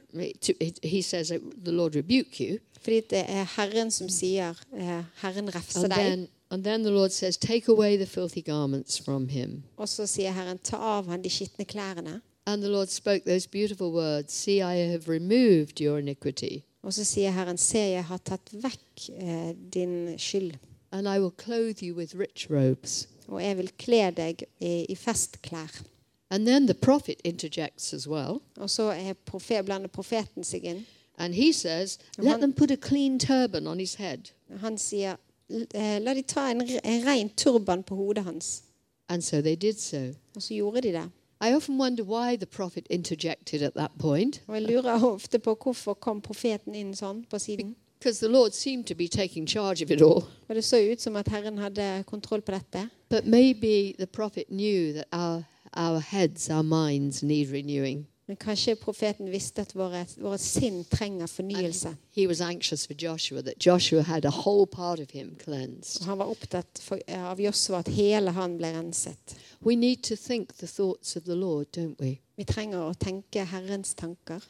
to 0.42 0.54
he 0.84 1.02
says, 1.02 1.30
the 1.64 1.72
Lord 1.72 1.96
rebuke 1.96 2.40
you. 2.40 2.60
Fordi 2.82 3.00
det 3.10 3.26
er 3.28 3.44
Herren 3.44 3.92
som 3.92 4.10
sier 4.10 4.54
eh, 4.78 5.04
'Herren 5.22 5.56
refser 5.56 5.84
And 5.84 5.94
deg'. 5.94 5.96
then, 5.98 6.28
and 6.52 6.64
then 6.64 6.84
the 6.84 6.92
Lord 6.92 7.12
says, 7.12 7.38
take 7.38 7.68
away 7.72 7.98
the 7.98 8.06
filthy 8.06 8.42
garments 8.42 8.98
from 9.00 9.28
him. 9.30 9.64
Og 9.78 9.90
så 9.90 10.06
sier 10.06 10.32
Herren 10.32 10.58
'ta 10.58 10.78
av 10.78 11.08
han 11.10 11.22
de 11.24 11.30
skitne 11.30 11.66
klærne'. 11.66 12.20
And 12.48 12.62
the 12.64 12.70
Lord 12.70 12.88
spoke 12.90 13.26
those 13.26 13.46
beautiful 13.48 13.92
words 13.92 14.34
See, 14.34 14.62
I 14.62 14.76
have 14.92 15.10
removed 15.10 15.82
your 15.82 15.98
iniquity, 15.98 16.64
Og 16.84 16.94
så 16.94 17.04
sier 17.04 17.32
Herren 17.32 17.58
'se, 17.58 17.78
jeg 17.78 18.06
har 18.06 18.18
tatt 18.18 18.50
vekk 18.54 19.10
eh, 19.22 19.54
din 19.74 20.16
skyld', 20.18 20.56
and 20.92 21.08
I 21.08 21.20
will 21.20 21.32
clothe 21.38 21.84
you 21.86 21.96
with 21.96 22.16
rich 22.20 22.48
robes. 22.50 23.10
og 23.28 23.44
jeg 23.44 23.58
vil 23.58 23.70
kle 23.78 24.12
deg 24.18 24.44
i, 24.60 24.86
i 24.90 24.96
festklær'. 24.96 25.84
And 26.30 26.46
then 26.46 26.68
the 26.68 26.74
prophet 26.74 27.22
interjects 27.24 27.94
as 27.94 28.08
well. 28.08 28.40
Og 28.58 28.70
så 28.70 28.84
er 28.84 29.62
blander 29.62 29.88
profeten 29.88 30.44
seg 30.44 30.64
inn. 30.64 30.86
And 31.18 31.34
he 31.34 31.54
says, 31.54 31.98
Let 32.18 32.26
one- 32.34 32.40
them 32.42 32.54
put 32.54 32.72
a 32.72 32.76
clean 32.76 33.20
turban 33.20 33.68
on 33.68 33.80
his 33.80 33.94
head. 33.96 34.20
Han 34.60 34.78
sier 34.78 35.16
eh, 35.76 36.00
'la 36.02 36.14
de 36.14 36.22
ta 36.22 36.52
en, 36.52 36.62
en 36.62 37.06
ren 37.06 37.30
turban 37.30 37.84
på 37.84 37.96
hodet 37.96 38.24
hans'. 38.24 38.62
And 39.10 39.22
so 39.22 39.42
they 39.42 39.56
did 39.56 39.74
so. 39.80 40.14
Og 40.36 40.42
så 40.42 40.54
gjorde 40.54 40.82
de 40.82 40.92
det. 40.92 41.10
I 41.42 41.54
often 41.54 41.78
wonder 41.78 42.04
why 42.04 42.36
the 42.36 42.46
prophet 42.46 42.88
interjected 42.90 43.62
at 43.62 43.74
that 43.76 43.92
point, 44.00 44.42
Og 44.48 44.56
jeg 44.56 44.64
lurer 44.64 45.04
ofte 45.06 45.40
på 45.40 45.56
hvorfor 45.64 45.94
kom 45.94 46.22
profeten 46.22 46.76
inn 46.76 46.94
sånn 46.96 47.26
på 47.30 47.38
siden. 47.40 47.76
because 48.00 48.20
the 48.20 48.28
Lord 48.28 48.52
seemed 48.54 48.86
to 48.86 48.96
be 48.96 49.08
taking 49.08 49.48
charge 49.48 49.82
of 49.84 49.92
it 49.92 50.02
all. 50.02 50.24
Og 50.50 50.56
det 50.56 50.64
så 50.64 50.78
ut 50.92 51.02
som 51.02 51.16
at 51.16 51.28
Herren 51.28 51.58
hadde 51.58 52.04
kontroll 52.08 52.42
på 52.42 52.52
dette. 52.52 52.90
But 53.10 53.26
maybe 53.26 53.94
the 54.00 54.06
prophet 54.08 54.48
knew 54.50 54.94
that 54.94 55.08
our, 55.12 55.44
our 55.74 56.00
heads, 56.00 56.50
our 56.50 56.64
minds 56.64 57.24
need 57.24 57.52
renewing. 57.52 58.08
Men 58.28 58.36
kanskje 58.36 58.76
profeten 58.76 59.30
visste 59.32 59.64
at 59.64 59.72
våre, 59.76 60.02
våre 60.20 60.38
sinn 60.38 60.82
trenger 60.92 61.30
fornyelse. 61.32 61.94
he 62.12 62.28
was 62.28 62.42
anxious 62.42 62.86
for 62.86 62.94
Joshua, 62.94 63.42
Joshua 63.58 64.02
had 64.04 64.26
a 64.26 64.32
whole 64.32 64.68
part 64.68 65.00
of 65.00 65.12
him 65.12 65.36
cleansed. 65.44 66.02
Og 66.02 66.08
han 66.08 66.18
var 66.20 66.26
opptatt 66.26 66.82
for, 66.84 67.00
av 67.08 67.40
Joshua 67.40 67.80
at 67.80 67.88
hele 67.88 68.32
han 68.32 68.58
ble 68.58 68.74
renset. 68.76 69.38
We 69.62 69.76
need 69.76 70.04
to 70.04 70.16
think 70.16 70.58
the 70.58 70.68
thoughts 70.68 71.16
of 71.16 71.24
the 71.24 71.36
Lord. 71.36 71.68
Vi 72.36 72.44
trenger 72.46 72.90
å 72.90 72.94
tenke 73.00 73.46
Herrens 73.46 73.96
tanker. 73.96 74.44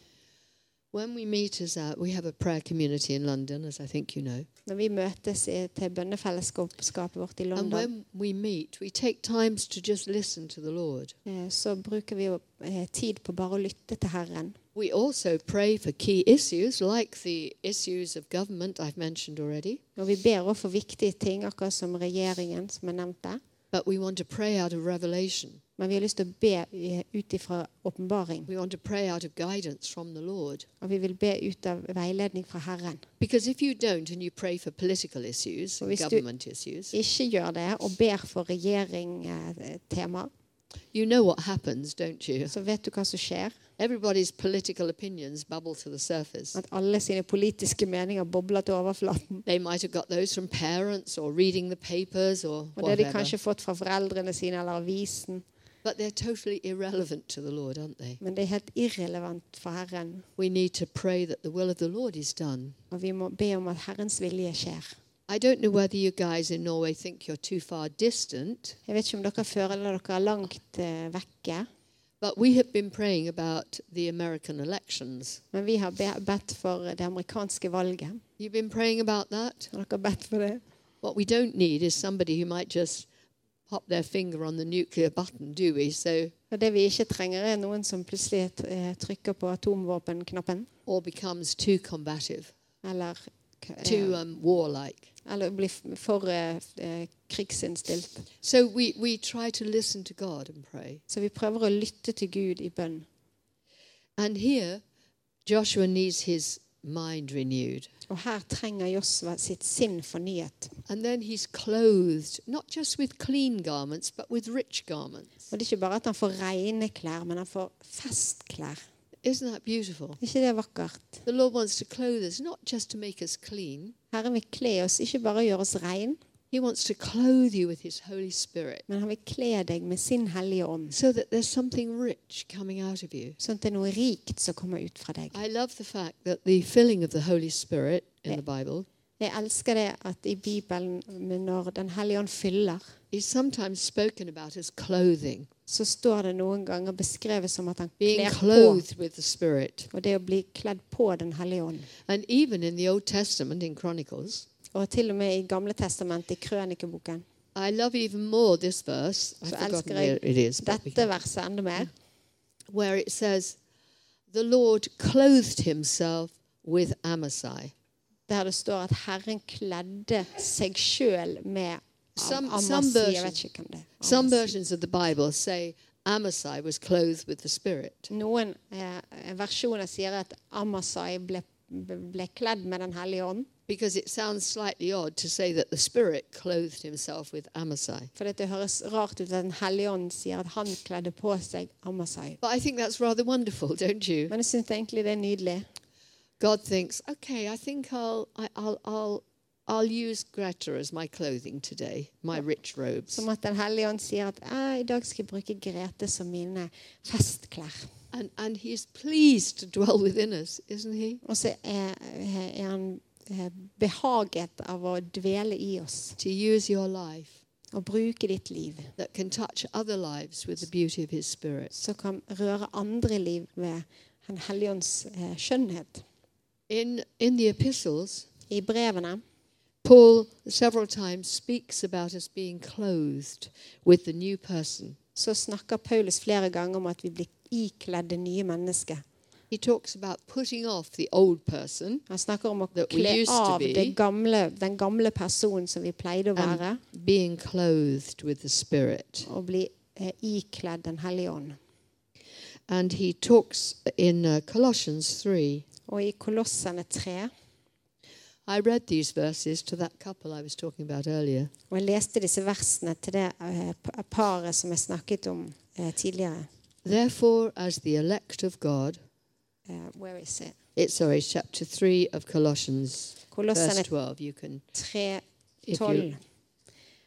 Når 4.68 4.76
vi 4.76 4.90
møtes 4.90 5.48
i, 5.48 5.68
til 5.76 5.90
bønnefellesskapet 5.90 7.20
vårt 7.22 7.40
i 7.40 7.44
And 7.44 7.50
London, 7.50 7.74
when 7.74 8.06
we 8.14 8.34
meet, 8.34 8.82
we 8.82 8.90
take 8.90 9.22
times 9.22 9.68
to 9.68 9.82
just 9.88 10.08
listen 10.08 10.48
to 10.50 10.62
the 10.62 10.72
Lord. 10.72 11.14
eh, 11.26 11.50
så 11.50 11.76
bruker 11.76 12.16
vi 12.16 12.26
eh, 12.62 12.88
tid 12.94 13.14
på 13.24 13.32
bare 13.32 13.56
å 13.56 13.58
lytte 13.58 13.96
til 13.96 14.10
Herren. 14.10 14.56
We 14.76 14.90
also 14.94 15.38
pray 15.48 15.78
for 15.78 15.92
key 15.92 16.24
issues 16.28 16.82
like 16.82 17.18
the 17.24 17.52
issues 17.64 18.16
of 18.16 18.30
government 18.30 18.80
I've 18.80 18.98
mentioned 18.98 19.40
already. 19.40 19.78
Og 19.98 20.08
vi 20.08 20.16
ber 20.24 20.40
også 20.40 20.62
for 20.62 20.70
viktige 20.70 21.12
ting, 21.12 21.44
akkurat 21.44 21.74
som 21.74 21.96
regjeringen, 21.96 22.70
som 22.70 22.90
er 22.90 22.94
nevnt 22.94 23.24
der. 23.24 23.40
But 23.72 23.86
we 23.88 23.98
want 24.00 24.18
to 24.18 24.24
pray 24.24 24.58
out 24.64 24.74
of 24.74 24.86
revelation. 24.86 25.62
Men 25.80 25.90
vi 25.90 25.94
har 25.96 26.02
lyst 26.02 26.18
til 26.18 26.26
å 26.26 26.34
be 26.42 26.66
eh, 26.74 27.04
ut 27.14 27.34
ifra 27.34 27.68
åpenbaring. 27.86 28.46
Og 30.82 30.90
vi 30.90 30.98
vil 30.98 31.14
be 31.14 31.34
ut 31.50 31.66
av 31.66 31.84
veiledning 31.96 32.46
fra 32.48 32.60
Herren. 32.60 32.98
For 35.80 35.86
hvis 35.86 36.00
stu- 36.08 36.16
issues, 36.48 36.94
Ikke 36.94 37.30
gjør 37.30 37.52
det 37.54 37.78
og 37.80 37.92
ber 38.00 38.18
for 38.18 38.44
regjeringtema, 38.50 40.30
you 40.96 41.06
know 41.06 41.30
så 42.48 42.62
vet 42.62 42.86
du 42.86 42.92
hva 42.92 43.04
som 43.06 43.18
skjer. 43.20 43.52
Everybody's 43.80 44.32
political 44.32 44.90
opinions 44.90 45.44
bubble 45.46 45.76
to 45.76 45.90
the 45.90 46.00
surface. 46.00 46.58
At 46.58 46.66
alle 46.72 47.00
sine 47.00 47.24
politiske 47.24 47.86
meninger 47.86 48.24
bobler 48.24 48.62
til 48.62 48.74
overflaten. 48.74 49.44
They 49.48 49.58
might 49.58 49.82
have 49.82 49.92
got 49.92 50.08
those 50.10 50.34
from 50.36 50.48
parents 50.48 51.18
or 51.18 51.32
reading 51.32 51.68
the 51.72 51.76
papers 51.76 52.44
or 52.46 52.60
Og 52.60 52.66
det 52.66 52.76
de 52.76 52.82
whatever. 52.84 53.12
kanskje 53.12 53.38
fått 53.38 53.62
fra 53.62 53.74
foreldrene 53.74 54.34
sine 54.34 54.60
eller 54.60 54.72
avisen. 54.72 55.44
But 55.84 55.94
they're 56.00 56.26
totally 56.28 56.60
irrelevant 56.64 57.28
to 57.30 57.42
the 57.42 57.52
Lord, 57.52 57.78
aren't 57.78 57.98
they? 58.00 58.18
Men 58.20 58.36
det 58.36 58.42
er 58.42 58.46
helt 58.46 58.72
irrelevant 58.76 59.44
for 59.58 59.70
Herren. 59.70 60.24
We 60.40 60.50
need 60.50 60.70
to 60.70 60.86
pray 60.86 61.26
that 61.26 61.38
the 61.44 61.52
will 61.52 61.70
of 61.70 61.76
the 61.76 61.88
Lord 61.88 62.16
is 62.16 62.34
done. 62.34 62.74
Og 62.90 63.02
vi 63.02 63.12
må 63.12 63.30
be 63.30 63.56
om 63.56 63.68
at 63.68 63.78
Herrens 63.86 64.22
vilje 64.22 64.54
skjer. 64.54 64.94
I 65.30 65.38
don't 65.46 65.60
know 65.60 65.72
whether 65.72 65.98
you 65.98 66.12
guys 66.12 66.52
in 66.52 66.62
Norway 66.62 66.94
think 66.94 67.30
you're 67.30 67.36
too 67.50 67.60
far 67.60 67.88
distant, 67.88 68.78
Jeg 68.88 68.96
vet 68.96 69.06
ikke 69.06 69.18
om 69.18 69.24
dere 69.24 69.44
føler 69.44 69.76
dere 69.76 70.16
er 70.16 70.20
langt 70.20 70.80
eh, 70.80 71.14
vekke, 71.14 71.66
but 72.22 72.34
we 72.38 72.54
have 72.54 72.72
been 72.74 72.90
praying 72.92 73.28
about 73.28 73.80
the 73.96 74.10
American 74.10 74.60
elections. 74.60 75.42
men 75.52 75.66
vi 75.66 75.76
har 75.76 75.92
be- 75.92 76.20
bedt 76.26 76.56
for 76.56 76.78
det 76.80 77.02
amerikanske 77.02 77.72
valget. 77.72 78.10
You've 78.42 78.52
been 78.52 78.70
praying 78.70 79.00
about 79.10 79.26
that? 79.32 79.70
Har 79.74 79.84
dere 79.84 80.00
bedt 80.00 80.24
for 80.24 80.38
det? 80.38 80.60
What 81.04 81.16
we 81.18 81.24
don't 81.24 81.56
need 81.58 81.82
is 81.82 81.94
somebody 81.94 82.44
who 82.44 82.46
might 82.58 82.76
just 82.76 83.08
pop 83.70 83.84
their 83.90 84.02
finger 84.04 84.46
on 84.46 84.58
the 84.58 84.66
nuclear 84.66 85.10
button, 85.10 85.54
do 85.54 85.74
we? 85.76 85.92
So, 85.92 86.10
Og 86.52 86.62
det 86.62 86.74
vi 86.74 86.80
ikke 86.80 87.04
trenger, 87.06 87.40
er 87.42 87.56
noen 87.56 87.84
som 87.84 88.04
plutselig 88.04 88.52
eh, 88.68 88.96
trykker 88.96 89.34
på 89.34 89.50
atomvåpenknappen. 89.50 90.68
or 90.86 91.00
becomes 91.02 91.56
too 91.56 91.78
combative, 91.78 92.44
Eller, 92.84 93.14
too 93.84 94.16
um, 94.16 94.40
warlike. 94.42 95.14
eller 95.30 95.50
bli 95.50 95.70
for 95.96 96.28
eh, 96.28 97.08
krigsinnstilt. 97.30 98.22
So 98.42 98.66
we, 98.66 98.94
we 98.98 99.18
try 99.18 99.52
to 99.52 99.66
listen 99.66 100.04
to 100.04 100.14
God 100.14 100.50
and 100.50 100.64
pray. 100.72 101.02
Så 101.08 101.20
vi 101.20 101.30
prøver 101.30 101.68
å 101.68 101.70
lytte 101.70 102.12
til 102.12 102.32
Gud 102.32 102.62
i 102.62 102.70
bønn. 102.70 103.06
And 104.18 104.38
here, 104.38 104.82
Joshua 105.50 105.88
needs 105.88 106.22
his 106.22 106.60
mind 106.82 107.32
renewed. 107.32 107.90
Og 108.10 108.18
her 108.24 108.40
trenger 108.50 108.88
Josva 108.88 109.36
sitt 109.38 109.64
sinn 109.64 110.00
fornyet. 110.02 110.70
And 110.90 111.04
then 111.04 111.22
he's 111.22 111.46
clothed, 111.46 112.40
not 112.48 112.66
just 112.78 112.98
with 112.98 113.18
clean 113.18 113.62
garments, 113.64 114.12
but 114.12 114.32
with 114.32 114.48
rich 114.48 114.86
garments. 114.86 115.52
Og 115.52 115.60
det 115.60 115.68
er 115.68 115.74
ikke 115.74 115.82
bare 115.82 115.96
at 115.96 116.06
han 116.06 116.16
får 116.16 116.40
rene 116.42 116.90
klær, 116.90 117.24
men 117.24 117.38
han 117.38 117.50
får 117.50 117.72
festklær. 117.84 118.80
Isn't 119.28 119.52
that 119.52 119.64
beautiful? 119.66 120.16
Ikke 120.22 120.40
det 120.40 120.56
vakkert? 120.56 121.02
The 121.26 121.32
Lord 121.32 121.54
wants 121.54 121.76
to 121.78 121.86
clothe 121.86 122.28
us, 122.28 122.40
not 122.40 122.60
just 122.74 122.90
to 122.92 122.98
make 122.98 123.24
us 123.24 123.38
clean. 123.46 123.94
Herren 124.14 124.34
vil 124.34 124.44
kle 124.52 124.84
oss, 124.84 125.00
ikke 125.00 125.20
bare 125.20 125.44
gjøre 125.44 125.60
oss 125.60 125.76
rein, 125.84 126.18
He 126.54 126.62
wants 126.62 126.84
to 126.86 126.94
clothe 126.94 127.54
you 127.54 127.68
with 127.68 127.82
His 127.82 128.00
Holy 128.00 128.30
Spirit 128.30 128.82
men 128.88 129.00
han 129.00 129.10
vil 129.10 129.18
kle 129.28 129.64
deg 129.68 129.82
med 129.84 129.98
sin 129.98 130.28
hellige 130.28 130.66
ånd. 130.66 130.92
so 130.92 131.12
that 131.12 131.26
there's 131.34 131.48
something 131.48 131.92
rich 132.04 132.46
coming 132.56 132.82
out 132.82 133.04
of 133.04 133.14
you. 133.14 133.34
Sånn 133.38 133.58
at 133.60 133.64
det 133.64 133.74
er 133.74 133.76
noe 133.76 133.92
rikt 133.92 134.40
som 134.40 134.56
kommer 134.56 134.80
ut 134.80 135.00
fra 135.00 135.14
deg. 135.14 135.36
I 135.36 135.50
love 135.52 135.76
the 135.76 135.84
fact 135.84 136.16
that 136.24 136.40
the 136.46 136.62
filling 136.64 137.04
of 137.04 137.10
the 137.12 137.22
Holy 137.22 137.50
Spirit 137.50 138.04
in 138.24 138.40
the 138.40 138.42
Bible 138.42 138.86
Jeg 139.20 139.32
elsker 139.44 139.74
det 139.74 139.96
at 140.06 140.16
i 140.26 140.36
Bibelen, 140.36 141.04
når 141.46 141.70
Den 141.70 141.90
hellige 141.90 142.20
ånd 142.20 142.28
fyller, 142.28 142.80
is 143.12 143.26
sometimes 143.26 143.80
spoken 143.80 144.30
about 144.30 144.58
as 144.58 144.72
clothing, 144.86 145.48
så 145.66 145.86
står 145.86 146.22
det 146.22 146.36
noen 146.36 146.66
ganger 146.66 146.92
beskrevet 146.92 147.52
som 147.52 147.68
at 147.68 147.80
han 147.80 147.90
kler 148.00 148.30
på. 148.30 148.36
clothed 148.40 149.00
with 149.00 149.14
the 149.14 149.22
Spirit. 149.22 149.88
Og 149.94 150.04
det 150.04 150.16
å 150.16 150.20
bli 150.20 150.46
kledd 150.54 150.80
på 150.92 151.16
Den 151.16 151.34
hellige 151.34 151.64
ånd. 151.64 151.80
And 152.08 152.24
even 152.30 152.64
in 152.64 152.78
the 152.78 152.92
Old 152.92 153.02
Testament, 153.06 153.64
Og 154.74 154.90
til 154.90 155.10
og 155.10 155.16
med 155.16 155.38
i 155.40 155.48
Gamle 155.48 155.74
testamentet, 155.74 156.32
i 156.32 156.36
Krønikeboken, 156.36 157.24
I 157.56 157.72
love 157.72 157.96
even 157.96 158.26
more 158.26 158.58
this 158.58 158.88
verse. 158.88 159.36
I've 159.42 159.50
forgotten 159.50 159.96
where 159.96 160.20
it 160.24 160.38
is, 160.38 160.58
dette 160.58 161.08
verset 161.08 161.46
enda 161.46 161.62
mer. 161.62 161.86
where 162.74 163.02
it 163.02 163.12
says, 163.12 163.58
"The 164.34 164.44
Lord 164.44 164.88
clothed 164.98 165.64
Himself 165.64 166.32
with 166.68 166.92
Amasai." 167.04 167.77
Der 168.30 168.44
det 168.44 168.54
står 168.54 168.84
at 168.88 168.92
Herren 169.06 169.40
kledde 169.48 170.26
seg 170.40 170.76
sjøl 170.78 171.38
med 171.46 171.78
Some- 172.20 172.50
some 172.62 172.88
version- 172.94 173.74
er. 173.74 173.80
Some 174.02 174.30
versions 174.32 174.72
of 174.72 174.80
the 174.80 174.88
Bible 174.88 175.32
say 175.32 175.74
Amasai 176.06 176.62
was 176.64 176.78
clothed 176.80 177.28
with 177.28 177.42
the 177.42 177.50
Spirit. 177.50 178.08
Noen 178.12 178.56
eh, 178.72 179.02
versjoner 179.38 179.86
sier 179.86 180.12
at 180.20 180.34
Amasai 180.52 181.18
ble, 181.20 181.42
ble 181.70 182.28
kledd 182.36 182.66
med 182.66 182.80
Den 182.80 182.94
hellige 182.94 183.24
ånd. 183.26 183.46
Because 183.68 184.00
it 184.00 184.10
sounds 184.10 184.46
slightly 184.46 184.94
odd 184.94 185.18
to 185.18 185.28
say 185.28 185.52
that 185.54 185.70
the 185.70 185.78
Spirit 185.78 186.26
clothed 186.32 186.82
himself 186.84 187.34
with 187.34 187.48
Amasai. 187.56 188.08
For 188.16 188.24
det 188.24 188.48
høres 188.48 188.82
rart 188.92 189.20
ut 189.22 189.28
at 189.32 189.44
Den 189.44 189.52
hellige 189.52 189.92
ånd 189.92 190.12
sier 190.12 190.40
at 190.40 190.48
han 190.48 190.68
kledde 190.86 191.12
på 191.12 191.38
seg 191.42 191.68
Amasai. 191.84 192.38
But 192.42 192.56
I 192.56 192.60
think 192.60 192.80
that's 192.80 193.02
rather 193.02 193.24
wonderful, 193.26 193.76
don't 193.84 194.08
you? 194.08 194.30
Men 194.30 194.40
jeg 194.40 194.46
synes 194.46 194.72
egentlig 194.72 195.04
det 195.04 195.12
er 195.12 195.16
nydelig. 195.16 195.66
God 196.40 196.62
thinks, 196.62 197.02
okay, 197.10 197.50
I 197.50 197.58
think 197.58 197.92
I'll, 197.92 198.28
I, 198.36 198.48
I'll, 198.56 198.80
I'll, 198.86 199.24
I'll 199.68 199.86
use 199.86 200.24
Greta 200.24 200.72
as 200.78 200.94
my 200.94 201.08
clothing 201.08 201.60
today, 201.62 202.12
my 202.24 202.38
rich 202.38 202.78
robes. 202.78 203.14
Som 203.14 203.30
at 203.30 203.42
Den 203.42 203.56
hellige 203.56 203.90
ånd 203.90 204.00
sier 204.00 204.28
at 204.28 204.40
«Ah, 204.52 204.78
i 204.78 204.84
dag 204.84 205.06
skal 205.06 205.24
jeg 205.24 205.28
bruke 205.28 205.60
Grete 205.60 206.08
som 206.08 206.28
mine 206.28 206.70
festklær. 207.06 207.88
And, 208.14 208.30
and 208.38 208.58
He's 208.58 208.86
pleased 208.86 209.60
to 209.60 209.66
dwell 209.66 210.00
within 210.00 210.32
us, 210.34 210.62
isn't 210.70 210.94
He? 210.94 211.20
Og 211.26 211.38
så 211.38 211.56
er, 211.64 211.94
er 212.14 212.70
han 212.70 213.02
eh, 213.30 213.50
behaget 213.80 214.62
av 214.66 214.86
å 214.86 215.00
dvele 215.00 215.58
i 215.58 215.80
oss 215.82 216.16
To 216.18 216.30
use 216.30 216.72
your 216.74 216.88
life 216.88 217.44
og 217.74 217.84
bruke 217.86 218.28
ditt 218.28 218.50
liv, 218.50 218.78
that 218.98 219.14
can 219.14 219.30
touch 219.30 219.66
other 219.74 219.98
lives 219.98 220.48
with 220.48 220.62
the 220.62 220.72
beauty 220.72 221.04
of 221.04 221.10
His 221.10 221.26
Spirit. 221.26 221.76
som 221.76 221.96
kan 221.96 222.22
røre 222.40 222.68
andre 222.74 223.20
liv 223.20 223.48
ved 223.56 223.82
Den 224.28 224.38
hellige 224.38 224.72
ånds 224.72 225.06
eh, 225.06 225.38
skjønnhet. 225.38 226.04
In, 226.70 227.00
in 227.20 227.38
the 227.38 227.50
epistles, 227.50 228.28
I 228.52 228.62
brevene 228.62 229.22
Paul 229.84 230.26
several 230.48 230.86
times 230.88 231.28
speaks 231.28 231.84
about 231.84 232.14
us 232.14 232.28
being 232.28 232.60
clothed 232.60 233.50
with 233.86 234.04
the 234.04 234.14
new 234.14 234.38
person. 234.38 234.98
så 235.14 235.34
snakker 235.34 235.78
Paulus 235.78 236.20
flere 236.20 236.50
ganger 236.50 236.76
om 236.78 236.86
at 236.86 237.04
vi 237.04 237.10
blir 237.10 237.26
ikledd 237.52 238.10
det 238.10 238.20
nye 238.20 238.44
mennesket. 238.44 238.98
He 239.52 239.58
talks 239.58 239.96
about 239.96 240.18
putting 240.28 240.68
off 240.68 240.90
the 240.90 241.08
old 241.12 241.40
person 241.46 242.02
Han 242.10 242.18
snakker 242.18 242.50
om 242.50 242.62
å 242.62 242.68
kle 242.68 243.26
av 243.30 243.60
be. 243.60 243.94
gamle, 243.96 244.52
den 244.60 244.78
gamle 244.78 245.12
personen 245.12 245.68
som 245.68 245.84
vi 245.84 245.92
pleide 245.92 246.32
å 246.32 246.36
være, 246.36 246.78
being 247.06 247.38
clothed 247.38 248.24
with 248.24 248.42
the 248.42 248.50
Spirit. 248.50 249.26
og 249.30 249.46
bli 249.46 249.70
eh, 249.96 250.12
ikledd 250.22 250.84
Den 250.84 251.00
hellige 251.00 251.32
ånd. 251.32 251.54
And 252.68 252.94
he 252.94 253.14
talks 253.14 253.76
in 253.98 254.26
uh, 254.26 254.42
Colossians 254.42 255.24
3. 255.24 255.64
Og 255.88 256.04
i 256.04 256.12
Kolossene 256.20 256.84
3 256.84 257.30
I 258.50 258.60
read 258.60 258.80
these 258.88 259.12
verses 259.22 259.64
to 259.64 259.76
that 259.76 259.92
couple 260.00 260.32
I 260.40 260.42
was 260.42 260.56
talking 260.56 260.92
about 260.92 261.08
earlier. 261.08 261.48
Og 261.70 261.78
jeg 261.78 261.86
leste 261.86 262.20
disse 262.20 262.46
versene 262.46 262.94
til 263.02 263.14
det 263.14 263.32
eh, 263.42 263.74
paret 264.10 264.56
som 264.56 264.70
jeg 264.72 264.80
snakket 264.80 265.28
om 265.28 265.54
eh, 265.80 265.94
tidligere. 265.94 266.46
Therefore, 266.86 267.52
as 267.56 267.76
the 267.80 267.98
elect 267.98 268.44
of 268.44 268.60
God, 268.60 268.94
Eh, 269.70 269.74
where 270.00 270.18
is 270.22 270.40
it? 270.42 270.54
it's 270.80 270.94
sorry, 270.94 271.20
chapter 271.22 271.66
3 271.66 272.08
of 272.14 272.26
Colossians, 272.26 273.16
verse 273.36 273.84
12. 273.84 274.22
You 274.22 274.34
can 274.34 274.62
3, 274.74 275.20
if 275.68 275.78
12. 275.78 275.96
you 275.96 276.16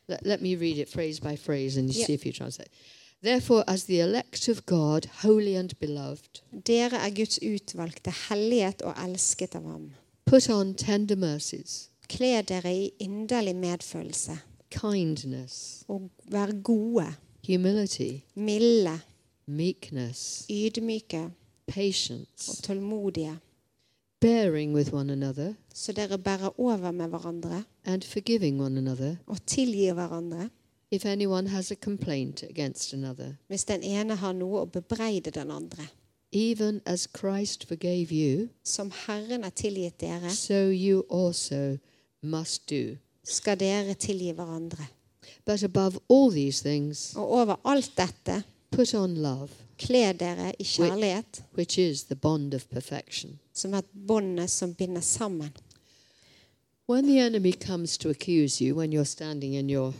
let, 0.08 0.26
let 0.26 0.42
me 0.42 0.56
read 0.56 0.76
it 0.78 0.88
phrase 0.88 1.20
by 1.20 1.36
phrase 1.36 1.78
and 1.80 1.88
you 1.88 1.98
Yeah. 2.00 2.06
see 2.06 2.14
if 2.14 2.26
you 2.26 2.32
translate. 2.32 2.68
Therefore, 3.22 3.64
as 3.66 3.84
the 3.84 4.00
elect 4.00 4.48
of 4.48 4.64
God, 4.66 5.06
holy 5.22 5.54
and 5.54 5.70
beloved, 5.80 6.40
Dere 6.66 6.96
er 7.06 7.10
Guds 7.10 7.38
utvalgte, 7.42 8.12
hellighet 8.28 8.82
og 8.82 8.94
elsket 9.04 9.54
av 9.54 9.62
ham. 9.70 9.90
put 10.26 10.48
on 10.50 10.74
tender 10.74 11.16
mercies, 11.16 11.90
Kle 12.08 12.42
dere 12.42 12.72
i 12.74 12.90
inderlig 12.98 13.56
medfølelse. 13.56 14.38
kindness, 14.70 15.84
og 15.88 16.10
vær 16.30 16.52
gode, 16.62 17.06
humility, 17.46 18.10
milde, 18.34 19.00
meekness, 19.46 20.46
ydmyke. 20.50 21.24
og 21.24 21.30
patience, 21.66 22.62
tålmodige, 22.62 23.36
bearing 24.20 24.74
with 24.74 24.94
one 24.94 25.12
another, 25.12 25.54
så 25.74 25.92
dere 25.92 26.18
bærer 26.18 26.60
over 26.60 26.90
med 26.90 27.08
hverandre. 27.08 27.64
and 27.84 28.02
forgiving 28.02 28.60
one 28.62 28.78
another 28.78 29.16
og 29.26 29.46
tilgir 29.46 29.92
hverandre 29.94 30.48
if 30.90 31.04
anyone 31.06 31.46
has 31.48 31.70
a 31.70 31.74
complaint 31.74 32.42
against 32.42 32.92
another. 32.92 33.36
hvis 33.48 33.64
den 33.64 33.82
ene 33.82 34.14
har 34.16 34.32
noe 34.32 34.60
å 34.62 34.64
bebreide 34.64 35.30
den 35.30 35.50
andre. 35.50 35.86
Even 36.32 36.80
as 36.86 37.08
Christ 37.20 37.66
forgave 37.68 38.12
you, 38.12 38.48
Som 38.64 38.90
Herren 39.06 39.42
har 39.42 39.50
tilgitt 39.50 40.00
dere, 40.00 40.30
so 40.30 40.54
you 40.70 41.04
also 41.10 41.78
must 42.22 42.70
do. 42.70 42.96
skal 43.24 43.56
dere 43.58 43.94
tilgi 43.94 44.32
hverandre. 44.32 44.86
But 45.46 45.62
above 45.62 45.98
all 46.08 46.30
these 46.30 46.62
things, 46.62 47.12
Og 47.16 47.32
over 47.32 47.56
alt 47.64 47.90
dette, 47.96 48.42
put 48.70 48.94
on 48.94 49.14
love, 49.14 49.48
kle 49.78 50.12
dere 50.12 50.52
i 50.58 50.62
kjærlighet, 50.64 51.42
which 51.56 51.78
is 51.78 52.04
the 52.04 52.14
bond 52.16 52.54
of 52.54 52.68
perfection. 52.68 53.38
som 53.52 53.74
er 53.74 53.78
et 53.78 53.84
båndet 54.06 54.50
som 54.50 54.74
binder 54.74 55.00
sammen. 55.00 55.50
When 56.88 57.04
the 57.06 57.18
enemy 57.20 57.52
comes 57.52 57.98
to 57.98 58.08
accuse 58.08 58.64
you 58.64 58.74
when 58.74 58.92
you're 58.92 59.04
standing 59.04 59.54
in 59.54 59.70
your 59.70 59.94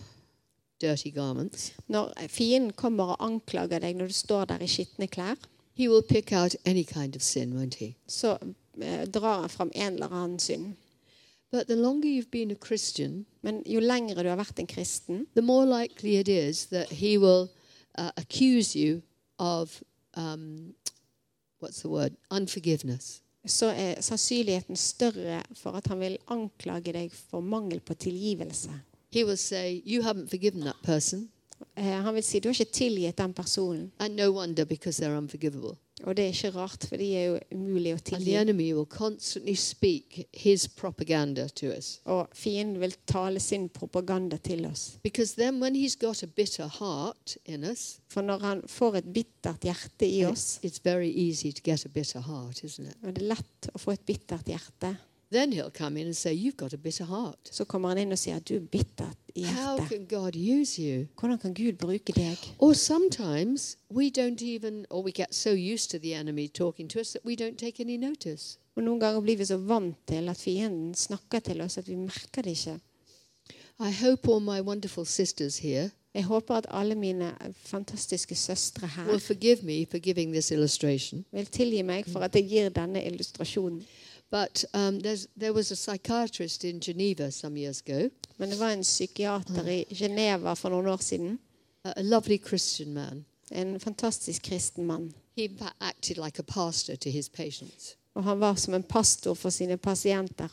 dirty 0.81 1.11
garments, 1.15 1.73
Når 1.89 2.13
fienden 2.29 2.73
kommer 2.73 3.05
og 3.05 3.25
anklager 3.25 3.79
deg 3.79 3.97
når 3.97 4.07
du 4.07 4.13
står 4.13 4.45
der 4.45 4.63
i 4.63 4.67
skitne 4.67 5.07
klær, 5.07 5.37
he 5.75 5.89
will 5.89 6.03
pick 6.03 6.33
out 6.33 6.57
any 6.65 6.85
kind 6.85 7.17
of 7.17 7.23
sin, 7.23 7.53
won't 7.53 7.75
he? 7.79 7.95
så 8.07 8.39
eh, 8.83 9.07
drar 9.07 9.41
han 9.41 9.51
fram 9.51 9.71
en 9.75 9.93
eller 9.93 10.13
annen 10.13 10.39
synd. 10.39 10.75
But 11.53 11.67
the 11.67 11.77
longer 11.77 12.09
you've 12.09 12.31
been 12.31 12.51
a 12.51 12.67
Christian, 12.67 13.27
Men 13.43 13.63
jo 13.67 13.81
lengre 13.81 14.23
du 14.23 14.29
har 14.29 14.37
vært 14.37 14.59
en 14.59 14.67
kristen, 14.67 15.27
the 15.35 15.43
more 15.43 15.67
likely 15.67 16.17
it 16.17 16.29
is 16.29 16.67
that 16.67 16.91
he 16.91 17.19
will 17.19 17.49
uh, 17.99 18.11
accuse 18.17 18.79
you 18.79 19.03
of 19.39 19.83
um, 20.17 20.75
what's 21.61 21.81
the 21.81 21.89
word? 21.89 22.13
Unforgiveness. 22.31 23.23
så 23.47 23.67
er 23.67 24.01
sannsynligheten 24.01 24.77
større 24.77 25.43
for 25.55 25.73
at 25.73 25.87
han 25.87 26.01
vil 26.01 26.19
anklage 26.29 26.93
deg 26.93 27.13
for 27.13 27.41
mangel 27.41 27.81
på 27.81 27.95
tilgivelse. 27.95 28.71
He 29.13 29.25
will 29.25 29.37
say, 29.37 29.83
You 29.87 30.03
haven't 30.03 30.29
forgiven 30.31 30.61
that 30.61 30.77
person. 30.83 31.29
Eh, 31.77 31.85
Han 32.03 32.15
vil 32.15 32.23
si 32.23 32.39
du 32.41 32.49
har 32.49 32.55
ikke 32.61 32.73
tilgitt 32.73 33.19
den 33.19 33.33
personen. 33.35 33.93
And 33.99 34.17
no 34.17 34.31
wonder 34.33 34.65
because 34.65 35.03
they're 35.03 35.17
unforgivable. 35.19 35.77
Og 36.05 36.17
det 36.17 36.25
er 36.25 36.29
ikke 36.29 36.51
rart, 36.57 36.87
for 36.89 36.97
de 36.97 37.11
er 37.17 37.25
jo 37.27 37.39
umulig 37.53 37.91
å 37.93 37.97
And 37.99 38.01
the 38.07 38.17
tilgi. 38.17 38.35
enemy 38.35 38.73
will 38.73 38.87
constantly 38.87 39.55
speak 39.55 40.27
his 40.33 40.67
propaganda 40.69 41.47
to 41.49 41.67
us. 41.77 42.01
Og 42.05 42.29
fienden 42.33 42.81
vil 42.81 42.95
tale 43.07 43.41
sin 43.41 43.69
propaganda 43.69 44.37
til 44.37 44.65
oss. 44.67 44.97
Because 45.03 45.35
then, 45.37 45.61
when 45.61 45.75
he's 45.77 45.97
got 46.01 46.23
a 46.23 46.27
bitter 46.27 46.67
heart 46.69 47.37
in 47.45 47.65
us, 47.65 47.99
For 48.09 48.23
når 48.23 48.39
han 48.39 48.63
får 48.67 48.95
et 48.97 49.13
bittert 49.13 49.61
hjerte 49.63 50.07
i 50.09 50.25
oss, 50.25 50.59
it's, 50.63 50.65
it's 50.71 50.81
very 50.85 51.11
easy 51.11 51.53
to 51.53 51.61
get 51.65 51.85
a 51.85 51.89
bitter 51.89 52.21
heart, 52.21 52.65
isn't 52.65 52.87
it? 52.89 52.97
og 53.03 53.15
det 53.17 53.23
er 53.23 53.29
lett 53.35 53.69
å 53.75 53.79
få 53.79 53.93
et 53.93 54.07
bittert 54.07 54.47
hjerte, 54.49 54.97
Then 55.33 55.53
he'll 55.53 55.71
come 55.71 55.97
in 56.01 56.07
and 56.07 56.17
say, 56.17 56.33
You've 56.35 56.57
got 56.57 56.73
a 56.73 56.77
bitter 56.77 57.05
heart. 57.05 57.39
så 57.53 57.65
kommer 57.65 57.89
han 57.89 57.99
inn 57.99 58.13
og 58.13 58.19
sier 58.19 58.37
at 58.37 58.49
du 58.49 58.55
er 58.57 58.61
bittert 58.73 59.17
i 59.35 59.43
How 59.45 59.77
hjertet. 59.77 59.89
can 59.89 60.07
God 60.07 60.37
use 60.37 60.83
you? 60.83 61.07
Hvordan 61.21 61.39
kan 61.39 61.55
Gud 61.55 61.73
bruke 61.79 62.13
deg? 62.13 62.37
Or 62.59 62.73
sometimes 62.75 63.77
we 63.91 64.11
don't 64.11 64.43
even, 64.43 64.87
or 64.91 65.03
we 65.05 65.13
get 65.13 65.35
so 65.35 65.51
used 65.51 65.91
to 65.91 65.99
the 65.99 66.15
enemy 66.15 66.49
talking 66.49 66.89
to 66.91 67.01
us 67.01 67.13
that 67.13 67.25
we 67.25 67.37
don't 67.37 67.57
take 67.59 67.81
any 67.81 67.97
notice. 67.97 68.59
Og 68.77 68.83
Noen 68.83 69.01
ganger 69.01 69.21
blir 69.21 69.37
vi 69.37 69.45
så 69.45 69.57
vant 69.57 69.97
til 70.09 70.29
at 70.29 70.37
fienden 70.37 70.95
snakker 70.95 71.39
til 71.41 71.61
oss 71.61 71.79
at 71.79 71.89
vi 71.89 71.95
merker 71.95 72.43
det 72.43 72.51
ikke. 72.51 72.79
I 73.81 73.91
hope 74.03 74.29
all 74.29 74.41
my 74.41 74.61
wonderful 74.61 75.07
sisters 75.07 75.59
here 75.59 75.91
Jeg 76.15 76.25
håper 76.25 76.55
at 76.55 76.67
alle 76.71 76.95
mine 76.95 77.35
fantastiske 77.55 78.35
søstre 78.35 78.87
her 78.87 79.07
will 79.07 79.21
forgive 79.21 79.63
me 79.63 79.87
for 79.91 79.99
giving 79.99 80.33
this 80.33 80.51
illustration. 80.51 81.25
vil 81.33 81.47
tilgi 81.47 81.83
meg 81.83 82.05
for 82.07 82.21
at 82.21 82.35
jeg 82.35 82.49
gir 82.49 82.69
denne 82.69 83.05
illustrasjonen. 83.05 83.85
But 84.31 84.65
um, 84.75 85.01
there's, 85.01 85.27
there 85.41 85.53
was 85.53 85.73
a 85.73 85.77
psychiatrist 85.77 86.65
in 86.65 86.81
Geneva 86.81 87.31
some 87.31 87.57
years 87.57 87.83
ago, 87.87 88.11
Men 88.39 88.51
det 88.51 88.59
var 88.59 88.71
en 88.71 88.83
psykiater 88.83 89.69
i 89.69 89.85
Geneva 89.95 90.55
for 90.55 90.69
noen 90.71 90.87
år 90.87 90.97
siden. 91.03 91.39
a, 91.85 91.93
a 91.97 92.03
lovely 92.03 92.39
Christian 92.39 92.95
man. 92.95 93.25
En 93.51 93.81
fantastisk 93.81 94.43
kristen 94.43 94.87
mann. 94.87 95.13
He 95.37 95.49
acted 95.81 96.17
like 96.19 96.39
a 96.39 96.43
pastor 96.43 96.97
to 96.97 97.11
his 97.11 97.29
patients. 97.29 97.97
Og 98.15 98.25
han 98.25 98.41
var 98.41 98.55
som 98.55 98.75
en 98.75 98.83
pastor 98.83 99.35
for 99.35 99.51
sine 99.51 99.77
pasienter. 99.77 100.49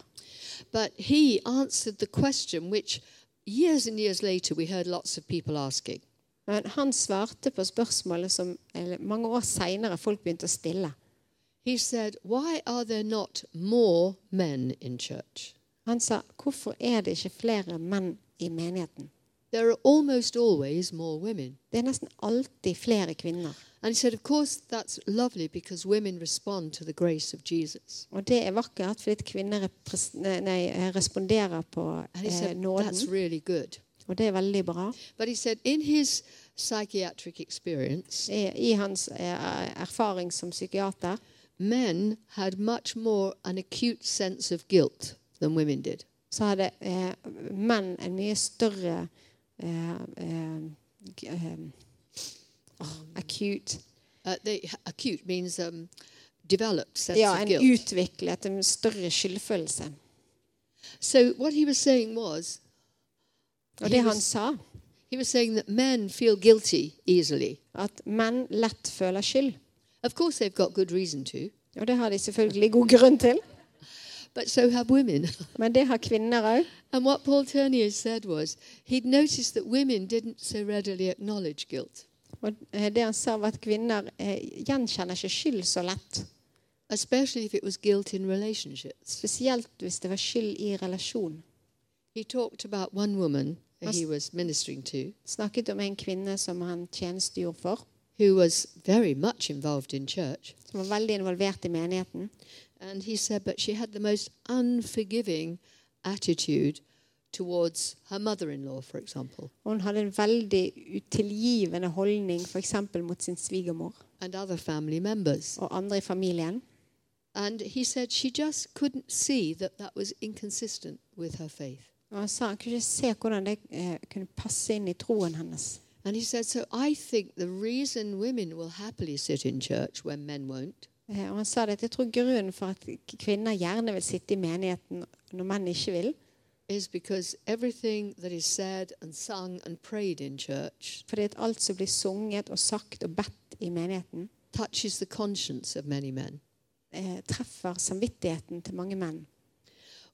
But 0.71 0.89
he 0.97 1.39
answered 1.45 1.97
the 1.97 2.07
question 2.07 2.71
which 2.71 3.01
years 3.45 3.87
and 3.87 3.99
years 3.99 4.23
later 4.23 4.55
we 4.55 4.65
heard 4.65 4.87
lots 4.87 5.17
of 5.17 5.27
people 5.27 5.57
asking. 5.57 6.01
Men 6.47 6.65
han 6.65 6.93
svarte 6.93 7.51
på 7.51 7.63
spørsmålet 7.63 8.31
som 8.31 8.57
mange 8.99 9.27
år 9.27 9.39
seinere 9.39 9.97
folk 9.97 10.23
begynte 10.23 10.45
å 10.45 10.47
stille. 10.51 10.91
He 11.67 11.77
said, 11.77 12.15
Why 12.23 12.61
are 12.65 12.85
there 12.85 13.03
not 13.03 13.43
more 13.53 14.15
men 14.31 14.73
in 14.79 14.97
church? 14.97 15.53
Han 15.85 15.99
sa 15.99 16.21
hvorfor 16.43 16.75
er 16.79 17.01
det 17.01 17.11
ikke 17.11 17.29
flere 17.29 17.79
menn 17.79 18.17
i 18.39 18.49
menigheten? 18.49 19.09
There 19.51 19.67
are 19.69 19.77
almost 19.83 20.37
always 20.37 20.93
more 20.93 21.19
women. 21.19 21.57
Det 21.71 21.79
er 21.79 21.83
nesten 21.83 22.07
alltid 22.23 22.75
flere 22.75 23.13
kvinner. 23.13 23.53
And 23.81 23.89
he 23.89 23.93
said, 23.93 24.13
Of 24.13 24.23
course, 24.23 24.61
that's 24.71 24.99
lovely 25.07 25.47
because 25.47 25.85
women 25.85 26.21
respond 26.21 26.71
to 26.73 26.85
the 26.85 26.93
grace 26.93 27.37
of 27.37 27.43
Jesus. 27.51 28.07
Og 28.11 28.27
det 28.27 28.47
er 28.47 28.51
vakkert 28.51 29.01
fordi 29.01 29.23
kvinner 29.23 29.67
nei, 30.41 30.71
responderer 30.95 31.61
på 31.61 31.89
And 32.13 32.23
he 32.23 32.27
eh, 32.27 32.39
said, 32.39 32.55
nåden. 32.57 32.87
That's 32.87 33.11
really 33.11 33.39
good. 33.45 33.79
Og 34.07 34.17
det 34.17 34.27
er 34.27 34.31
veldig 34.31 34.65
bra. 34.65 34.93
But 35.17 35.27
he 35.27 35.35
said, 35.35 35.57
in 35.63 35.81
his 35.81 36.23
psychiatric 36.55 37.39
experience, 37.39 38.33
I, 38.33 38.51
i 38.55 38.71
hans 38.71 39.07
eh, 39.07 39.81
erfaring 39.81 40.33
som 40.33 40.51
psykiater 40.51 41.17
men 41.57 42.17
had 42.27 42.59
much 42.59 42.95
more 42.95 43.33
an 43.45 43.57
acute 43.57 44.05
sense 44.05 44.55
of 44.55 44.67
guilt 44.67 45.15
than 45.39 45.55
women 45.55 45.81
did. 45.81 46.03
så 46.31 46.43
hadde 46.43 46.69
eh, 46.81 47.13
menn 47.51 47.95
en 47.99 48.15
mye 48.15 48.35
større 48.35 49.07
eh, 49.63 49.93
eh, 50.17 50.61
g- 51.15 51.27
eh, 51.27 51.57
acute 53.15 53.79
Uh, 54.25 54.35
they, 54.43 54.59
acute 54.85 55.25
means 55.25 55.57
um, 55.59 55.87
developed 56.49 56.97
sense 56.97 57.17
Ja, 57.19 57.33
of 57.33 57.39
en 57.41 57.47
guilt. 57.47 57.63
utviklet 57.63 58.45
en 58.45 58.63
større 58.63 59.09
skyldfølelse. 59.11 59.85
So 60.99 61.19
what 61.39 61.53
he 61.53 61.65
was 61.65 61.77
saying 61.77 62.17
was, 62.17 62.59
Og 63.81 63.87
he 63.87 63.93
det 63.93 64.01
han 64.03 64.05
was, 64.15 64.23
sa, 64.23 64.51
he 65.11 65.17
was 65.17 65.27
saying 65.27 65.53
that 65.55 65.69
men 65.69 66.09
feel 66.09 66.35
guilty 66.35 66.89
easily. 67.05 67.55
at 67.73 68.01
menn 68.05 68.47
lett 68.49 68.87
føler 68.91 69.21
skyld. 69.21 69.53
Of 70.03 70.13
course, 70.15 70.37
they've 70.45 70.55
got 70.55 70.73
good 70.73 70.91
reason 70.91 71.25
to, 71.25 71.37
Og 71.79 71.87
det 71.87 71.97
har 71.97 72.09
de 72.09 72.17
selvfølgelig 72.19 72.71
god 72.71 72.87
grunn 72.99 73.17
til. 73.19 73.39
but 74.35 74.49
so 74.49 74.69
have 74.69 74.85
women. 74.89 75.25
Men 75.59 75.75
det 75.75 75.87
har 75.87 75.97
kvinner 75.97 76.41
òg. 76.59 76.65
and 76.91 77.05
what 77.05 77.23
Paul 77.23 77.45
Ternier 77.45 77.89
said 77.89 78.25
was, 78.25 78.57
he'd 78.85 79.05
noticed 79.05 79.53
that 79.53 79.63
women 79.65 80.07
didn't 80.07 80.35
so 80.37 80.57
readily 80.57 81.09
acknowledge 81.09 81.65
guilt, 81.69 82.05
Og 82.41 82.51
eh, 82.73 82.89
det 82.95 83.03
han 83.03 83.13
sa, 83.13 83.37
var 83.37 83.47
at 83.47 83.61
kvinner 83.61 84.01
eh, 84.19 84.63
gjenkjenner 84.67 85.13
ikke 85.13 85.29
skyld 85.29 85.63
så 85.63 85.81
lett. 85.81 86.25
especially 86.89 87.45
if 87.45 87.53
it 87.53 87.63
was 87.63 87.77
guilt 87.77 88.13
in 88.13 88.29
relationships. 88.29 89.11
Spesielt 89.11 89.67
hvis 89.79 89.99
det 89.99 90.09
var 90.09 90.15
skyld 90.15 90.55
i 90.59 90.77
relasjon. 90.77 91.43
He 92.15 92.23
talked 92.23 92.65
about 92.65 92.89
one 92.93 93.17
woman 93.17 93.57
that 93.81 93.95
he 93.95 94.07
was 94.07 94.33
ministering 94.33 94.85
to 94.85 94.97
Snakket 95.25 95.69
om 95.69 95.79
en 95.79 95.95
kvinne 95.95 96.37
som 96.37 96.61
han 96.61 96.87
tjenestegjorde 96.91 97.57
for, 97.61 97.87
who 98.19 98.35
was 98.35 98.67
very 98.85 99.13
much 99.13 99.49
involved 99.49 99.93
in 99.93 100.07
church. 100.07 100.55
som 100.71 100.79
var 100.79 100.85
veldig 100.85 101.15
involvert 101.15 101.65
i 101.65 101.69
menigheten. 101.69 102.29
And 102.79 103.03
he 103.03 103.17
said, 103.17 103.41
but 103.43 103.59
she 103.59 103.73
had 103.73 103.87
the 103.91 103.99
most 103.99 104.29
unforgiving 104.49 105.57
attitude 106.03 106.81
towards 107.31 107.95
her 108.09 108.19
mother 108.19 108.49
in 108.51 108.65
law, 108.65 108.81
for 108.81 108.97
example, 108.97 109.49
hun 109.63 109.81
hadde 109.81 109.99
en 109.99 110.11
veldig 110.17 110.73
utilgivende 110.95 111.87
holdning 111.87 112.41
f.eks. 112.41 112.73
mot 113.03 113.23
sin 113.23 113.37
svigermor 113.37 113.91
and 114.21 114.35
other 114.35 114.57
family 114.57 114.99
members. 114.99 115.57
og 115.57 115.77
andre 115.77 115.97
i 115.97 116.01
familien. 116.01 116.61
And 117.35 117.61
he 117.61 117.83
said 117.83 118.11
she 118.11 118.29
just 118.29 118.67
couldn't 118.73 119.05
see 119.07 119.53
that 119.53 119.77
that 119.77 119.91
was 119.95 120.13
inconsistent 120.21 120.99
with 121.17 121.37
her 121.37 121.47
faith. 121.47 121.81
Og 122.11 122.19
han 122.19 122.27
sa 122.27 122.47
han 122.47 122.57
kunne 122.57 122.75
ikke 122.75 122.85
se 122.85 123.13
hvordan 123.13 123.45
det 123.45 123.57
eh, 123.69 123.97
kunne 124.13 124.25
passe 124.25 124.73
inn 124.73 124.87
i 124.87 124.93
troen 124.93 125.35
hennes. 125.35 125.81
And 126.07 126.15
he 126.15 126.23
said, 126.23 126.45
so 126.45 126.59
I 126.71 126.95
think 126.95 127.35
the 127.35 127.47
reason 127.47 128.19
women 128.19 128.55
will 128.55 128.69
happily 128.69 129.17
sit 129.17 129.45
in 129.45 129.59
church 129.59 130.05
when 130.05 130.25
men 130.25 130.47
won't 130.47 130.87
Eh, 131.09 131.29
og 131.29 131.35
han 131.35 131.45
sa 131.45 131.65
det 131.65 131.81
jeg 131.81 131.91
tror 131.91 132.09
grunnen 132.11 132.53
for 132.53 132.65
at 132.65 132.87
kvinner 133.19 133.55
gjerne 133.55 133.93
vil 133.95 134.03
sitte 134.03 134.33
i 134.35 134.37
menigheten 134.37 135.05
når 135.31 135.43
menn 135.47 135.67
ikke 135.71 135.91
vil, 135.91 136.13
is 136.69 136.87
because 136.87 137.37
everything 137.47 138.15
that 138.19 138.31
is 138.31 138.45
said 138.45 138.91
and 139.01 139.13
sung 139.13 139.61
and 139.65 139.77
prayed 139.77 140.19
in 140.19 140.37
church 140.37 141.05
fordi 141.07 141.21
at 141.21 141.35
alt 141.37 141.61
som 141.61 141.75
blir 141.75 141.87
sunget 141.87 142.49
og 142.49 142.59
sagt 142.59 143.03
og 143.03 143.15
bedt 143.15 143.55
i 143.59 143.69
menigheten, 143.69 144.29
touches 144.53 144.97
the 144.97 145.05
conscience 145.05 145.79
of 145.79 145.85
many 145.85 146.11
men. 146.11 146.41
eh, 146.91 147.23
treffer 147.27 147.73
samvittigheten 147.77 148.61
til 148.61 148.75
mange 148.75 148.95
menn. 148.95 149.27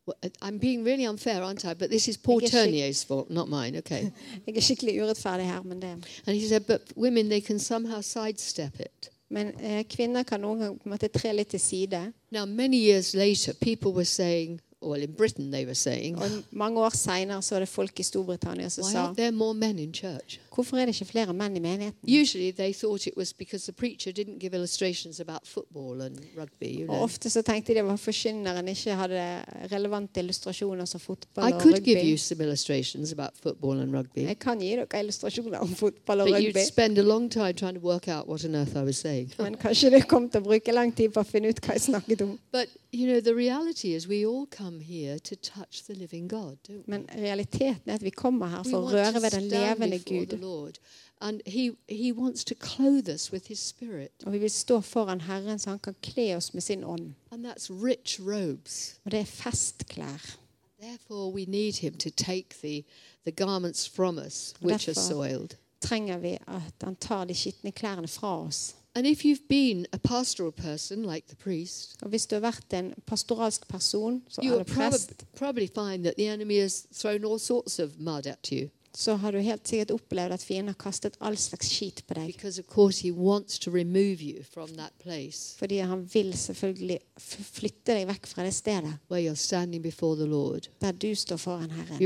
Well, 0.07 0.15
I- 0.23 0.47
I'm 0.47 0.57
being 0.59 0.83
really 0.85 1.05
unfair, 1.07 1.41
aren't 1.41 1.65
I? 1.65 1.73
But 1.73 1.89
this 1.89 2.07
is 2.07 2.17
Paul 2.17 2.41
Turnier's 2.41 3.05
fault, 3.05 3.29
not 3.29 3.47
mine. 3.49 3.77
Okay. 3.77 4.11
Jeg 4.47 4.57
er 4.57 4.61
skikkelig 4.61 5.01
urettferdig 5.03 5.45
her, 5.45 5.61
men 5.63 5.81
det 5.81 5.89
and 6.27 6.35
he 6.39 6.47
said, 6.47 6.61
but 6.67 6.81
women, 6.97 7.29
they 7.29 7.39
can 7.41 7.59
somehow 7.59 8.01
sidestep 8.01 8.79
it. 8.79 9.09
Men 9.29 9.51
eh, 9.59 9.83
kvinner 9.89 10.23
kan 10.23 10.39
noen 10.41 10.59
ganger 10.59 10.77
på 10.77 10.81
en 10.85 10.91
måte 10.91 11.07
tre 11.07 11.33
litt 11.33 11.47
til 11.47 11.59
side. 11.59 12.11
Now, 12.31 12.45
many 12.45 12.77
years 12.77 13.13
later, 13.15 13.53
people 13.61 13.91
were 13.91 14.05
saying, 14.05 14.59
well, 14.83 15.01
in 15.03 15.13
Britain 15.17 15.51
they 15.51 15.65
were 15.65 15.75
saying, 15.75 16.17
Og 16.17 16.29
mange 16.51 16.79
år 16.79 16.89
seinere 16.95 17.41
så 17.41 17.55
var 17.55 17.59
det 17.59 17.69
folk 17.69 17.99
i 17.99 18.03
Storbritannia 18.03 18.69
som 18.69 18.83
why 18.83 18.91
sa 18.91 19.13
there 19.17 19.31
more 19.31 19.53
men 19.53 19.79
in 19.79 19.93
church? 19.93 20.39
hvorfor 20.55 20.77
er 20.77 20.85
det 20.85 20.93
ikke 21.01 21.11
flere 21.11 21.33
menn 21.33 21.55
i 21.57 21.59
menigheten? 21.59 22.21
Usually 22.21 22.51
they 22.51 22.73
thought 22.73 23.07
it 23.07 23.13
was 23.17 23.33
because 23.33 23.65
the 23.65 23.71
preacher 23.73 24.11
didn't 24.11 24.39
give 24.39 24.53
illustrations 24.55 25.19
about 25.19 25.39
football 25.47 26.01
and 26.01 26.15
rugby. 26.37 26.67
You 26.79 26.81
Og 26.81 26.87
know. 26.95 27.03
ofte 27.03 27.29
så 27.29 27.41
tenkte 27.41 27.73
de 27.73 27.77
det 27.79 27.85
var 27.85 27.95
forkynneren 27.95 28.67
ikke 28.67 28.93
hadde 28.93 29.41
relevante 29.71 30.19
illustrasjoner 30.19 30.85
som 30.85 30.99
fotball 30.99 31.53
og 31.53 31.61
could 31.61 31.81
give 31.81 31.97
you 31.97 32.11
rugby. 32.13 32.17
some 32.17 32.43
illustrations 32.43 33.11
about 33.11 33.29
football 33.43 33.79
and 33.79 33.95
rugby, 33.95 34.19
Jeg 34.27 34.39
kan 34.39 34.59
gi 34.59 34.69
dere 34.75 34.99
illustrasjoner 34.99 35.57
om 35.59 35.67
fotball 35.75 36.21
og 36.21 36.27
but 36.27 36.35
rugby. 36.35 36.65
spend 36.67 36.97
a 36.97 37.01
long 37.01 37.31
time 37.31 37.53
trying 37.53 37.75
to 37.79 37.85
work 37.87 38.07
out 38.07 38.27
what 38.27 38.45
on 38.45 38.55
earth 38.55 38.75
I 38.75 38.83
was 38.83 38.95
saying. 38.97 39.31
Men 39.39 39.55
kanskje 39.57 39.89
dere 39.89 40.01
kom 40.01 40.29
til 40.29 40.41
å 40.41 40.43
bruke 40.43 40.71
lang 40.71 40.95
tid 40.95 41.09
på 41.13 41.19
å 41.19 41.23
finne 41.23 41.49
ut 41.49 41.59
hva 41.65 41.73
jeg 41.73 41.81
snakket 41.81 42.21
om. 42.21 42.39
But 42.51 42.67
you 42.91 43.07
know, 43.07 43.19
the 43.21 43.33
reality 43.35 43.93
is 43.95 44.07
we 44.07 44.25
all 44.25 44.45
come 44.45 44.72
here 44.81 45.19
to 45.19 45.35
touch 45.35 45.83
the 45.85 45.93
living 45.93 46.29
God, 46.29 46.57
don't 46.67 46.77
we? 46.77 46.83
Men 46.87 47.09
realiteten 47.17 47.89
er 47.89 47.93
at 47.93 48.03
vi 48.03 48.09
kommer 48.09 48.47
her 48.47 48.63
for 48.63 48.77
å 48.77 48.91
røre 48.91 49.21
ved 49.21 49.31
den 49.31 49.43
levende 49.43 49.99
Gud. 49.99 50.37
Lord, 50.39 50.79
and 51.21 51.41
He 51.45 51.71
He 51.89 52.11
wants 52.13 52.43
to 52.45 52.55
clothe 52.55 53.13
us 53.13 53.31
with 53.33 53.47
His 53.47 53.59
Spirit, 53.59 54.11
Og 54.25 54.31
vi 54.33 54.37
vil 54.37 54.49
stå 54.51 54.81
foran 54.81 55.21
Herren 55.21 55.59
så 55.59 55.69
han 55.69 55.79
kan 55.79 55.95
kle 56.01 56.35
oss 56.35 56.53
med 56.53 56.61
sin 56.63 56.83
ånd. 56.83 57.13
and 57.31 57.45
that's 57.45 57.69
rich 57.83 58.19
robes. 58.19 58.99
Og 59.05 59.11
det 59.11 59.19
er 59.19 59.25
festklær. 59.25 60.37
Therefore, 60.81 61.31
we 61.33 61.45
need 61.45 61.73
Him 61.73 61.93
to 61.97 62.09
take 62.09 62.49
the 62.61 62.83
the 63.25 63.31
garments 63.31 63.89
from 63.89 64.17
us 64.17 64.53
which 64.61 64.87
are 64.89 64.95
soiled. 64.95 65.49
Trenger 65.81 66.17
vi 66.17 66.37
at 66.47 66.73
han 66.83 66.95
tar 66.95 67.25
de 67.25 67.33
skitne 67.33 67.71
klærne 67.71 68.07
fra 68.07 68.45
oss. 68.45 68.75
And 68.95 69.07
if 69.07 69.25
you've 69.25 69.47
been 69.49 69.87
a 69.91 69.97
pastoral 69.97 70.51
person 70.51 71.03
like 71.03 71.27
the 71.27 71.35
priest, 71.35 71.95
Og 72.01 72.09
hvis 72.09 72.25
du 72.25 72.35
har 72.35 72.41
vært 72.41 72.73
en 72.73 72.93
pastoralsk 73.05 73.67
person, 73.67 74.23
så 74.29 74.41
you'll 74.41 74.59
er 74.59 74.63
det 74.63 74.67
prest, 74.67 75.07
prob- 75.17 75.37
probably 75.37 75.67
find 75.67 76.03
that 76.03 76.15
the 76.15 76.27
enemy 76.27 76.59
has 76.59 76.85
thrown 76.93 77.25
all 77.25 77.39
sorts 77.39 77.79
of 77.79 77.89
mud 77.99 78.27
at 78.27 78.47
you 78.51 78.69
så 78.95 79.15
har 79.17 79.31
du 79.33 79.39
helt 79.41 79.65
sikkert 79.67 79.91
opplevd 79.95 80.35
at 80.35 80.43
fienden 80.45 80.69
har 80.69 80.77
kastet 80.77 81.15
all 81.19 81.33
slags 81.37 81.69
skit 81.73 82.03
på 82.05 82.13
deg. 82.13 82.35
Fordi 85.57 85.79
han 85.81 86.03
vil 86.13 86.29
selvfølgelig 86.37 86.99
flytte 87.17 87.95
deg 87.97 88.05
vekk 88.11 88.27
fra 88.29 88.43
det 88.45 88.53
stedet 88.53 88.91
der 90.81 90.91
du 90.93 91.09
står 91.15 91.37
foran 91.41 91.71
Herren. 91.71 91.99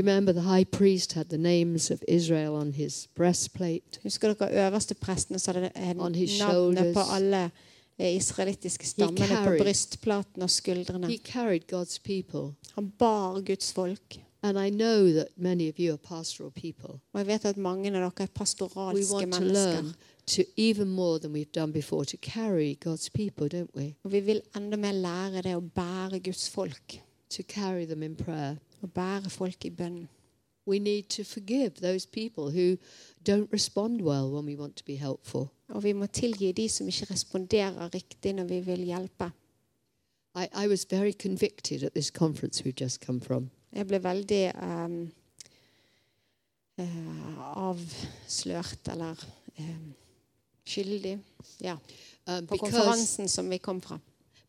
Husker 4.04 4.32
dere 4.32 4.66
øverstepresten 4.68 5.38
som 5.38 5.54
hadde 5.54 5.72
navnet 6.38 6.94
på 6.94 7.00
alle 7.18 7.50
eh, 7.98 8.16
israelittiske 8.16 8.86
stammene 8.86 9.26
på 9.44 9.58
brystplaten 9.64 10.42
og 10.42 10.50
skuldrene? 10.50 11.06
Han 12.76 12.90
bar 12.98 13.40
Guds 13.44 13.72
folk. 13.72 14.20
And 14.42 14.58
I 14.58 14.70
know 14.70 15.12
that 15.12 15.28
many 15.36 15.68
of 15.68 15.78
you 15.78 15.92
are 15.92 15.96
pastoral 15.98 16.50
people. 16.50 17.00
Og 17.12 17.18
jeg 17.18 17.26
vet 17.26 17.44
at 17.44 17.56
mange 17.56 17.88
av 17.88 17.92
dere 17.92 18.06
er 18.06 18.10
We 18.20 18.26
pastoralske 18.34 19.12
want 19.14 19.32
to 19.32 19.40
mennesker. 19.40 19.82
learn 19.82 19.94
to, 20.26 20.42
even 20.56 20.88
more 20.88 21.18
than 21.18 21.32
we've 21.32 21.52
done 21.52 21.72
before, 21.72 22.04
to 22.04 22.16
carry 22.16 22.78
God's 22.84 23.08
people, 23.08 23.48
don't 23.48 23.74
we? 23.74 23.94
Og 24.04 24.12
vi 24.12 24.20
vil 24.20 24.40
enda 24.56 24.76
mer 24.76 24.92
lære 24.92 25.42
det 25.42 25.56
å 25.56 25.60
bære 25.60 26.20
Guds 26.24 26.50
folk. 26.50 27.00
To 27.30 27.42
carry 27.42 27.84
them 27.86 28.02
in 28.02 28.14
prayer. 28.16 28.56
Å 28.82 28.86
bære 28.86 29.30
folk 29.30 29.64
i 29.64 29.70
bønn. 29.70 30.08
We 30.66 30.78
need 30.78 31.08
to 31.08 31.24
forgive 31.24 31.80
those 31.80 32.06
people 32.06 32.50
who 32.50 32.76
don't 33.28 33.52
respond 33.52 34.02
well 34.02 34.30
when 34.30 34.46
we 34.46 34.54
want 34.54 34.76
to 34.76 34.84
be 34.84 34.96
helpful. 34.96 35.48
Og 35.68 35.82
vi 35.82 35.92
må 35.92 36.06
tilgi 36.06 36.52
de 36.52 36.68
som 36.68 36.88
ikke 36.88 37.10
responderer 37.10 37.88
riktig 37.94 38.34
når 38.34 38.44
vi 38.44 38.60
vil 38.60 38.84
hjelpe. 38.84 39.30
I, 40.34 40.46
I 40.52 40.68
was 40.68 40.86
very 40.90 41.12
convicted 41.12 41.82
at 41.82 41.94
this 41.94 42.10
conference 42.10 42.64
we've 42.64 42.80
just 42.80 43.00
come 43.00 43.20
from. 43.20 43.50
Jeg 43.72 43.86
ble 43.86 43.98
veldig 44.02 44.42
um, 44.62 44.98
uh, 46.80 47.38
avslørt 47.68 48.88
eller 48.92 49.24
um, 49.58 49.94
skyldig 50.68 51.18
ja, 51.64 51.76
Um, 52.28 52.46
på 52.46 52.54
because 52.58 52.76
konferansen 52.76 53.28
som 53.28 53.46
vi 53.50 53.56
kom 53.58 53.80
fra. 53.80 53.98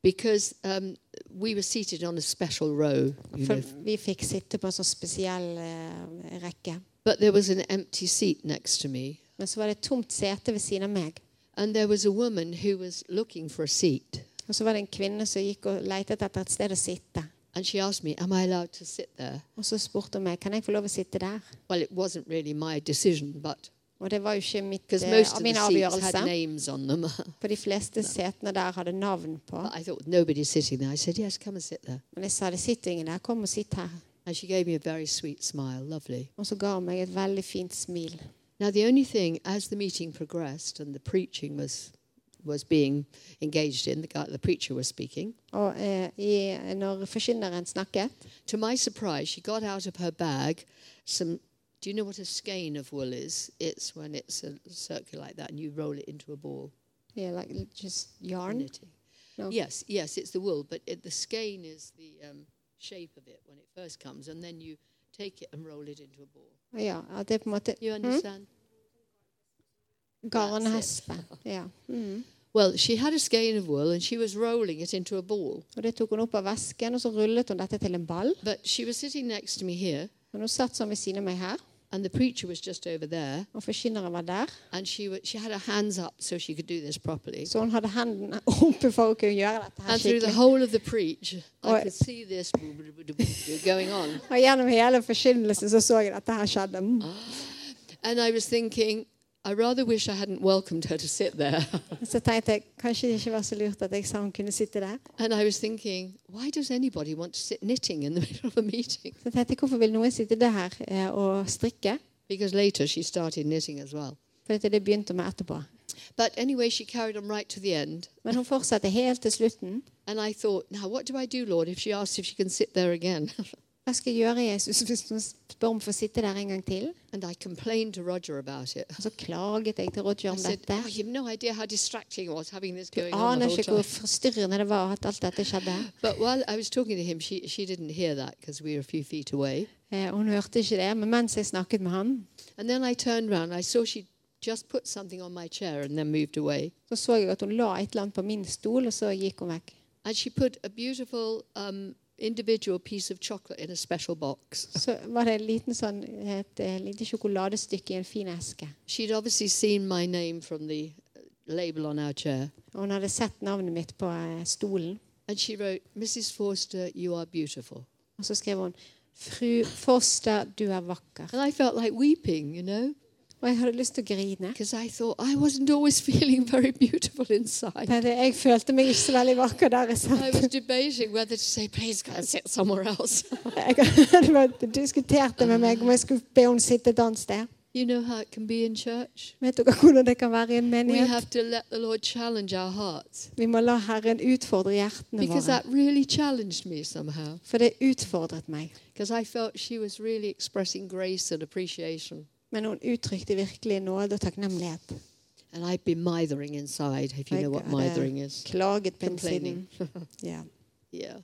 because 0.03 0.53
um, 0.65 0.95
we 1.29 1.53
were 1.53 1.61
seated 1.61 2.03
on 2.03 2.17
a 2.17 2.21
special 2.21 2.75
row, 2.75 3.13
For 3.45 3.55
know, 3.55 3.83
vi 3.85 3.95
fikk 3.97 4.23
sitte 4.23 4.57
på 4.59 4.67
en 4.67 4.75
sånn 4.75 4.85
spesiell 4.87 5.45
uh, 5.55 6.39
rekke. 6.43 6.75
but 7.05 7.19
there 7.19 7.31
was 7.31 7.49
an 7.49 7.61
empty 7.69 8.05
seat 8.05 8.43
next 8.43 8.81
to 8.81 8.89
me. 8.89 9.19
Men 9.37 9.47
så 9.47 9.59
var 9.61 9.67
det 9.67 9.77
et 9.77 9.83
tomt 9.87 10.11
sete 10.11 10.51
ved 10.51 10.59
siden 10.59 10.83
av 10.83 10.89
meg. 10.89 11.21
And 11.55 11.73
there 11.73 11.87
was 11.87 12.05
a 12.05 12.11
woman 12.11 12.53
who 12.53 12.77
was 12.77 13.03
looking 13.07 13.49
for 13.49 13.63
a 13.63 13.67
seat. 13.67 14.21
Og 14.47 14.55
så 14.55 14.63
var 14.63 14.73
det 14.73 14.79
en 14.79 14.87
kvinne 14.87 15.25
som 15.25 15.41
gikk 15.41 15.65
og 15.65 15.81
lette 15.81 16.13
etter 16.19 16.41
et 16.41 16.51
sted 16.51 16.71
å 16.71 16.75
sitte. 16.75 17.23
And 17.55 17.65
she 17.65 17.79
asked 17.79 18.03
me, 18.03 18.15
Am 18.17 18.31
I 18.31 18.43
allowed 18.43 18.67
to 18.67 18.85
sit 18.85 19.09
there? 19.17 19.41
Og 19.57 19.65
så 19.65 19.77
spurte 19.77 20.17
hun 20.17 20.23
meg 20.23 20.39
kan 20.39 20.53
jeg 20.53 20.63
få 20.63 20.71
lov 20.71 20.85
å 20.85 20.87
sitte 20.87 21.19
der. 21.19 21.39
Well, 21.69 21.81
it 21.81 21.89
wasn't 21.91 22.29
really 22.29 22.53
my 22.53 22.79
decision, 22.79 23.31
but 23.41 23.71
Og 23.99 24.11
det 24.11 24.23
var 24.23 24.33
jo 24.33 24.37
ikke 24.37 24.61
mitt, 24.61 24.81
because 24.87 25.05
eh, 25.07 25.17
most 25.17 25.35
of 25.35 25.41
min 25.41 25.55
the 25.55 25.61
seats 25.61 25.95
avgjørelse. 25.95 26.17
had 26.17 26.25
names 26.25 26.67
on 26.67 26.87
them. 26.87 27.03
For 27.41 27.47
de 27.47 27.57
fleste 27.57 28.03
setene 28.15 28.51
der 28.51 28.71
hadde 28.71 28.91
navn 28.91 29.41
på. 29.47 29.61
but 29.61 29.79
I 29.79 29.83
thought, 29.83 30.07
Nobody's 30.07 30.47
sitting 30.49 30.79
there. 30.79 30.93
I 30.93 30.97
said, 30.97 31.17
Yes, 31.19 31.37
come 31.37 31.55
and 31.55 31.63
sit 31.63 31.81
there. 31.83 31.99
Men 32.15 32.23
jeg 32.23 32.31
sa 32.31 32.49
det 32.49 32.59
sitter 32.59 32.91
ingen 32.91 33.07
der, 33.07 33.17
kom 33.17 33.41
og 33.41 33.49
sitt 33.49 33.73
her. 33.73 33.89
And 34.25 34.35
she 34.35 34.47
gave 34.47 34.65
me 34.65 34.75
a 34.75 34.79
very 34.93 35.05
sweet 35.05 35.43
smile, 35.45 35.81
lovely. 35.89 36.27
Og 36.37 36.45
så 36.45 36.55
ga 36.55 36.73
hun 36.75 36.85
meg 36.85 37.01
et 37.01 37.15
veldig 37.15 37.43
fint 37.43 37.75
smil. 37.75 38.21
Now, 38.59 38.71
the 38.71 38.87
only 38.87 39.03
thing, 39.05 39.39
as 39.45 39.67
the 39.67 39.75
meeting 39.75 40.13
progressed 40.13 40.79
and 40.79 40.93
the 40.93 40.99
preaching 40.99 41.57
was, 41.59 41.91
was 42.45 42.63
being 42.63 43.05
engaged 43.41 43.87
in, 43.87 44.01
the, 44.01 44.07
guy, 44.07 44.25
the 44.31 44.39
preacher 44.39 44.75
was 44.75 44.87
speaking, 44.87 45.33
Og 45.51 45.73
eh, 45.77 46.09
i, 46.17 46.73
når 46.73 47.05
forkynneren 47.05 47.65
snakket, 47.65 48.09
to 48.45 48.57
my 48.57 48.75
surprise, 48.77 49.27
she 49.29 49.41
got 49.41 49.63
out 49.63 49.87
of 49.87 49.95
her 49.95 50.11
bag 50.11 50.65
some. 51.05 51.39
Do 51.81 51.89
you 51.89 51.93
know 51.93 52.05
what 52.05 52.19
a 52.19 52.25
skein 52.25 52.75
of 52.75 52.91
wool 52.91 53.13
is? 53.13 53.51
It's 53.59 53.95
when 53.95 54.15
it's 54.15 54.43
a 54.43 54.57
circle 54.69 55.19
like 55.21 55.35
that 55.37 55.49
and 55.49 55.59
you 55.59 55.71
roll 55.71 55.97
it 55.97 56.03
into 56.07 56.33
a 56.33 56.35
ball. 56.35 56.71
yeah, 57.15 57.31
like 57.31 57.49
just 57.73 58.09
yarn. 58.21 58.57
knitting. 58.57 58.89
No. 59.37 59.49
Yes, 59.49 59.83
yes, 59.87 60.17
it's 60.17 60.31
the 60.31 60.39
wool, 60.39 60.65
but 60.69 60.81
it, 60.85 61.01
the 61.03 61.11
skein 61.11 61.63
is 61.63 61.93
the 61.97 62.29
um, 62.29 62.45
shape 62.77 63.11
of 63.17 63.27
it 63.27 63.41
when 63.45 63.57
it 63.57 63.67
first 63.73 63.99
comes, 64.03 64.27
and 64.27 64.43
then 64.43 64.59
you 64.59 64.77
take 65.17 65.41
it 65.41 65.49
and 65.53 65.65
roll 65.65 65.87
it 65.87 65.99
into 65.99 66.21
a 66.21 66.25
ball. 66.25 66.51
Ja, 66.73 67.01
at 67.15 67.27
det 67.27 67.33
er 67.33 67.37
på 67.37 67.49
en 67.49 68.47
understand? 70.23 70.31
garnhespe. 70.31 71.13
Ja. 71.45 71.63
Mm. 71.89 72.23
Well, 72.55 72.77
she 72.77 72.95
had 72.97 73.13
a 73.13 73.19
skein 73.19 73.57
of 73.57 73.67
wool 73.67 73.91
and 73.91 74.01
she 74.03 74.17
was 74.17 74.35
rolling 74.35 74.81
it 74.81 74.93
into 74.93 75.17
a 75.17 75.21
ball. 75.21 75.63
Og 75.77 75.83
det 75.83 75.95
tok 75.95 76.09
hun 76.09 76.19
opp 76.19 76.33
av 76.35 76.43
vesken, 76.43 76.95
og 76.95 77.01
så 77.01 77.09
rullet 77.09 77.49
hun 77.49 77.57
dette 77.59 77.77
til 77.77 77.95
en 77.95 78.05
ball. 78.05 78.33
But 78.43 78.57
she 78.63 78.85
was 78.85 78.95
sitting 78.95 79.27
next 79.27 79.59
to 79.59 79.65
me 79.65 79.73
here, 79.73 80.07
Og 80.33 80.39
nå 80.39 80.47
satt 80.47 80.75
sånn 80.77 80.89
ved 80.89 80.97
siden 80.97 81.17
av 81.17 81.23
meg 81.23 81.37
her, 81.37 81.57
and 81.91 82.03
the 82.05 82.09
preacher 82.09 82.47
was 82.47 82.59
just 82.67 82.85
over 82.87 83.05
there, 83.07 83.45
og 83.53 83.63
forkynneren 83.63 84.13
var 84.13 84.21
der. 84.21 84.45
and 84.71 84.85
she 84.87 85.09
she 85.23 85.37
had 85.39 85.51
her 85.51 85.71
hands 85.71 85.97
up 85.99 86.13
so 86.19 86.37
she 86.37 86.53
could 86.53 86.67
do 86.67 86.79
this 86.79 86.97
properly. 86.97 87.45
Så 87.45 87.59
hun 87.59 87.71
hadde 87.71 87.87
hendene 87.87 88.39
oppe 88.65 88.91
for 88.91 89.09
å 89.09 89.13
kunne 89.13 89.33
gjøre 89.33 89.63
dette 89.65 89.81
her 89.81 89.93
And 89.93 90.01
through 90.01 90.19
the 90.19 90.33
whole 90.33 90.63
of 90.63 90.69
the 90.69 90.79
preach, 90.79 91.33
I 91.63 91.81
could 91.81 91.93
see 91.93 92.25
this 92.25 92.51
going 93.65 93.91
on. 93.91 94.09
Og 94.29 94.37
gjennom 94.37 94.67
hele 94.67 95.01
forkynnelsen 95.01 95.69
så 95.69 95.81
så 95.81 95.99
jeg 95.99 96.13
dette 96.13 96.33
her 96.33 96.45
skjedde. 96.45 96.81
Mm. 96.81 97.01
And 98.03 98.19
I 98.19 98.31
was 98.31 98.45
thinking, 98.47 99.05
I 99.45 99.53
rather 99.53 99.85
wish 99.85 100.07
I 100.09 100.11
hadn't 100.13 100.41
welcomed 100.41 100.85
her 100.85 100.97
to 100.97 101.07
sit 101.07 101.31
there. 101.37 101.61
Så 102.11 102.19
tenkte 102.19 102.51
jeg 102.51 102.63
kanskje 102.77 103.07
det 103.07 103.15
ikke 103.15 103.31
var 103.31 103.41
så 103.41 103.55
lurt 103.55 103.81
at 103.81 103.91
jeg 103.91 104.05
sa 104.05 104.19
hun 104.21 104.31
kunne 104.31 104.51
sitte 104.51 104.79
der. 104.79 104.97
and 105.19 105.33
I 105.33 105.43
was 105.45 105.59
thinking, 105.59 106.13
why 106.29 106.49
does 106.49 106.71
anybody 106.71 107.15
want 107.15 107.33
to 107.33 107.39
sit 107.39 107.59
knitting 107.61 108.03
in 108.03 108.15
the 108.15 108.21
middle 108.27 108.47
of 108.47 108.57
a 108.57 108.61
meeting? 108.61 109.15
Så 109.23 109.31
tenkte 109.31 109.51
jeg 109.51 109.57
hvorfor 109.59 109.77
vil 109.77 109.91
noen 109.91 110.11
sitte 110.11 110.35
der 110.35 110.69
eh, 110.87 111.07
og 111.13 111.49
strikke? 111.49 111.97
Because 112.27 112.55
later 112.55 112.85
she 112.85 113.03
started 113.03 113.43
knitting 113.43 113.79
as 113.79 113.93
well. 113.93 114.11
For 114.45 114.57
det 114.57 114.83
begynte 114.83 115.13
med 115.13 115.25
etterpå. 115.27 115.61
But 116.17 116.29
anyway, 116.37 116.69
she 116.69 116.85
carried 116.85 117.17
on 117.17 117.31
right 117.31 117.47
to 117.49 117.59
the 117.59 117.81
end. 117.81 118.03
Men 118.23 118.35
hun 118.35 118.45
fortsatte 118.45 118.89
helt 118.89 119.21
til 119.21 119.31
slutten. 119.31 119.83
And 120.07 120.19
I 120.29 120.33
thought, 120.33 120.71
now 120.71 120.87
what 120.91 121.07
do 121.09 121.17
I 121.17 121.25
do, 121.25 121.45
Lord, 121.45 121.67
if 121.67 121.79
she 121.79 121.91
asks 121.95 122.19
if 122.19 122.25
she 122.25 122.35
can 122.35 122.49
sit 122.49 122.67
there 122.73 122.91
again? 122.91 123.29
Hva 123.89 123.93
skal 123.97 124.13
jeg 124.13 124.19
gjøre, 124.21 124.43
Jesus, 124.51 124.79
hvis 124.85 125.01
noen 125.09 125.21
spør 125.23 125.71
om 125.73 125.79
å 125.79 125.81
få 125.81 125.91
sitte 125.97 126.21
der 126.21 126.37
en 126.37 126.47
gang 126.53 126.59
til? 126.65 126.91
and 127.11 127.23
I 127.25 127.33
complained 127.33 127.93
to 127.95 128.03
Roger 128.03 128.37
about 128.37 128.75
it. 128.75 128.83
Og 128.97 129.01
så 129.03 129.09
klaget 129.09 129.79
jeg 129.79 129.93
til 129.93 130.03
Roger 130.03 130.29
I 130.29 130.31
om 130.31 130.37
said, 130.37 130.57
dette. 130.57 130.73
oh, 130.73 130.87
you 130.87 131.03
have 131.03 131.11
no 131.11 131.27
idea 131.27 131.53
how 131.53 131.65
distracting 131.65 132.29
it 132.29 132.33
was 132.35 132.49
having 132.49 132.75
this 132.75 132.89
Du 132.91 133.01
going 133.01 133.13
on 133.15 133.21
aner 133.33 133.45
whole 133.47 133.57
ikke 133.59 133.71
hvor 133.71 133.81
time. 133.81 133.99
forstyrrende 134.01 134.57
det 134.57 134.69
var 134.69 134.91
at 134.91 135.05
alt 135.05 135.21
dette 135.21 135.45
skjedde. 135.45 135.73
But 136.01 136.19
while 136.19 136.43
I 136.47 136.55
was 136.57 136.69
talking 136.69 136.97
to 136.97 137.03
him, 137.03 137.19
she, 137.19 137.47
she 137.47 137.65
didn't 137.65 137.89
hear 137.91 138.13
that 138.15 138.35
because 138.39 138.63
we 138.63 138.71
were 138.73 138.79
a 138.79 138.83
few 138.91 139.03
feet 139.03 139.33
away. 139.33 139.65
Eh, 139.91 140.09
Hun 140.13 140.27
hørte 140.27 140.59
ikke 140.59 140.77
det, 140.77 140.97
men 140.97 141.09
mens 141.09 141.37
jeg 141.37 141.45
snakket 141.45 141.81
med 141.81 141.91
han, 141.91 142.27
And 142.57 142.69
then 142.69 142.83
I 142.91 142.93
turned 142.93 143.31
round. 143.33 143.53
I 143.59 143.63
saw 143.63 143.85
she 143.85 144.05
just 144.47 144.69
put 144.69 144.87
something 144.87 145.21
on 145.23 145.33
my 145.33 145.47
chair 145.51 145.81
and 145.81 145.97
then 145.97 146.11
moved 146.11 146.37
away. 146.37 146.69
så 146.89 146.95
så 146.95 147.15
jeg 147.15 147.29
at 147.29 147.41
hun 147.41 147.51
la 147.51 147.73
et 147.81 147.89
eller 147.89 148.01
annet 148.01 148.13
på 148.13 148.21
min 148.21 148.45
stol, 148.45 148.85
og 148.87 148.93
så 148.93 149.09
gikk 149.17 149.39
hun 149.39 149.49
vekk. 149.49 149.73
And 150.05 150.15
she 150.15 150.29
put 150.29 150.57
a 150.63 150.67
beautiful 150.69 151.41
um, 151.55 151.95
individual 152.19 152.79
piece 152.79 153.13
of 153.13 153.19
chocolate 153.19 153.63
in 153.63 153.71
a 153.71 153.75
special 153.75 154.15
box. 154.15 154.67
Så 154.75 154.97
var 155.05 155.25
det 155.25 155.33
en 155.33 155.45
liten 155.45 155.75
sånn, 155.75 156.03
et 156.39 156.59
eh, 156.59 156.77
lite 156.83 157.05
sjokoladestykke 157.05 157.93
i 157.93 157.99
en 157.99 158.07
fin 158.07 158.27
eske. 158.27 158.67
She'd 158.87 159.13
obviously 159.15 159.47
seen 159.47 159.87
my 159.87 160.05
name 160.05 160.41
from 160.41 160.67
the 160.67 160.91
uh, 161.15 161.21
label 161.45 161.85
on 161.85 161.99
our 161.99 162.13
chair. 162.13 162.49
Og 162.73 162.81
hun 162.81 162.91
hadde 162.91 163.09
sett 163.09 163.41
navnet 163.41 163.73
mitt 163.73 163.95
på 163.97 164.09
eh, 164.11 164.43
stolen. 164.45 164.99
And 165.27 165.37
she 165.37 165.55
wrote, 165.55 165.83
Mrs. 165.95 166.33
Forster, 166.33 166.89
you 166.95 167.15
are 167.15 167.25
beautiful. 167.25 167.83
Og 168.17 168.25
så 168.25 168.35
skrev 168.35 168.57
hun 168.57 168.73
Fru 169.19 169.63
Forster, 169.65 170.43
du 170.59 170.63
er 170.71 170.79
vakker. 170.81 171.27
And 171.33 171.47
I 171.47 171.51
felt 171.51 171.75
like 171.75 171.93
weeping, 171.93 172.55
you 172.55 172.63
know, 172.63 172.93
Og 173.41 173.47
jeg 173.47 173.57
hadde 173.57 173.71
lyst 173.77 173.93
til 173.95 174.03
å 174.03 174.07
grine. 174.07 174.49
I 174.51 174.89
thought 174.89 175.15
I 175.19 175.35
det- 178.01 178.17
jeg 178.17 178.35
følte 178.35 178.73
meg 178.73 178.85
ikke 178.91 178.99
så 178.99 179.11
veldig 179.15 179.37
vakker 179.37 179.69
der 179.69 179.87
jeg 179.93 179.97
satt. 179.97 180.19
Jeg 184.59 184.73
diskuterte 184.73 185.45
med 185.45 185.57
meg 185.59 185.81
om 185.81 185.89
jeg 185.89 185.99
skulle 185.99 186.21
be 186.35 186.41
henne 186.47 186.59
sitte 186.63 186.89
et 186.89 186.99
annet 186.99 187.19
sted. 187.19 187.47
you 187.75 187.85
know 187.85 188.01
how 188.01 188.17
it 188.19 188.31
can 188.31 188.47
be 188.47 188.65
in 188.65 188.75
church? 188.75 189.35
Vet 189.39 189.57
dere 189.57 189.71
hvordan 189.77 190.05
det 190.05 190.17
kan 190.17 190.31
være 190.31 190.53
i 190.53 190.57
en 190.57 190.65
We 190.65 190.69
menighet? 190.71 191.07
have 191.07 191.25
to 191.31 191.41
let 191.41 191.63
the 191.71 191.77
Lord 191.77 191.99
challenge 192.03 192.53
our 192.57 192.71
hearts. 192.71 193.29
Vi 193.37 193.45
må 193.45 193.59
la 193.61 193.77
Herren 193.77 194.19
utfordre 194.33 194.71
hjertene 194.73 195.19
Because 195.19 195.47
våre. 195.51 195.61
that 195.61 195.65
really 195.73 196.03
challenged 196.03 196.65
me 196.65 196.83
somehow. 196.83 197.37
For 197.45 197.57
det 197.57 197.71
utfordret 197.81 198.49
meg. 198.49 198.71
Because 198.93 199.11
I 199.21 199.23
felt 199.23 199.51
she 199.59 199.79
was 199.79 199.99
really 199.99 200.29
expressing 200.29 200.89
grace 200.89 201.31
and 201.33 201.43
appreciation. 201.43 202.25
Men 202.51 202.65
hun 202.65 202.79
uttrykte 202.83 203.35
virkelig 203.35 203.79
nåde 203.79 204.13
og 204.13 204.21
takknemlighet. 204.21 204.95
And 205.53 205.65
I'd 205.65 205.83
been 205.85 206.03
mithering 206.03 206.55
inside, 206.55 207.13
if 207.19 207.31
you 207.31 207.39
know 207.39 207.51
what 207.51 207.63
Jeg 207.63 207.71
mithering 207.71 208.19
is. 208.19 208.43
klaget 208.45 208.99
på 208.99 209.05
innsiden. 209.05 209.67
Ja. 210.23 210.41
Yeah. 210.93 211.21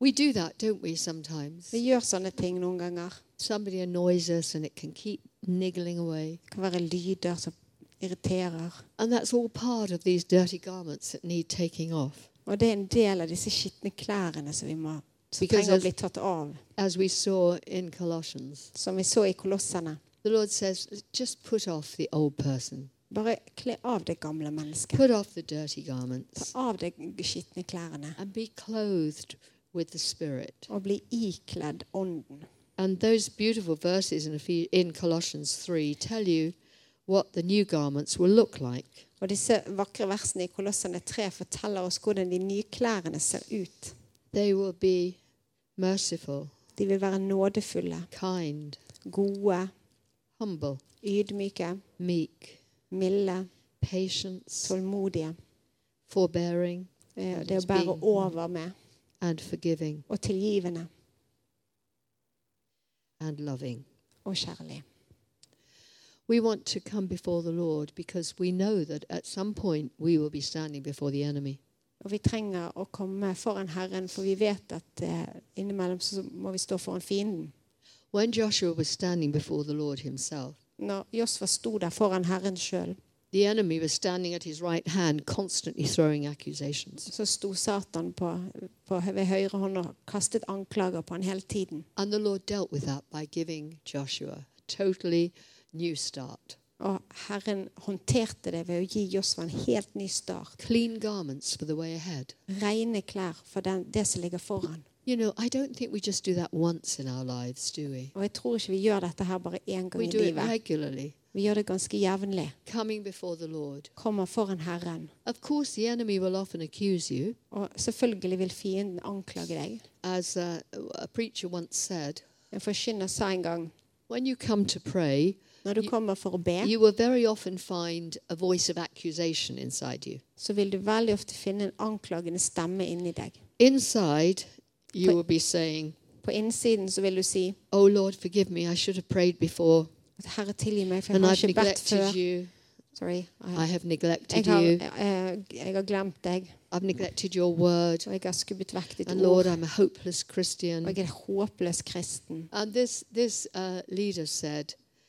We 0.00 0.12
do 0.12 0.32
that, 0.32 0.62
don't 0.62 0.82
we, 0.82 0.96
sometimes? 0.96 1.72
Vi 1.72 1.78
gjør 1.78 2.00
sånne 2.04 2.30
ting 2.30 2.58
noen 2.60 2.78
ganger. 2.78 3.14
Somebody 3.38 3.80
annoys 3.80 4.28
us 4.30 4.54
and 4.54 4.66
it 4.66 4.74
can 4.76 4.92
keep 4.92 5.20
niggling 5.46 5.98
away. 5.98 6.30
Det 6.30 6.50
kan 6.50 6.62
være 6.62 6.80
lyder 6.80 7.34
som 7.34 7.52
irriterer. 8.00 8.84
And 8.98 9.12
that's 9.12 9.32
all 9.32 9.48
part 9.48 9.90
of 9.90 10.00
these 10.00 10.24
dirty 10.24 10.58
garments 10.58 11.10
that 11.10 11.24
need 11.24 11.44
taking 11.48 11.94
off. 11.94 12.28
Og 12.44 12.60
det 12.60 12.68
er 12.68 12.72
en 12.72 12.86
del 12.86 13.20
av 13.20 13.28
disse 13.28 13.50
skitne 13.50 13.90
klærne 13.90 14.52
som 14.52 14.68
vi 14.68 14.74
må 14.74 14.98
som 15.30 15.48
trenger 15.48 15.76
å 15.76 15.80
bli 15.80 15.92
tatt 15.92 16.18
av. 16.18 16.52
As 16.76 16.96
we 16.96 17.08
saw 17.08 17.58
in 17.66 17.90
Colossians, 17.90 18.70
Som 18.74 18.96
vi 18.96 19.04
så 19.04 19.26
i 19.26 19.32
Kolossene. 19.32 19.96
The 20.26 20.32
Lord 20.32 20.50
says, 20.50 20.88
just 21.12 21.42
put 21.44 21.68
off 21.68 21.96
the 21.96 22.08
old 22.12 22.36
person, 22.36 22.90
Bare 23.14 23.36
kle 23.56 23.76
av 23.84 24.04
det 24.04 24.20
gamle 24.20 24.50
mennesket. 24.50 24.96
put 24.98 25.10
off 25.10 25.26
the 25.34 25.42
dirty 25.42 25.84
Ta 25.84 25.92
garments, 25.92 26.54
av 26.54 26.76
det 26.76 26.92
skitne 27.22 27.62
klærne. 27.62 28.14
and 28.18 28.32
be 28.32 28.46
clothed 28.56 29.36
with 29.74 29.90
the 29.90 29.98
Spirit. 29.98 30.66
Og 30.68 30.82
bli 30.82 31.00
ikledd 31.10 31.84
ånden. 31.92 32.44
And 32.78 32.98
those 33.00 33.30
beautiful 33.30 33.76
verses 33.82 34.26
in, 34.26 34.40
in 34.72 34.92
Colossians 34.92 35.56
3 35.64 35.94
tell 35.94 36.28
you 36.28 36.52
what 37.08 37.26
the 37.32 37.42
new 37.42 37.64
garments 37.64 38.18
will 38.18 38.34
look 38.34 38.58
like. 38.60 39.06
Og 39.20 39.28
disse 39.28 39.62
vakre 39.66 40.08
versene 40.08 40.44
i 40.44 40.46
Kolossene 40.46 40.98
3 41.00 41.30
forteller 41.30 41.80
oss 41.80 41.98
hvordan 41.98 42.30
de 42.30 42.38
nye 42.38 42.62
klærne 42.62 43.20
ser 43.20 43.40
ut. 43.62 43.94
They 44.34 44.52
will 44.54 44.72
be 44.72 45.14
merciful, 45.76 46.48
De 46.78 46.86
vil 46.86 47.00
være 47.00 47.18
nådefulle, 47.18 47.96
kind, 48.20 48.72
gode, 49.12 49.68
humble, 50.40 50.78
ydmyke, 51.02 51.80
meek, 51.98 52.60
milde, 52.90 53.48
patience, 53.80 54.68
tålmodige. 54.68 55.34
forbearing, 56.08 56.88
Eh, 57.16 57.48
Det 57.48 57.56
å 57.64 57.66
bære 57.66 58.02
over 58.02 58.46
med. 58.46 58.70
and 59.20 59.40
forgiving, 59.40 60.04
Og 60.08 60.20
tilgivende 60.20 60.86
and 63.20 63.38
loving. 63.40 63.84
og 64.24 64.34
kjærlig. 64.36 64.82
We 66.28 66.40
want 66.40 66.66
to 66.66 66.80
come 66.80 67.08
before 67.08 67.42
the 67.42 67.52
Lord 67.52 67.92
because 67.94 68.34
we 68.38 68.50
know 68.50 68.84
that 68.84 69.04
at 69.08 69.26
some 69.26 69.54
point 69.54 69.92
we 69.98 70.18
will 70.18 70.30
be 70.30 70.40
standing 70.40 70.82
before 70.82 71.10
the 71.10 71.22
enemy. 71.22 71.58
Og 72.00 72.10
vi 72.10 72.18
trenger 72.18 72.70
å 72.76 72.84
komme 72.84 73.34
foran 73.34 73.68
Herren, 73.68 74.08
for 74.08 74.22
vi 74.22 74.34
vet 74.34 74.72
at 74.72 75.02
eh, 75.02 75.26
innimellom 75.56 76.00
så 76.00 76.22
må 76.32 76.50
vi 76.52 76.58
stå 76.58 76.76
foran 76.78 77.00
fienden. 77.00 77.52
When 78.16 78.32
Joshua 78.32 78.72
was 78.72 78.88
standing 78.88 79.32
before 79.32 79.64
the 79.64 79.74
Lord 79.74 79.98
himself, 80.00 80.54
Når 80.78 81.06
Josfa 81.12 81.46
sto 81.46 81.78
der 81.78 81.90
foran 81.90 82.24
Herren 82.24 82.56
sjøl, 82.56 82.96
the 83.32 83.46
enemy 83.50 83.80
was 83.80 83.92
standing 83.92 84.34
at 84.34 84.44
his 84.44 84.62
right 84.62 84.88
hand, 84.88 85.20
constantly 85.26 85.84
throwing 85.84 86.26
accusations. 86.26 87.14
så 87.14 87.24
sto 87.24 87.54
Satan 87.54 88.12
på, 88.12 88.38
på, 88.86 89.00
ved 89.12 89.26
høyre 89.26 89.58
hånd 89.58 89.78
og 89.78 89.94
kastet 90.08 90.44
anklager 90.48 91.00
på 91.00 91.14
han 91.14 91.22
hele 91.22 91.40
tiden. 91.40 91.84
And 91.96 92.10
the 92.12 92.18
Lord 92.18 92.40
dealt 92.48 92.72
with 92.72 92.86
that 92.86 93.04
by 93.12 93.26
giving 93.32 93.80
Joshua 93.94 94.32
a 94.32 94.44
totally 94.68 95.28
new 95.72 95.94
start. 95.94 96.58
Og 96.78 97.00
Herren 97.28 97.68
håndterte 97.76 98.50
det 98.50 98.68
ved 98.68 98.80
å 98.80 98.88
gi 98.88 99.04
Josfa 99.16 99.42
en 99.42 99.50
helt 99.50 99.94
ny 99.94 100.08
start. 100.08 100.56
Clean 100.58 101.00
garments 101.00 101.56
for 101.56 101.66
the 101.66 101.76
way 101.76 101.94
ahead. 101.94 102.24
Rene 102.48 103.02
klær 103.02 103.42
for 103.44 103.60
den, 103.60 103.84
det 103.94 104.06
som 104.06 104.22
ligger 104.22 104.38
foran. 104.38 104.84
You 105.08 105.16
know, 105.16 105.32
I 105.38 105.48
don't 105.48 105.76
think 105.76 105.92
we 105.92 106.00
just 106.00 106.24
do 106.26 106.34
that 106.34 106.48
once 106.52 106.98
in 107.02 107.08
our 107.08 107.24
lives, 107.24 107.70
do 107.72 107.82
we? 107.90 108.10
Og 108.14 108.22
jeg 108.22 108.32
tror 108.32 108.54
ikke 108.56 108.68
vi 108.72 108.80
gjør 108.88 109.00
dette 109.00 109.24
her 109.24 109.38
bare 109.38 109.58
én 109.68 109.88
gang 109.88 109.96
We 109.96 110.04
i 110.04 110.10
do 110.10 110.18
it 110.18 110.24
livet. 110.24 110.48
regularly, 110.48 111.10
Vi 111.32 111.42
gjør 111.42 111.54
det 111.54 111.66
ganske 111.66 111.98
jevnlig. 112.00 112.52
coming 112.72 113.04
before 113.04 113.36
the 113.36 113.46
Lord. 113.46 113.88
Kommer 113.94 114.24
foran 114.24 114.60
Herren. 114.60 115.10
Of 115.26 115.34
course, 115.40 115.72
the 115.80 115.88
enemy 115.92 116.18
will 116.18 116.34
often 116.36 116.60
accuse 116.62 117.14
you. 117.14 117.34
Og 117.50 117.68
selvfølgelig 117.76 118.38
vil 118.38 118.50
fienden 118.50 118.98
anklage 119.04 119.54
deg. 119.54 119.80
As 120.02 120.36
a, 120.36 120.58
a 120.94 121.06
preacher 121.14 121.48
once 121.54 121.76
said, 121.78 122.14
En 122.52 122.60
forkynner 122.60 123.06
sa 123.06 123.28
en 123.30 123.42
gang 123.42 123.72
when 124.10 124.26
you 124.26 124.36
come 124.36 124.64
to 124.66 124.80
pray, 124.80 125.32
når 125.64 125.72
du 125.72 125.82
kommer 125.88 126.14
for 126.14 126.30
å 126.30 126.36
be, 126.36 126.62
you 126.66 126.80
will 126.80 126.94
very 126.98 127.26
often 127.26 127.58
find 127.58 128.16
a 128.28 128.34
voice 128.34 128.70
of 128.72 128.78
accusation 128.78 129.58
inside 129.58 130.06
you. 130.10 130.18
så 130.36 130.52
vil 130.52 130.72
du 130.72 130.76
veldig 130.78 131.12
ofte 131.14 131.34
finne 131.34 131.64
en 131.64 131.72
anklagende 131.78 132.38
stemme 132.38 132.86
inni 132.86 133.12
deg. 133.12 133.32
Inside, 133.58 134.44
you 134.96 135.14
will 135.14 135.24
be 135.24 135.38
saying, 135.40 135.94
På 136.22 136.30
innsiden 136.30 136.88
så 136.90 137.00
vil 137.00 137.16
du 137.16 137.22
si 137.22 137.54
Oh 137.72 137.90
Lord, 137.90 138.12
forgive 138.12 138.44
me, 138.50 138.60
I 138.72 138.76
should 138.76 138.96
have 138.96 139.02
prayed 139.08 139.34
before, 139.40 139.86
Herre, 140.36 140.52
tilgi 140.52 140.84
meg, 140.84 141.04
for 141.04 141.14
and 141.14 141.24
jeg 141.24 141.28
har 141.28 141.36
I've 141.36 141.46
ikke 141.48 141.60
bedt 141.60 141.78
før. 141.88 141.96
neglected 141.96 142.14
you. 142.40 142.46
Sorry. 142.98 143.18
I 143.18 143.26
Jeg, 143.58 143.68
have 143.68 143.80
neglected 143.84 144.36
jeg, 144.36 144.44
har, 144.46 144.62
you. 144.62 144.68
jeg, 144.98 145.38
jeg 145.54 145.74
har 145.74 145.82
glemt 145.82 146.24
deg, 146.24 146.54
I've 146.74 146.84
neglected 146.86 147.34
your 147.36 147.52
word. 147.58 148.06
og 148.06 148.12
jeg 148.12 148.20
har 148.24 148.32
skubbet 148.32 148.74
vekk 148.74 148.98
ditt 148.98 149.10
And 149.10 149.20
Lord, 149.20 149.46
ord. 149.46 149.58
I'm 149.58 149.62
a 149.64 149.82
hopeless 149.82 150.22
Og 150.28 150.32
Christian. 150.32 150.84
jeg 150.86 150.98
er 150.98 151.02
en 151.02 151.08
håpløs 151.08 151.82
kristen. 151.82 152.48
And 152.52 152.72
this, 152.74 153.04
this 153.14 153.48
uh, 153.56 153.80
leader 153.88 154.24
said, 154.24 154.64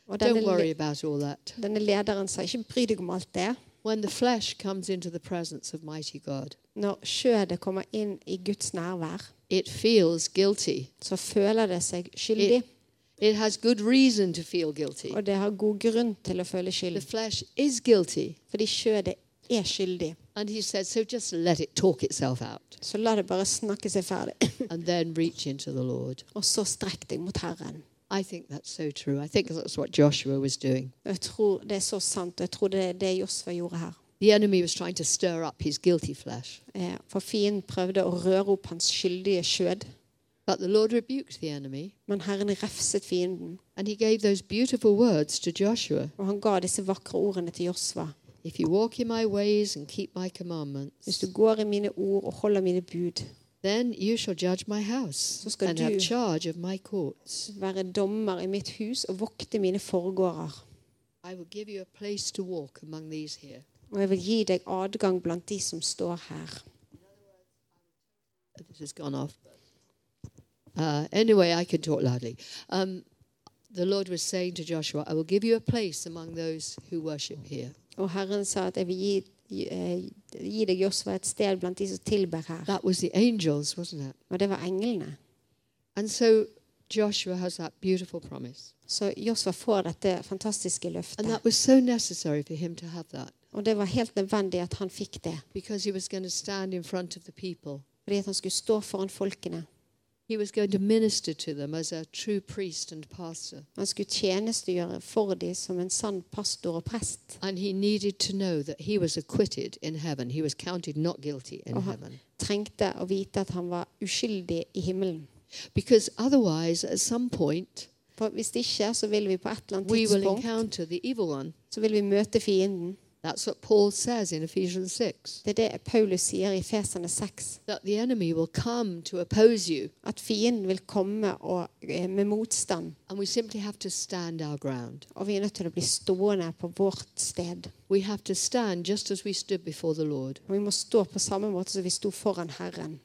Og 0.08 0.18
Don't 0.24 0.28
denne, 0.34 0.46
worry 0.48 0.70
about 0.80 1.04
all 1.04 1.20
that. 1.22 1.56
denne 1.64 1.80
lederen 1.80 2.28
sa 2.28 2.42
ikke 2.42 2.64
bry 2.64 2.86
deg 2.90 3.00
om 3.00 3.10
alt 3.10 3.28
det. 3.36 3.56
When 3.86 4.02
the 4.02 4.12
flesh 4.12 4.56
comes 4.62 4.90
into 4.90 5.10
the 5.10 5.20
presence 5.20 5.74
of 5.78 5.80
mighty 5.84 6.18
God, 6.26 6.48
Når 6.76 7.00
skjødet 7.04 7.60
kommer 7.60 7.82
inn 7.94 8.20
i 8.26 8.38
Guds 8.46 8.74
nærvær, 8.74 9.32
it 9.50 9.70
feels 9.70 10.28
guilty. 10.28 10.84
så 11.02 11.16
føler 11.16 11.66
det 11.66 11.84
seg 11.84 12.10
skyldig. 12.16 12.64
It 13.20 13.36
has 13.36 13.58
good 13.58 13.82
reason 13.82 14.34
to 14.34 14.44
feel 14.44 14.74
guilty. 14.74 15.08
Og 15.12 15.26
det 15.26 15.36
har 15.36 15.50
god 15.50 15.80
grunn 15.80 16.16
til 16.24 16.40
å 16.40 16.44
føle 16.44 16.72
The 16.72 17.02
flesh 17.02 17.44
is 17.56 17.82
guilty. 17.82 18.36
Fordi 18.50 18.66
kjødet 18.66 19.14
er 19.50 19.64
skyldig. 19.64 20.16
And 20.36 20.50
he 20.50 20.62
said, 20.62 20.86
So 20.86 21.04
just 21.14 21.34
let 21.34 21.60
it 21.60 21.70
talk 21.76 22.04
itself 22.04 22.42
out 22.42 22.78
Så 22.82 22.98
la 22.98 23.16
det 23.16 23.26
bare 23.26 23.46
snakke 23.46 23.90
seg 23.90 24.04
ferdig. 24.06 24.34
and 24.72 24.86
then 24.86 25.14
reach 25.18 25.48
into 25.48 25.72
the 25.72 25.84
Lord. 25.84 26.24
Og 26.34 26.46
så 26.46 26.64
strekk 26.64 27.10
deg 27.10 27.20
mot 27.20 27.38
Herren. 27.38 27.84
I 28.12 28.24
think 28.24 28.46
that's 28.50 28.70
so 28.70 28.92
true. 28.92 29.20
I 29.20 29.28
think 29.28 29.50
that's 29.50 29.78
what 29.78 29.98
Joshua 29.98 30.40
was 30.40 30.58
doing. 30.58 30.94
Jeg 31.06 31.22
tror 31.22 31.60
Det 31.64 31.76
er 31.76 31.80
så 31.80 32.00
sant. 32.00 32.40
Jeg 32.40 32.52
tror 32.52 32.68
det 32.68 32.84
er 32.84 32.94
det 32.94 33.20
Josfa 33.20 33.52
gjorde 33.52 33.78
her. 33.78 33.94
The 34.22 34.32
enemy 34.32 34.62
was 34.62 34.74
trying 34.76 34.96
to 34.96 35.04
stir 35.04 35.44
up 35.48 35.62
his 35.62 35.78
guilty 35.78 36.14
flesh. 36.14 36.62
Eh, 36.76 36.98
For 37.08 37.20
fienden 37.20 37.62
prøvde 37.62 38.04
å 38.04 38.10
røre 38.26 38.48
opp 38.48 38.66
hans 38.68 38.84
skyldige 38.92 39.44
skjød. 39.44 39.86
But 40.48 40.58
the 40.60 40.68
Lord 40.68 40.94
rebuked 40.94 41.40
the 41.42 41.50
enemy 41.50 41.94
Men 42.08 42.22
Herren 42.22 42.50
refset 42.50 43.04
fienden. 43.04 43.60
and 43.76 43.88
he 43.88 43.96
gave 43.96 44.18
those 44.20 44.42
beautiful 44.44 44.92
words 44.98 45.40
to 45.40 45.52
Joshua 45.52 46.10
Og 46.18 46.26
han 46.26 46.42
ga 46.42 46.60
disse 46.60 46.88
vakre 46.88 47.18
ordene 47.20 47.52
til 47.52 47.66
Joshua. 47.66 48.14
If 48.44 48.60
you 48.60 48.70
walk 48.70 49.00
in 49.00 49.08
my 49.08 49.26
ways 49.26 49.76
and 49.76 49.88
keep 49.88 50.10
my 50.16 50.30
commandments, 50.38 51.06
Hvis 51.06 51.18
du 51.20 51.28
går 51.34 51.56
i 51.60 51.64
mine 51.64 51.90
ord 51.98 52.24
og 52.24 52.34
holder 52.34 52.62
mine 52.62 52.82
bud, 52.82 53.24
then 53.64 53.94
you 54.02 54.18
shall 54.18 54.38
judge 54.44 54.64
my 54.68 54.82
house 54.82 55.18
Så 55.44 55.50
skal 55.50 55.68
and 55.68 55.80
have 55.80 55.94
du- 55.96 56.00
charge 56.00 56.50
of 56.50 56.56
my 56.56 56.78
courts. 56.78 57.52
være 57.60 57.84
dommer 57.92 58.40
i 58.40 58.48
mitt 58.48 58.70
hus 58.78 59.04
og 59.04 59.20
vokte 59.20 59.60
mine 59.60 59.80
forgårder. 59.80 60.66
I 61.32 61.36
will 61.36 61.48
give 61.52 61.66
you 61.76 61.82
a 61.82 61.98
place 61.98 62.34
to 62.34 62.44
walk 62.44 62.80
among 62.84 63.12
these 63.12 63.40
here. 63.40 63.62
Og 63.92 64.00
jeg 64.00 64.10
vil 64.10 64.20
gi 64.20 64.44
deg 64.44 64.60
adgang 64.68 65.22
blant 65.24 65.50
de 65.50 65.60
som 65.60 65.82
står 65.82 66.16
her. 66.30 66.64
This 68.58 68.80
has 68.80 68.94
gone 68.94 69.16
off. 69.18 69.34
Uh, 70.76 71.08
anyway, 71.12 71.54
I 71.54 71.64
can 71.64 71.82
talk 71.82 72.02
loudly. 72.04 72.38
Um, 72.70 73.04
the 73.74 73.86
Lord 73.86 74.10
was 74.10 74.22
saying 74.22 74.56
to 74.56 74.64
Joshua, 74.64 75.04
I 75.08 75.14
will 75.14 75.24
give 75.24 75.44
you 75.44 75.56
a 75.56 75.60
place 75.60 76.06
among 76.06 76.36
those 76.36 76.78
who 76.90 77.02
worship 77.02 77.46
here. 77.46 77.70
Og 77.98 78.10
Herren 78.10 78.46
sa 78.46 78.68
at 78.68 78.78
jeg 78.78 78.88
vil 78.88 78.96
gi, 78.96 79.24
gi, 79.50 79.68
eh, 79.72 80.66
deg 80.68 80.80
Josfa 80.80 81.16
et 81.16 81.26
sted 81.26 81.58
blant 81.60 81.80
de 81.80 81.88
som 81.88 81.98
tilber 82.06 82.42
her. 82.48 82.64
That 82.66 82.84
was 82.84 82.98
the 82.98 83.10
angels, 83.14 83.78
wasn't 83.78 84.02
it? 84.10 84.16
Og 84.30 84.40
det 84.40 84.50
var 84.50 84.64
englene. 84.64 85.18
And 85.96 86.10
so 86.10 86.46
Joshua 86.96 87.36
has 87.36 87.56
that 87.58 87.74
beautiful 87.82 88.20
promise. 88.20 88.74
Så 88.88 89.52
får 89.52 89.82
dette 89.82 90.24
fantastiske 90.24 90.88
And 90.88 90.96
løftet. 90.96 91.26
that 91.26 91.46
was 91.46 91.56
so 91.56 91.80
necessary 91.80 92.44
for 92.44 92.54
him 92.54 92.76
to 92.76 92.86
have 92.86 93.06
that 93.14 93.34
Og 93.58 93.66
det 93.66 93.74
var 93.78 93.86
helt 93.90 94.16
nødvendig 94.16 94.60
at 94.62 94.74
han 94.78 94.90
fikk 94.90 95.18
det. 95.24 95.34
Fordi 98.04 98.16
han 98.26 98.34
skulle 98.34 98.52
stå 98.54 98.80
foran 98.80 99.10
folkene. 99.10 99.66
He 100.30 100.38
was 100.38 100.52
going 100.52 100.72
to 100.72 100.80
minister 100.80 101.34
to 101.34 101.54
them 101.54 101.74
as 101.74 101.92
a 101.94 102.04
true 102.14 102.40
priest 102.42 102.92
and 102.92 103.04
pastor. 103.10 103.58
Han 103.78 103.86
skulle 103.86 104.10
tjenestegjøre 104.10 105.02
for 105.02 105.34
dem 105.34 105.54
som 105.56 105.80
en 105.80 105.90
sann 105.90 106.22
pastor 106.32 106.76
og 106.76 106.84
prest. 106.84 107.20
And 107.42 107.58
he 107.60 107.72
needed 107.72 108.12
to 108.12 108.32
know 108.34 108.62
that 108.62 108.76
he 108.80 109.00
was 109.00 109.18
acquitted 109.18 109.78
in 109.82 109.96
heaven. 109.96 110.32
He 110.32 110.44
was 110.44 110.54
counted 110.54 110.96
not 110.98 111.16
guilty 111.22 111.54
in 111.66 111.78
Uh-huh. 111.78 111.92
heaven. 111.92 112.20
Trengte 112.40 112.94
å 113.00 113.06
vite 113.06 113.40
at 113.40 113.50
han 113.50 113.70
var 113.70 113.88
uskyldig 114.04 114.64
i 114.74 114.82
himmelen. 114.82 115.28
Because 115.74 116.12
otherwise, 116.18 116.88
at 116.88 117.00
some 117.00 117.30
point, 117.30 117.90
For 118.18 118.30
Hvis 118.30 118.52
ikke, 118.56 118.94
så 118.94 119.08
vil 119.08 119.28
vi 119.30 119.38
på 119.38 119.50
et 119.50 119.58
eller 119.68 119.78
annet 119.78 119.92
we 119.92 119.98
will 119.98 120.08
tidspunkt 120.08 120.40
encounter 120.46 120.86
the 120.86 121.00
evil 121.04 121.22
one. 121.30 121.54
så 121.72 121.80
vil 121.80 121.92
vi 121.94 122.02
møte 122.02 122.40
fienden. 122.40 122.98
That's 123.28 123.48
what 123.48 123.62
Paul 123.62 123.92
says 123.92 124.32
in 124.32 124.44
Ephesians 124.44 124.92
6 124.92 125.42
Det 125.46 125.60
er 125.60 125.70
det 125.72 125.82
Paulus 125.82 126.22
sier 126.22 126.52
i 126.52 126.62
Feserne 126.64 127.08
6. 127.10 127.60
that 127.68 127.80
the 127.86 127.98
enemy 128.00 128.34
will 128.34 128.48
come 128.48 129.02
to 129.02 129.20
oppose 129.20 129.74
you, 129.74 129.90
At 130.04 130.20
fienden 130.20 130.68
vil 130.68 130.80
komme 130.80 131.38
og, 131.38 131.68
eh, 131.90 132.10
med 132.10 132.26
motstand. 132.26 132.94
and 133.10 133.20
we 133.20 133.26
simply 133.26 133.60
have 133.60 133.74
to 133.80 133.90
stand 133.90 134.42
our 134.42 134.58
ground. 134.58 135.00
Og 135.16 135.28
vi 135.28 135.36
er 135.36 135.42
nødt 135.42 135.54
til 135.54 135.68
å 135.68 135.70
bli 135.70 135.82
stående 135.84 136.54
på 136.60 136.68
vårt 136.78 137.08
sted. 137.16 137.68
We 137.90 138.02
have 138.02 138.18
to 138.24 138.34
stand 138.34 138.86
just 138.88 139.12
as 139.12 139.26
we 139.26 139.34
stood 139.34 139.60
before 139.60 139.94
the 139.94 140.04
Lord. 140.06 140.40
Og 140.48 140.54
vi 140.54 140.60
må 140.60 140.72
stå 140.72 141.04
på 141.04 141.20
samme 141.20 141.52
måte 141.52 141.72
som 141.72 141.84
vi 141.84 141.90
sto 141.90 142.12
foran 142.12 142.50
Herren. 142.50 143.00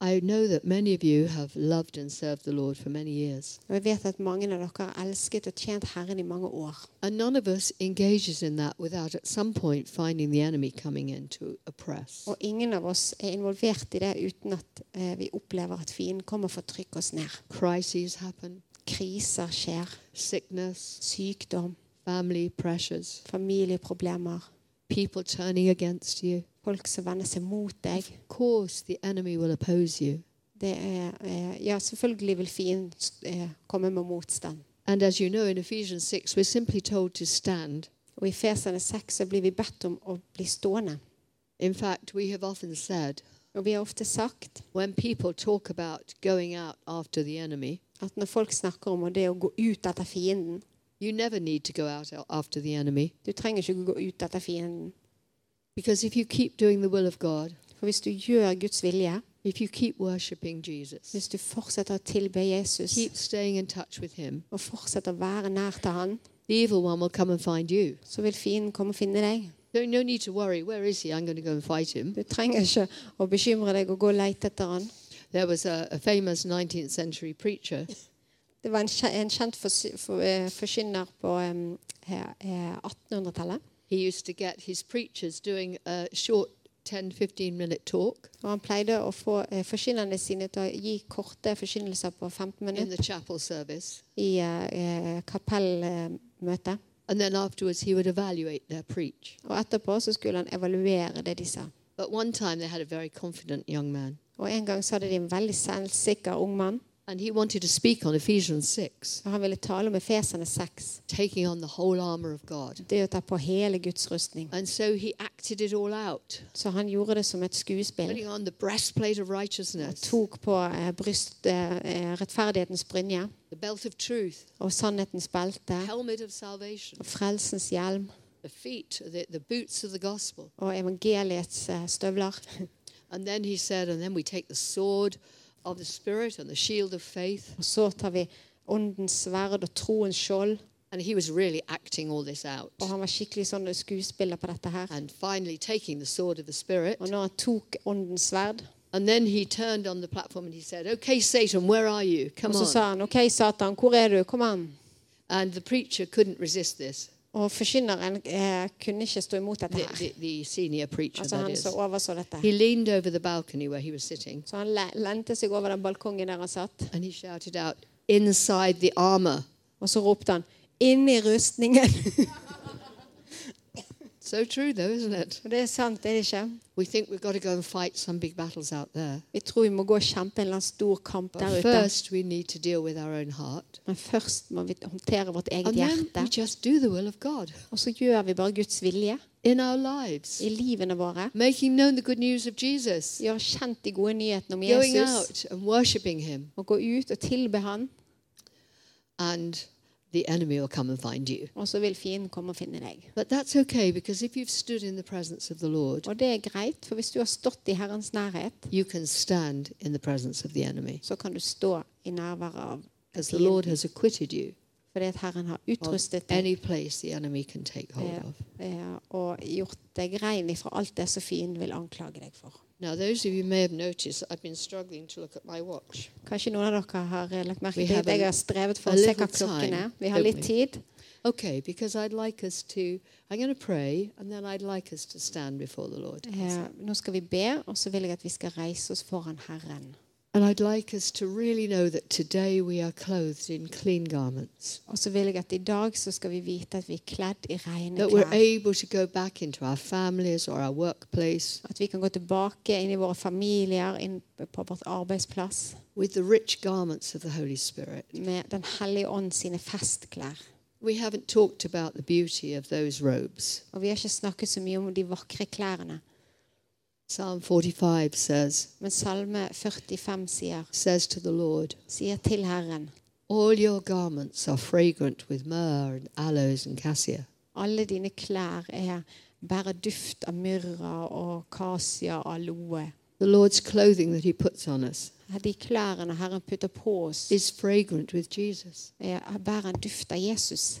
I 0.00 0.20
know 0.20 0.46
that 0.46 0.64
many 0.64 0.92
of 0.94 1.02
you 1.02 1.26
have 1.26 1.56
loved 1.56 1.96
and 1.98 2.12
served 2.12 2.44
the 2.44 2.52
Lord 2.52 2.76
for 2.76 2.90
many 2.90 3.10
years, 3.10 3.58
Og 3.68 3.74
jeg 3.74 3.84
vet 3.84 4.04
at 4.04 4.20
mange 4.20 4.44
av 4.52 4.58
dere 4.58 4.70
har 4.76 5.04
elsket 5.06 5.46
og 5.46 5.54
tjent 5.54 5.84
Herren 5.94 6.18
i 6.18 6.22
mange 6.22 6.46
år. 6.48 6.74
and 7.02 7.16
none 7.16 7.36
of 7.36 7.46
us 7.48 7.72
engages 7.80 8.42
in 8.42 8.56
that 8.56 8.72
without 8.78 9.14
at 9.14 9.26
some 9.28 9.54
point 9.54 9.88
finding 9.88 10.30
the 10.32 10.40
enemy 10.42 10.70
coming 10.70 11.08
in 11.10 11.28
to 11.28 11.44
oppress. 11.66 12.24
Og 12.26 12.36
ingen 12.40 12.72
av 12.72 12.84
oss 12.84 13.14
er 13.20 13.28
involvert 13.30 13.94
i 13.94 13.98
det 13.98 14.14
uten 14.26 14.52
at 14.52 14.82
eh, 14.94 15.18
vi 15.18 15.28
opplever 15.32 15.80
at 15.80 15.90
fienden 15.90 16.22
kommer 16.22 16.48
for 16.48 16.60
å 16.60 16.64
trykke 16.66 16.96
oss 16.96 17.12
ned. 17.12 17.28
Crises 17.50 18.14
happen, 18.14 18.62
Kriser 18.86 19.46
skjer. 19.50 19.88
sickness, 20.14 20.98
Sykdom. 21.00 21.76
family 22.04 22.48
pressures, 22.50 23.22
Familieproblemer. 23.30 24.40
people 24.88 25.22
turning 25.24 25.68
against 25.70 26.22
you. 26.22 26.42
Folk 26.66 26.88
som 26.90 27.04
vender 27.06 27.28
seg 27.30 27.44
mot 27.46 27.74
deg. 27.84 28.08
Of 28.10 28.28
course, 28.28 28.82
the 28.84 28.96
enemy 29.02 29.36
will 29.38 29.52
oppose 29.54 30.02
you. 30.02 30.18
Det 30.60 30.72
er, 30.74 31.12
eh, 31.20 31.66
ja, 31.66 31.78
selvfølgelig 31.78 32.38
vil 32.38 32.46
fienden 32.46 32.92
eh, 33.22 33.48
komme 33.66 33.90
med 33.90 34.02
motstand. 34.02 34.58
And 34.86 35.02
as 35.02 35.18
you 35.18 35.28
know, 35.28 35.46
in 35.46 35.58
Ephesians 35.58 36.02
6, 36.02 36.36
we're 36.36 36.42
simply 36.42 36.80
told 36.80 37.10
to 37.10 37.24
stand. 37.24 37.82
Og 38.16 38.28
i 38.28 38.32
Feserne 38.32 38.80
6 38.80 39.14
så 39.14 39.26
blir 39.26 39.40
vi 39.40 39.50
bedt 39.50 39.84
om 39.84 39.98
å 40.06 40.18
bli 40.34 40.44
stående. 40.44 40.98
In 41.58 41.74
fact, 41.74 42.14
we 42.14 42.30
have 42.30 42.42
often 42.46 42.76
said 42.76 43.22
Og 43.54 43.64
vi 43.64 43.72
har 43.72 43.80
ofte 43.80 44.04
sagt 44.04 44.64
when 44.74 44.92
people 44.92 45.32
talk 45.32 45.70
about 45.70 46.14
going 46.22 46.58
out 46.58 46.76
after 46.86 47.22
the 47.22 47.38
enemy, 47.38 47.80
at 48.00 48.16
når 48.16 48.26
folk 48.26 48.52
snakker 48.52 48.90
om 48.90 49.12
det 49.12 49.28
å 49.30 49.38
gå 49.38 49.52
ut 49.58 49.86
etter 49.86 50.04
fienden 50.04 50.62
you 51.00 51.12
never 51.12 51.40
need 51.40 51.64
to 51.64 51.72
go 51.72 51.88
out 51.88 52.12
after 52.28 52.60
the 52.60 52.74
enemy. 52.74 53.12
Du 53.26 53.32
trenger 53.32 53.62
ikke 53.62 53.84
gå 53.84 53.92
ut 54.08 54.22
etter 54.22 54.38
fienden. 54.38 54.92
Because 55.76 56.06
if 56.06 56.16
you 56.16 56.24
keep 56.24 56.56
doing 56.60 56.80
the 56.80 56.88
will 56.88 57.06
of 57.06 57.18
God, 57.18 57.50
For 57.78 57.86
hvis 57.86 58.00
du 58.00 58.10
gjør 58.10 58.54
Guds 58.54 58.82
vilje, 58.82 59.20
if 59.44 59.60
you 59.60 59.68
keep 59.68 59.94
worshiping 60.00 60.62
Jesus, 60.68 61.10
hvis 61.12 61.28
du 61.28 61.38
fortsetter 61.38 61.94
å 61.94 61.98
tilbe 62.04 62.40
Jesus 62.40 62.94
keep 62.94 63.14
staying 63.14 63.56
in 63.58 63.66
touch 63.66 64.00
with 64.00 64.14
Him, 64.14 64.42
og 64.50 64.60
fortsetter 64.60 65.12
å 65.12 65.18
være 65.20 65.50
nær 65.50 65.70
til 65.70 65.90
Han, 65.90 66.18
the 66.48 66.62
evil 66.64 66.78
one 66.84 67.00
will 67.00 67.10
come 67.10 67.32
and 67.32 67.40
find 67.40 67.70
you. 67.70 67.96
så 68.04 68.22
vil 68.22 68.32
fienden 68.32 68.72
komme 68.72 68.90
og 68.90 68.94
finne 68.94 69.20
deg. 69.20 69.50
No, 69.74 69.84
no 69.86 70.02
need 70.02 70.18
to 70.20 70.32
worry. 70.32 70.62
Where 70.62 70.84
is 70.88 71.02
he? 71.02 71.10
I'm 71.12 71.26
going 71.26 71.36
to 71.36 71.42
go 71.42 71.50
and 71.52 71.62
fight 71.62 71.90
him. 71.92 72.14
Du 72.14 72.22
trenger 72.22 72.60
ikke 72.60 72.86
å 73.18 73.26
bekymre 73.26 73.72
deg 73.76 73.90
og 73.90 73.98
gå 73.98 74.08
og 74.08 74.14
lete 74.14 74.46
etter 74.48 74.66
han. 74.72 74.90
There 75.32 75.46
was 75.46 75.66
a, 75.66 75.86
a 75.90 75.98
famous 75.98 76.46
19th 76.46 76.88
century 76.90 77.32
preacher 77.34 77.84
Det 78.62 78.72
var 78.72 78.80
en, 78.80 78.88
kje- 78.88 79.12
en 79.20 79.28
kjent 79.30 79.56
forsy- 79.56 79.96
for, 79.98 80.20
eh, 80.20 80.48
forkynner 80.50 81.04
på 81.20 81.28
em, 81.38 81.78
her, 82.06 82.32
eh, 82.40 82.76
1800-tallet. 83.12 83.60
He 83.90 84.08
used 84.08 84.26
to 84.26 84.32
get 84.32 84.60
his 84.66 84.82
preachers 84.82 85.40
doing 85.40 85.76
a 85.86 86.06
short 86.12 86.48
10 86.84 87.12
15 87.12 87.56
minute 87.56 87.84
talk 87.86 88.28
Og 88.42 88.50
han 88.50 88.60
pleide 88.60 89.00
å 89.02 89.10
få 89.10 89.44
eh, 89.50 89.64
forkynnerne 89.64 90.18
sine 90.18 90.48
til 90.48 90.62
å 90.62 90.70
gi 90.70 90.98
korte 91.08 91.56
forkynnelser 91.58 92.10
på 92.10 92.28
15 92.30 92.52
in 92.60 92.66
minutter 92.66 92.96
the 92.96 93.02
chapel 93.02 93.38
service. 93.38 94.02
i 94.16 94.38
eh, 94.38 95.22
kapellmøtet. 95.26 96.78
And 97.08 97.20
then 97.20 97.36
afterwards, 97.36 97.80
he 97.80 97.94
would 97.94 98.06
evaluate 98.06 98.62
their 98.68 98.82
preach. 98.82 99.36
Og 99.44 99.58
etterpå 99.58 100.00
så 100.00 100.12
skulle 100.12 100.38
han 100.38 100.48
evaluere 100.52 101.22
det 101.22 101.38
de 101.38 101.44
sa. 101.44 101.60
But 101.96 102.10
one 102.12 102.32
time, 102.32 102.56
they 102.58 102.66
had 102.68 102.80
a 102.80 102.84
very 102.84 103.08
confident 103.08 103.64
young 103.68 103.92
man, 103.92 104.18
Og 104.38 104.52
en 104.52 104.66
gang 104.66 104.84
så 104.84 104.94
hadde 104.94 105.08
de 105.08 105.14
en 105.16 105.30
veldig 105.30 105.54
selvsikker 105.54 106.34
ung 106.34 106.56
mann. 106.56 106.80
And 107.08 107.20
he 107.20 107.30
wanted 107.30 107.62
to 107.62 107.68
speak 107.68 108.04
on 108.06 108.14
Ephesians 108.14 108.68
6, 108.68 109.22
Og 109.24 109.30
han 109.30 109.40
ville 109.42 109.56
tale 109.56 109.88
om 109.88 109.94
Efeserne 109.94 110.46
6. 110.46 111.00
taking 111.08 111.48
on 111.48 111.58
the 111.58 111.66
whole 111.78 112.00
armor 112.02 112.32
of 112.34 112.40
God. 112.46 112.74
Det 112.90 113.02
å 113.04 113.06
ta 113.06 113.20
på 113.20 113.36
hele 113.36 113.78
Guds 113.78 114.10
rustning. 114.10 114.48
And 114.52 114.66
so 114.66 114.94
he 114.96 115.12
acted 115.18 115.60
it 115.60 115.72
all 115.72 115.92
out, 115.94 116.42
Så 116.54 116.70
han 116.70 116.88
gjorde 116.88 117.14
det 117.14 117.24
som 117.24 117.42
et 117.42 117.54
skuespill. 117.54 118.06
putting 118.08 118.28
on 118.28 118.44
the 118.44 118.50
breastplate 118.52 119.20
of 119.22 119.28
Han 119.28 119.36
righteousness, 119.40 120.00
tok 120.00 120.40
på 120.40 120.56
eh, 120.64 120.92
bryst, 120.92 121.46
eh, 121.46 121.76
eh, 121.76 122.16
rettferdighetens 122.20 122.84
brynje 122.84 123.28
the 123.50 123.56
belt 123.56 123.86
of 123.86 123.92
truth, 123.98 124.36
og 124.58 124.72
sannhetens 124.72 125.28
belte 125.28 125.74
helmet 125.74 126.20
of 126.20 126.30
salvation, 126.30 126.98
og 127.00 127.06
frelsens 127.06 127.68
hjelm 127.70 128.10
the 128.42 128.48
feet, 128.50 129.00
the, 129.12 129.24
the 129.30 129.40
boots 129.40 129.84
of 129.84 129.90
the 129.90 129.98
gospel. 129.98 130.44
og 130.56 130.78
evangeliets 130.78 131.68
eh, 131.68 131.86
støvler. 131.88 132.40
And 133.10 133.26
then 133.26 133.44
he 133.44 133.56
said, 133.56 133.88
and 133.88 134.00
then 134.00 134.14
we 134.14 134.22
take 134.22 134.46
the 134.48 134.56
sword 134.56 135.14
of 135.14 135.20
the 135.74 135.84
Spirit 135.84 136.38
and 136.38 136.48
the 136.48 136.56
shield 136.56 136.94
of 136.94 137.02
faith. 137.02 137.44
Og 137.58 137.64
så 137.64 137.90
tar 137.90 138.10
vi 138.10 138.28
åndens 138.68 139.12
sverd 139.12 139.62
og 139.62 139.74
troens 139.74 140.16
skjold. 140.16 140.58
And 140.92 141.02
he 141.02 141.14
was 141.14 141.30
really 141.30 141.60
acting 141.68 142.10
all 142.12 142.24
this 142.24 142.44
out. 142.44 142.70
Og 142.80 142.88
han 142.88 143.00
var 143.00 143.06
skikkelig 143.06 143.46
sånn 143.46 143.74
skuespiller 143.74 144.36
på 144.36 144.46
dette 144.46 144.70
her. 144.70 144.86
And 144.90 145.10
finally, 145.10 145.56
taking 145.58 145.98
the 145.98 146.06
sword 146.06 146.38
of 146.38 146.44
the 146.44 146.52
Spirit. 146.52 146.96
Og 147.00 147.08
når 147.08 147.20
han 147.20 147.30
tok 147.38 147.76
åndens 147.84 148.22
sverd, 148.30 148.62
And 148.92 149.06
then 149.06 149.26
he 149.26 149.44
turned 149.44 149.86
on 149.86 150.00
the 150.00 150.08
platform 150.08 150.44
and 150.46 150.54
he 150.54 150.62
said, 150.62 150.86
Okay, 150.86 151.20
Satan, 151.20 151.66
where 151.66 151.86
are 151.88 152.04
you? 152.04 152.30
Come 152.40 152.54
og 152.54 152.66
så 152.66 152.72
sa 152.72 152.80
on. 152.80 152.88
han 152.88 153.02
OK, 153.02 153.16
Satan, 153.30 153.74
hvor 153.74 153.92
er 153.92 154.08
du? 154.08 154.24
Kom 154.24 154.42
an. 154.42 154.68
And 155.28 155.52
the 155.52 155.60
preacher 155.60 156.06
couldn't 156.06 156.40
resist 156.40 156.78
this, 156.78 157.10
Og 157.36 157.50
forkynneren 157.52 158.14
eh, 158.24 158.68
kunne 158.84 159.04
ikke 159.04 159.20
stå 159.22 159.36
imot 159.36 159.60
dette 159.60 159.76
her. 159.82 159.88
the, 159.98 160.08
the 160.20 160.44
senior 160.44 160.86
preacher, 160.86 161.20
Altså 161.22 161.36
han 161.36 161.56
som 161.56 161.74
overså 161.74 162.14
dette. 162.16 162.36
He 162.40 162.50
leaned 162.52 162.88
over 162.88 163.10
the 163.10 163.20
balcony 163.20 163.68
where 163.68 163.80
he 163.82 163.92
was 163.92 164.02
sitting 164.02 164.42
Så 164.46 164.56
han 164.56 164.66
le- 164.72 164.92
lente 165.04 165.34
seg 165.36 165.52
over 165.52 165.68
den 165.74 165.82
balkongen 165.82 166.28
der 166.28 166.38
han 166.38 166.48
satt, 166.48 166.86
and 166.92 167.04
he 167.04 167.12
shouted 167.12 167.56
out, 167.56 167.76
Inside 168.08 168.80
the 168.80 168.90
armor. 168.96 169.42
og 169.80 169.88
så 169.88 170.00
ropte 170.00 170.32
han 170.32 170.44
'Inn 170.80 171.08
i 171.08 171.20
rustningen'. 171.20 171.90
So 174.26 174.44
true, 174.44 174.72
though, 174.72 174.90
isn't 174.96 175.14
it? 175.22 175.40
Og 175.44 175.50
det 175.50 175.58
er 175.60 175.66
sant, 175.66 176.02
det 176.02 176.10
er 176.10 176.14
det 176.14 176.32
ikke? 176.32 176.50
We 176.76 176.84
think 176.84 177.08
we've 177.08 177.18
got 177.22 177.32
to 177.34 177.38
go 177.48 177.48
and 177.54 177.62
fight 177.62 177.98
some 177.98 178.20
big 178.20 178.34
battles 178.36 178.72
out 178.72 178.88
there. 178.94 179.20
Vi 179.32 179.40
tror 179.40 179.62
vi 179.62 179.68
må 179.68 179.84
gå 179.84 179.94
og 179.94 180.02
kjempe 180.02 180.40
en 180.40 180.46
eller 180.46 180.54
annen 180.56 180.60
stor 180.62 180.96
kamp 180.96 181.32
But 181.32 181.40
der 181.42 181.58
ute. 181.58 181.62
first, 181.62 182.10
we 182.12 182.22
need 182.22 182.44
to 182.44 182.58
deal 182.58 182.78
with 182.80 182.96
our 182.98 183.12
own 183.20 183.30
heart. 183.30 183.80
Men 183.86 183.96
først 183.96 184.50
må 184.50 184.62
vi 184.62 184.74
håndtere 184.84 185.26
vårt 185.34 185.48
eget 185.52 185.66
And 185.66 185.76
then 185.76 185.88
we 185.88 186.02
hjerte. 186.14 186.40
just 186.40 186.64
do 186.64 186.70
the 186.78 186.90
will 186.90 187.06
of 187.08 187.14
God 187.20 187.46
Og 187.70 187.78
så 187.78 187.92
gjør 187.92 188.22
vi 188.22 188.34
bare 188.34 188.52
Guds 188.52 188.82
vilje 188.82 189.18
in 189.44 189.60
our 189.60 189.76
lives, 189.76 190.40
i 190.40 190.48
livene 190.48 190.94
våre. 190.96 191.30
making 191.34 191.74
known 191.76 191.92
the 191.96 192.02
good 192.02 192.18
news 192.18 192.46
of 192.46 192.54
Jesus, 192.62 193.18
Gjør 193.20 193.38
kjent 193.38 193.84
de 193.84 193.92
gode 193.92 194.14
nyhetene 194.14 194.54
om 194.54 194.60
going 194.60 194.96
Jesus. 194.96 195.44
out 195.44 195.46
and 195.50 195.62
worshipping 195.62 196.24
Him, 196.24 196.46
Og 196.56 196.66
gå 196.66 196.74
ut 196.74 197.10
og 197.10 197.18
tilbe 197.18 197.58
Han. 197.58 197.88
and 199.18 199.54
the 200.12 200.24
enemy 200.30 200.58
will 200.60 200.68
come 200.68 200.90
and 200.92 200.98
find 200.98 201.28
you. 201.28 201.46
Og 201.54 201.68
så 201.68 201.78
vil 201.78 201.94
fienden 201.94 202.28
komme 202.28 202.50
og 202.52 202.56
finne 202.56 202.80
deg. 202.80 203.10
But 203.14 203.32
that's 203.32 203.60
okay 203.60 203.92
because 203.92 204.24
if 204.24 204.36
you've 204.36 204.50
stood 204.50 204.82
in 204.82 204.94
the 204.94 205.02
presence 205.02 205.54
of 205.54 205.58
the 205.58 205.68
Lord, 205.68 206.06
Og 206.08 206.18
det 206.18 206.26
er 206.28 206.38
greit, 206.38 206.86
for 206.86 206.94
hvis 206.94 207.10
du 207.10 207.18
har 207.18 207.24
stått 207.26 207.60
i 207.66 207.72
Herrens 207.72 208.12
nærhet, 208.12 208.52
you 208.72 208.84
can 208.84 209.06
stand 209.06 209.66
in 209.80 209.90
the 209.92 209.98
presence 209.98 210.44
of 210.44 210.50
the 210.52 210.64
enemy 210.64 210.98
så 211.02 211.16
kan 211.16 211.32
du 211.34 211.40
stå 211.40 211.82
i 212.04 212.10
nærværet 212.10 212.54
av 212.54 212.78
because 213.12 213.36
the 213.36 213.44
Lord 213.44 213.64
has 213.64 213.84
acquitted 213.84 214.32
you 214.32 214.52
Fordi 214.92 215.04
at 215.06 215.16
Herren 215.16 215.46
har 215.46 215.54
of 215.54 215.60
utrustet 215.72 216.28
deg 216.28 216.62
place 216.62 217.06
the 217.06 217.16
enemy 217.16 217.42
can 217.42 217.64
take 217.64 217.94
hold 217.94 218.10
of. 218.24 218.34
eh, 218.60 218.98
og 219.10 219.38
gjort 219.38 219.78
deg 219.96 220.22
rein 220.22 220.50
ifra 220.50 220.70
alt 220.72 220.96
det 220.96 221.08
som 221.08 221.22
fienden 221.22 221.60
vil 221.60 221.72
anklage 221.72 222.20
deg 222.20 222.30
for. 222.34 222.65
Now, 222.78 222.94
those 222.94 223.24
of 223.24 223.32
you 223.32 223.42
may 223.42 223.62
have 223.62 223.72
noticed 223.72 224.20
that 224.20 224.30
I've 224.30 224.42
been 224.42 224.54
struggling 224.56 225.06
to 225.08 225.20
look 225.20 225.34
at 225.36 225.44
my 225.46 225.62
watch. 225.62 226.10
Kanskje 226.28 226.50
noen 226.52 226.66
av 226.74 226.84
dere 226.84 227.04
har 227.08 227.32
eh, 227.32 227.42
lagt 227.48 227.62
merke 227.64 227.76
We 227.80 227.86
til 227.86 227.94
have 227.96 228.06
at 228.06 228.12
jeg 228.12 228.20
a- 228.20 228.24
har 228.26 228.32
strevet 228.36 228.78
for 228.78 228.90
å 228.90 228.94
se 228.98 229.06
little 229.06 229.14
hva 229.26 229.32
klokken 229.32 229.70
time, 229.70 229.76
er. 229.86 229.90
Vi 229.98 230.08
har 230.08 230.20
litt 230.20 230.42
tid. 230.44 230.82
Okay, 231.24 231.60
because 231.60 231.96
I'd 231.96 232.12
like 232.12 232.44
us 232.46 232.62
to, 232.74 233.00
I'm 233.30 233.38
going 233.40 233.48
to 233.52 233.54
pray, 233.66 234.12
and 234.18 234.30
then 234.30 234.44
I'd 234.44 234.62
like 234.62 234.92
us 234.92 235.06
to 235.06 235.18
stand 235.18 235.58
before 235.58 235.88
the 235.88 235.98
Lord. 235.98 236.26
Eh, 236.26 236.68
nå 236.78 236.94
skal 236.94 237.12
vi 237.14 237.20
be, 237.20 237.62
og 237.66 237.76
så 237.78 237.90
vil 237.90 238.02
jeg 238.02 238.12
at 238.12 238.22
vi 238.24 238.28
skal 238.28 238.50
reise 238.58 238.90
oss 238.92 239.02
foran 239.02 239.38
Herren. 239.48 239.96
And 240.36 240.44
I'd 240.44 240.60
like 240.60 240.92
us 240.92 241.10
to 241.12 241.26
really 241.26 241.66
know 241.66 241.88
that 241.88 242.10
today 242.10 242.60
we 242.60 242.82
are 242.82 242.92
clothed 242.92 243.48
in 243.50 243.68
clean 243.68 244.04
garments, 244.04 244.82
Og 244.86 244.98
så 244.98 245.10
vil 245.10 245.24
jeg 245.26 245.36
at 245.36 245.52
i 245.52 245.58
dag 245.58 245.98
så 245.98 246.10
skal 246.10 246.30
vi 246.30 246.40
vite 246.40 246.78
at 246.78 246.88
vi 246.88 246.96
kledd 247.06 247.46
i 247.48 247.56
rene 247.56 247.96
that 247.96 248.12
we're 248.12 248.34
able 248.34 248.74
to 248.74 248.86
go 248.98 249.06
back 249.06 249.42
into 249.42 249.64
our 249.64 249.76
families 249.76 250.48
or 250.48 250.60
our 250.60 250.72
workplace 250.72 251.62
At 251.70 251.80
vi 251.80 251.86
kan 251.86 252.00
gå 252.00 252.08
tilbake 252.08 252.82
inn 252.82 252.90
i 252.90 254.04
inn 254.04 254.22
på 254.52 254.62
vårt 254.62 254.82
with 255.96 256.12
the 256.12 256.22
rich 256.22 256.60
garments 256.60 257.14
of 257.14 257.20
the 257.20 257.30
Holy 257.30 257.56
Spirit. 257.56 258.04
med 258.12 258.42
Den 258.50 258.64
hellige 258.80 259.08
ånd 259.08 259.32
sine 259.32 259.58
festklær. 259.58 260.42
We 260.82 260.92
haven't 260.92 261.26
talked 261.28 261.74
about 261.74 261.92
the 261.94 262.02
beauty 262.02 262.58
of 262.58 262.64
those 262.66 263.04
robes. 263.04 263.64
Og 263.72 263.82
vi 263.82 263.86
har 263.86 263.96
ikke 263.96 264.08
snakket 264.08 264.48
så 264.48 264.60
mye 264.60 264.78
om 264.78 264.94
de 264.94 265.08
vakre 265.08 265.46
klærne. 265.46 266.00
Psalm 267.08 267.40
45 267.40 268.14
says, 268.16 268.68
Men 268.80 268.90
Salme 268.90 269.54
45 269.54 270.28
sier, 270.28 270.66
says 270.72 271.06
to 271.06 271.20
the 271.20 271.30
Lord, 271.30 271.76
sier 271.86 272.16
til 272.16 272.44
Herren 272.44 272.90
All 273.28 273.54
your 273.54 273.80
garments 273.80 274.48
are 274.48 274.56
fragrant 274.56 275.28
with 275.28 275.46
myrrh 275.46 275.94
and 275.94 276.08
aloes 276.16 276.66
and 276.66 276.76
cassia. 276.76 277.24
Alle 277.56 277.84
dine 277.84 278.10
klær 278.10 278.64
er 278.68 279.02
bærer 279.40 279.72
duft 279.72 280.24
av 280.26 280.34
myrra 280.34 281.06
og 281.06 281.44
kasia 281.50 282.18
og 282.20 282.34
aloe. 282.34 282.92
The 283.20 283.26
Lord's 283.26 283.60
clothing 283.60 284.12
that 284.12 284.24
He 284.24 284.32
puts 284.32 284.68
on 284.68 284.84
us 284.84 285.12
De 285.44 285.54
klærne 285.54 286.14
Herren 286.14 286.40
putter 286.40 286.68
på 286.68 287.06
oss, 287.06 287.30
is 287.30 287.52
fragrant 287.52 288.14
with 288.14 288.38
Jesus. 288.38 288.92
er, 289.00 289.38
bærer 289.38 289.68
en 289.68 289.80
duft 289.80 290.12
av 290.12 290.18
Jesus. 290.18 290.80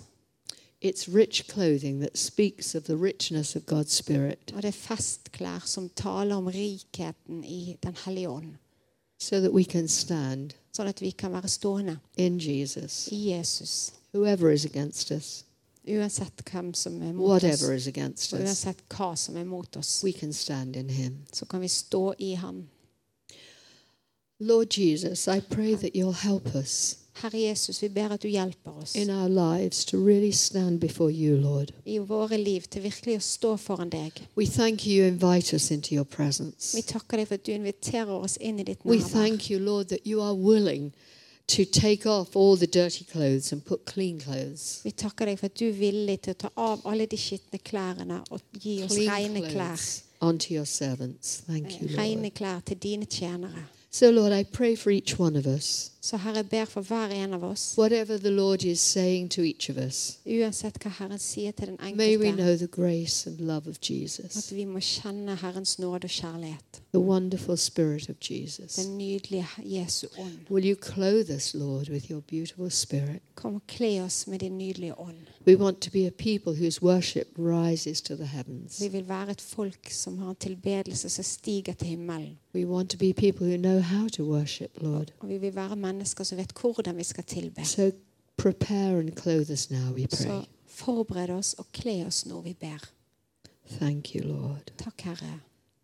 It's 0.82 1.08
rich 1.08 1.46
clothing 1.48 2.00
that 2.00 2.18
speaks 2.18 2.74
of 2.74 2.82
the 2.84 2.96
richness 2.96 3.56
of 3.56 3.62
God's 3.66 3.92
Spirit, 3.92 4.52
Og 4.54 4.62
det 4.62 4.68
er 4.68 4.72
festklær 4.72 5.62
som 5.66 5.88
taler 5.88 6.34
om 6.36 6.46
rikheten 6.46 7.44
i 7.44 7.76
Den 7.82 7.94
hellige 8.04 8.28
ånd. 8.30 8.54
so 9.18 9.40
that 9.40 9.52
we 9.52 9.64
can 9.64 9.88
stand 9.88 10.50
Sånn 10.76 10.88
at 10.88 11.00
vi 11.00 11.10
kan 11.10 11.32
være 11.32 11.48
stående 11.48 11.98
in 12.16 12.38
Jesus. 12.40 13.08
i 13.12 13.30
Jesus. 13.30 13.92
Whoever 14.14 14.50
is 14.50 14.64
against 14.64 15.10
us, 15.10 15.44
Uansett 15.88 16.42
hvem 16.50 16.74
som 16.74 17.02
er 17.02 17.12
mot 17.12 17.26
oss, 17.30 17.42
whatever 17.42 17.72
is 17.74 17.86
against 17.86 18.32
us, 18.32 18.40
uansett 18.40 18.82
hva 18.88 19.14
som 19.16 19.36
er 19.36 19.44
mot 19.44 19.76
oss, 19.76 20.02
we 20.04 20.12
can 20.12 20.32
stand 20.32 20.76
in 20.76 20.90
Him. 20.90 21.18
så 21.32 21.44
kan 21.46 21.60
vi 21.60 21.68
stå 21.68 22.14
i 22.18 22.34
Han. 22.34 22.68
Lord 24.40 24.68
Jesus, 24.70 25.28
I 25.28 25.40
pray 25.40 25.74
that 25.74 25.94
you'll 25.94 26.12
help 26.12 26.54
us 26.54 26.96
Herre 27.22 27.38
Jesus, 27.38 27.78
vi 27.82 27.88
ber 27.88 28.12
at 28.12 28.20
du 28.22 28.28
hjelper 28.28 28.70
oss 28.82 28.94
in 28.94 29.08
our 29.10 29.28
lives 29.28 29.84
to 29.86 29.96
really 29.96 30.30
stand 30.32 30.80
before 30.80 31.10
you, 31.10 31.36
Lord. 31.36 31.72
i 31.86 31.96
våre 31.98 32.36
liv 32.36 32.66
til 32.70 32.82
virkelig 32.82 33.16
å 33.16 33.20
stå 33.24 33.56
foran 33.56 33.88
deg. 33.88 34.12
We 34.36 34.44
thank 34.46 34.84
you, 34.86 34.92
you 34.96 35.06
invite 35.08 35.54
us 35.56 35.70
into 35.70 35.94
your 35.94 36.04
presence. 36.04 36.76
Takker 36.86 37.16
deg 37.16 37.28
for 37.28 37.34
at 37.40 37.46
du 37.46 37.52
inviterer 37.54 38.12
oss 38.12 38.36
inn 38.36 38.60
i 38.60 38.64
ditt 38.68 38.84
We 38.84 38.98
nærvær. 38.98 39.08
thank 39.12 39.48
you, 39.50 39.58
Lord, 39.58 39.88
that 39.88 40.04
you 40.06 40.20
are 40.20 40.34
willing 40.34 40.92
to 41.46 41.64
take 41.64 42.04
off 42.06 42.36
all 42.36 42.56
the 42.56 42.66
dirty 42.66 43.04
clothes 43.04 43.50
and 43.52 43.64
put 43.64 43.86
clean 43.86 44.20
clothes. 44.20 44.82
Vi 44.84 44.90
takker 44.90 45.24
deg 45.30 45.38
for 45.38 45.46
at 45.46 45.56
du 45.58 45.68
er 45.70 45.72
villig 45.78 46.20
til 46.20 46.34
å 46.34 46.38
ta 46.44 46.50
av 46.56 46.84
alle 46.84 47.06
de 47.06 47.16
skitne 47.16 47.58
klærne 47.64 48.20
og 48.30 48.40
gi 48.60 48.82
oss 48.84 48.92
Clean 48.92 49.08
rene 49.14 49.40
klær. 49.40 49.52
clothes 49.72 50.02
onto 50.20 50.52
your 50.52 50.66
servants. 50.66 51.40
Thank 51.46 51.80
you, 51.80 51.88
Rene 51.96 52.28
Lord. 52.28 52.34
klær 52.34 52.60
til 52.66 52.76
dine 52.76 53.06
tjenere. 53.08 53.64
So, 53.98 54.10
Lord, 54.10 54.30
I 54.30 54.44
pray 54.44 54.74
for 54.74 54.90
each 54.90 55.18
one 55.18 55.36
of 55.36 55.46
us. 55.46 55.95
Så 56.06 56.16
Herre, 56.16 56.36
jeg 56.36 56.48
ber 56.48 56.64
for 56.64 56.80
hver 56.80 57.08
en 57.10 57.32
av 57.34 57.44
oss, 57.44 57.74
Whatever 57.78 58.16
the 58.18 58.30
Lord 58.30 58.64
is 58.64 58.78
saying 58.80 59.30
to 59.30 59.42
each 59.42 59.70
of 59.70 59.76
us, 59.76 60.18
uansett 60.26 60.78
hva 60.78 60.90
Herren 61.00 61.18
sier 61.18 61.50
til 61.50 61.72
den 61.72 61.96
may 61.96 62.16
we 62.16 62.28
enkelte, 62.28 62.42
know 62.42 62.56
the 62.56 62.66
grace 62.66 63.30
and 63.30 63.40
love 63.40 63.66
of 63.66 63.74
at 63.74 63.90
Jesus, 63.90 64.52
vi 64.52 64.64
må 64.64 64.78
kjenne 64.78 65.34
Herrens 65.36 65.78
nåde 65.78 66.04
og 66.04 66.10
kjærlighet. 66.10 66.82
the 66.92 67.00
wonderful 67.00 67.56
Spirit 67.56 68.08
of 68.08 68.16
Jesus. 68.30 68.74
Den 68.74 68.98
nydelige 68.98 69.46
Jesu 69.64 70.06
ånd. 70.18 70.50
Will 70.50 70.64
you 70.64 70.76
clothe 70.76 71.34
us, 71.34 71.54
Lord, 71.54 71.88
with 71.90 72.10
your 72.10 72.20
beautiful 72.20 72.70
Spirit? 72.70 73.22
Kom 73.34 73.54
og 73.54 73.66
kle 73.66 74.02
oss 74.02 74.26
med 74.26 74.38
din 74.38 74.58
nydelige 74.58 74.98
ånd. 74.98 75.16
We 75.46 75.56
want 75.56 75.80
to 75.80 75.90
be 75.90 76.06
a 76.06 76.10
people 76.10 76.52
whose 76.52 76.82
worship 76.82 77.28
rises 77.38 78.02
to 78.02 78.14
the 78.14 78.26
heavens. 78.26 78.82
Vi 78.82 78.88
vil 78.88 79.08
være 79.08 79.30
et 79.30 79.40
folk 79.40 79.90
som 79.90 80.18
har 80.18 80.30
en 80.30 80.36
tilbedelse 80.40 81.08
som 81.08 81.24
stiger 81.24 81.72
til 81.72 81.88
himmelen. 81.88 82.38
We 82.54 82.66
want 82.66 82.90
to 82.90 82.98
be 82.98 83.12
people 83.12 83.46
who 83.46 83.56
know 83.56 83.80
how 83.80 84.08
to 84.08 84.22
worship, 84.22 84.70
Lord. 84.80 85.12
Og 85.18 85.28
vi 85.28 85.38
vil 85.38 85.54
være 85.54 85.76
mennesker 85.76 85.95
som 86.24 86.38
vet 86.38 86.52
hvordan 86.52 86.96
vi 86.96 87.04
skal 87.04 87.24
tilbe. 87.24 87.64
So 87.64 87.90
prepare 88.36 88.98
and 88.98 89.16
clothe 89.16 89.50
us 89.50 89.70
now, 89.70 89.92
we 89.92 90.06
Så 90.10 90.44
forbered 90.66 91.30
oss 91.30 91.54
og 91.54 91.66
kle 91.72 92.06
oss 92.06 92.26
når 92.26 92.40
vi 92.42 92.54
ber. 92.60 92.90
Thank 93.78 94.14
you, 94.14 94.22
Lord. 94.22 94.70
Takk, 94.78 95.00
Herre. 95.00 95.40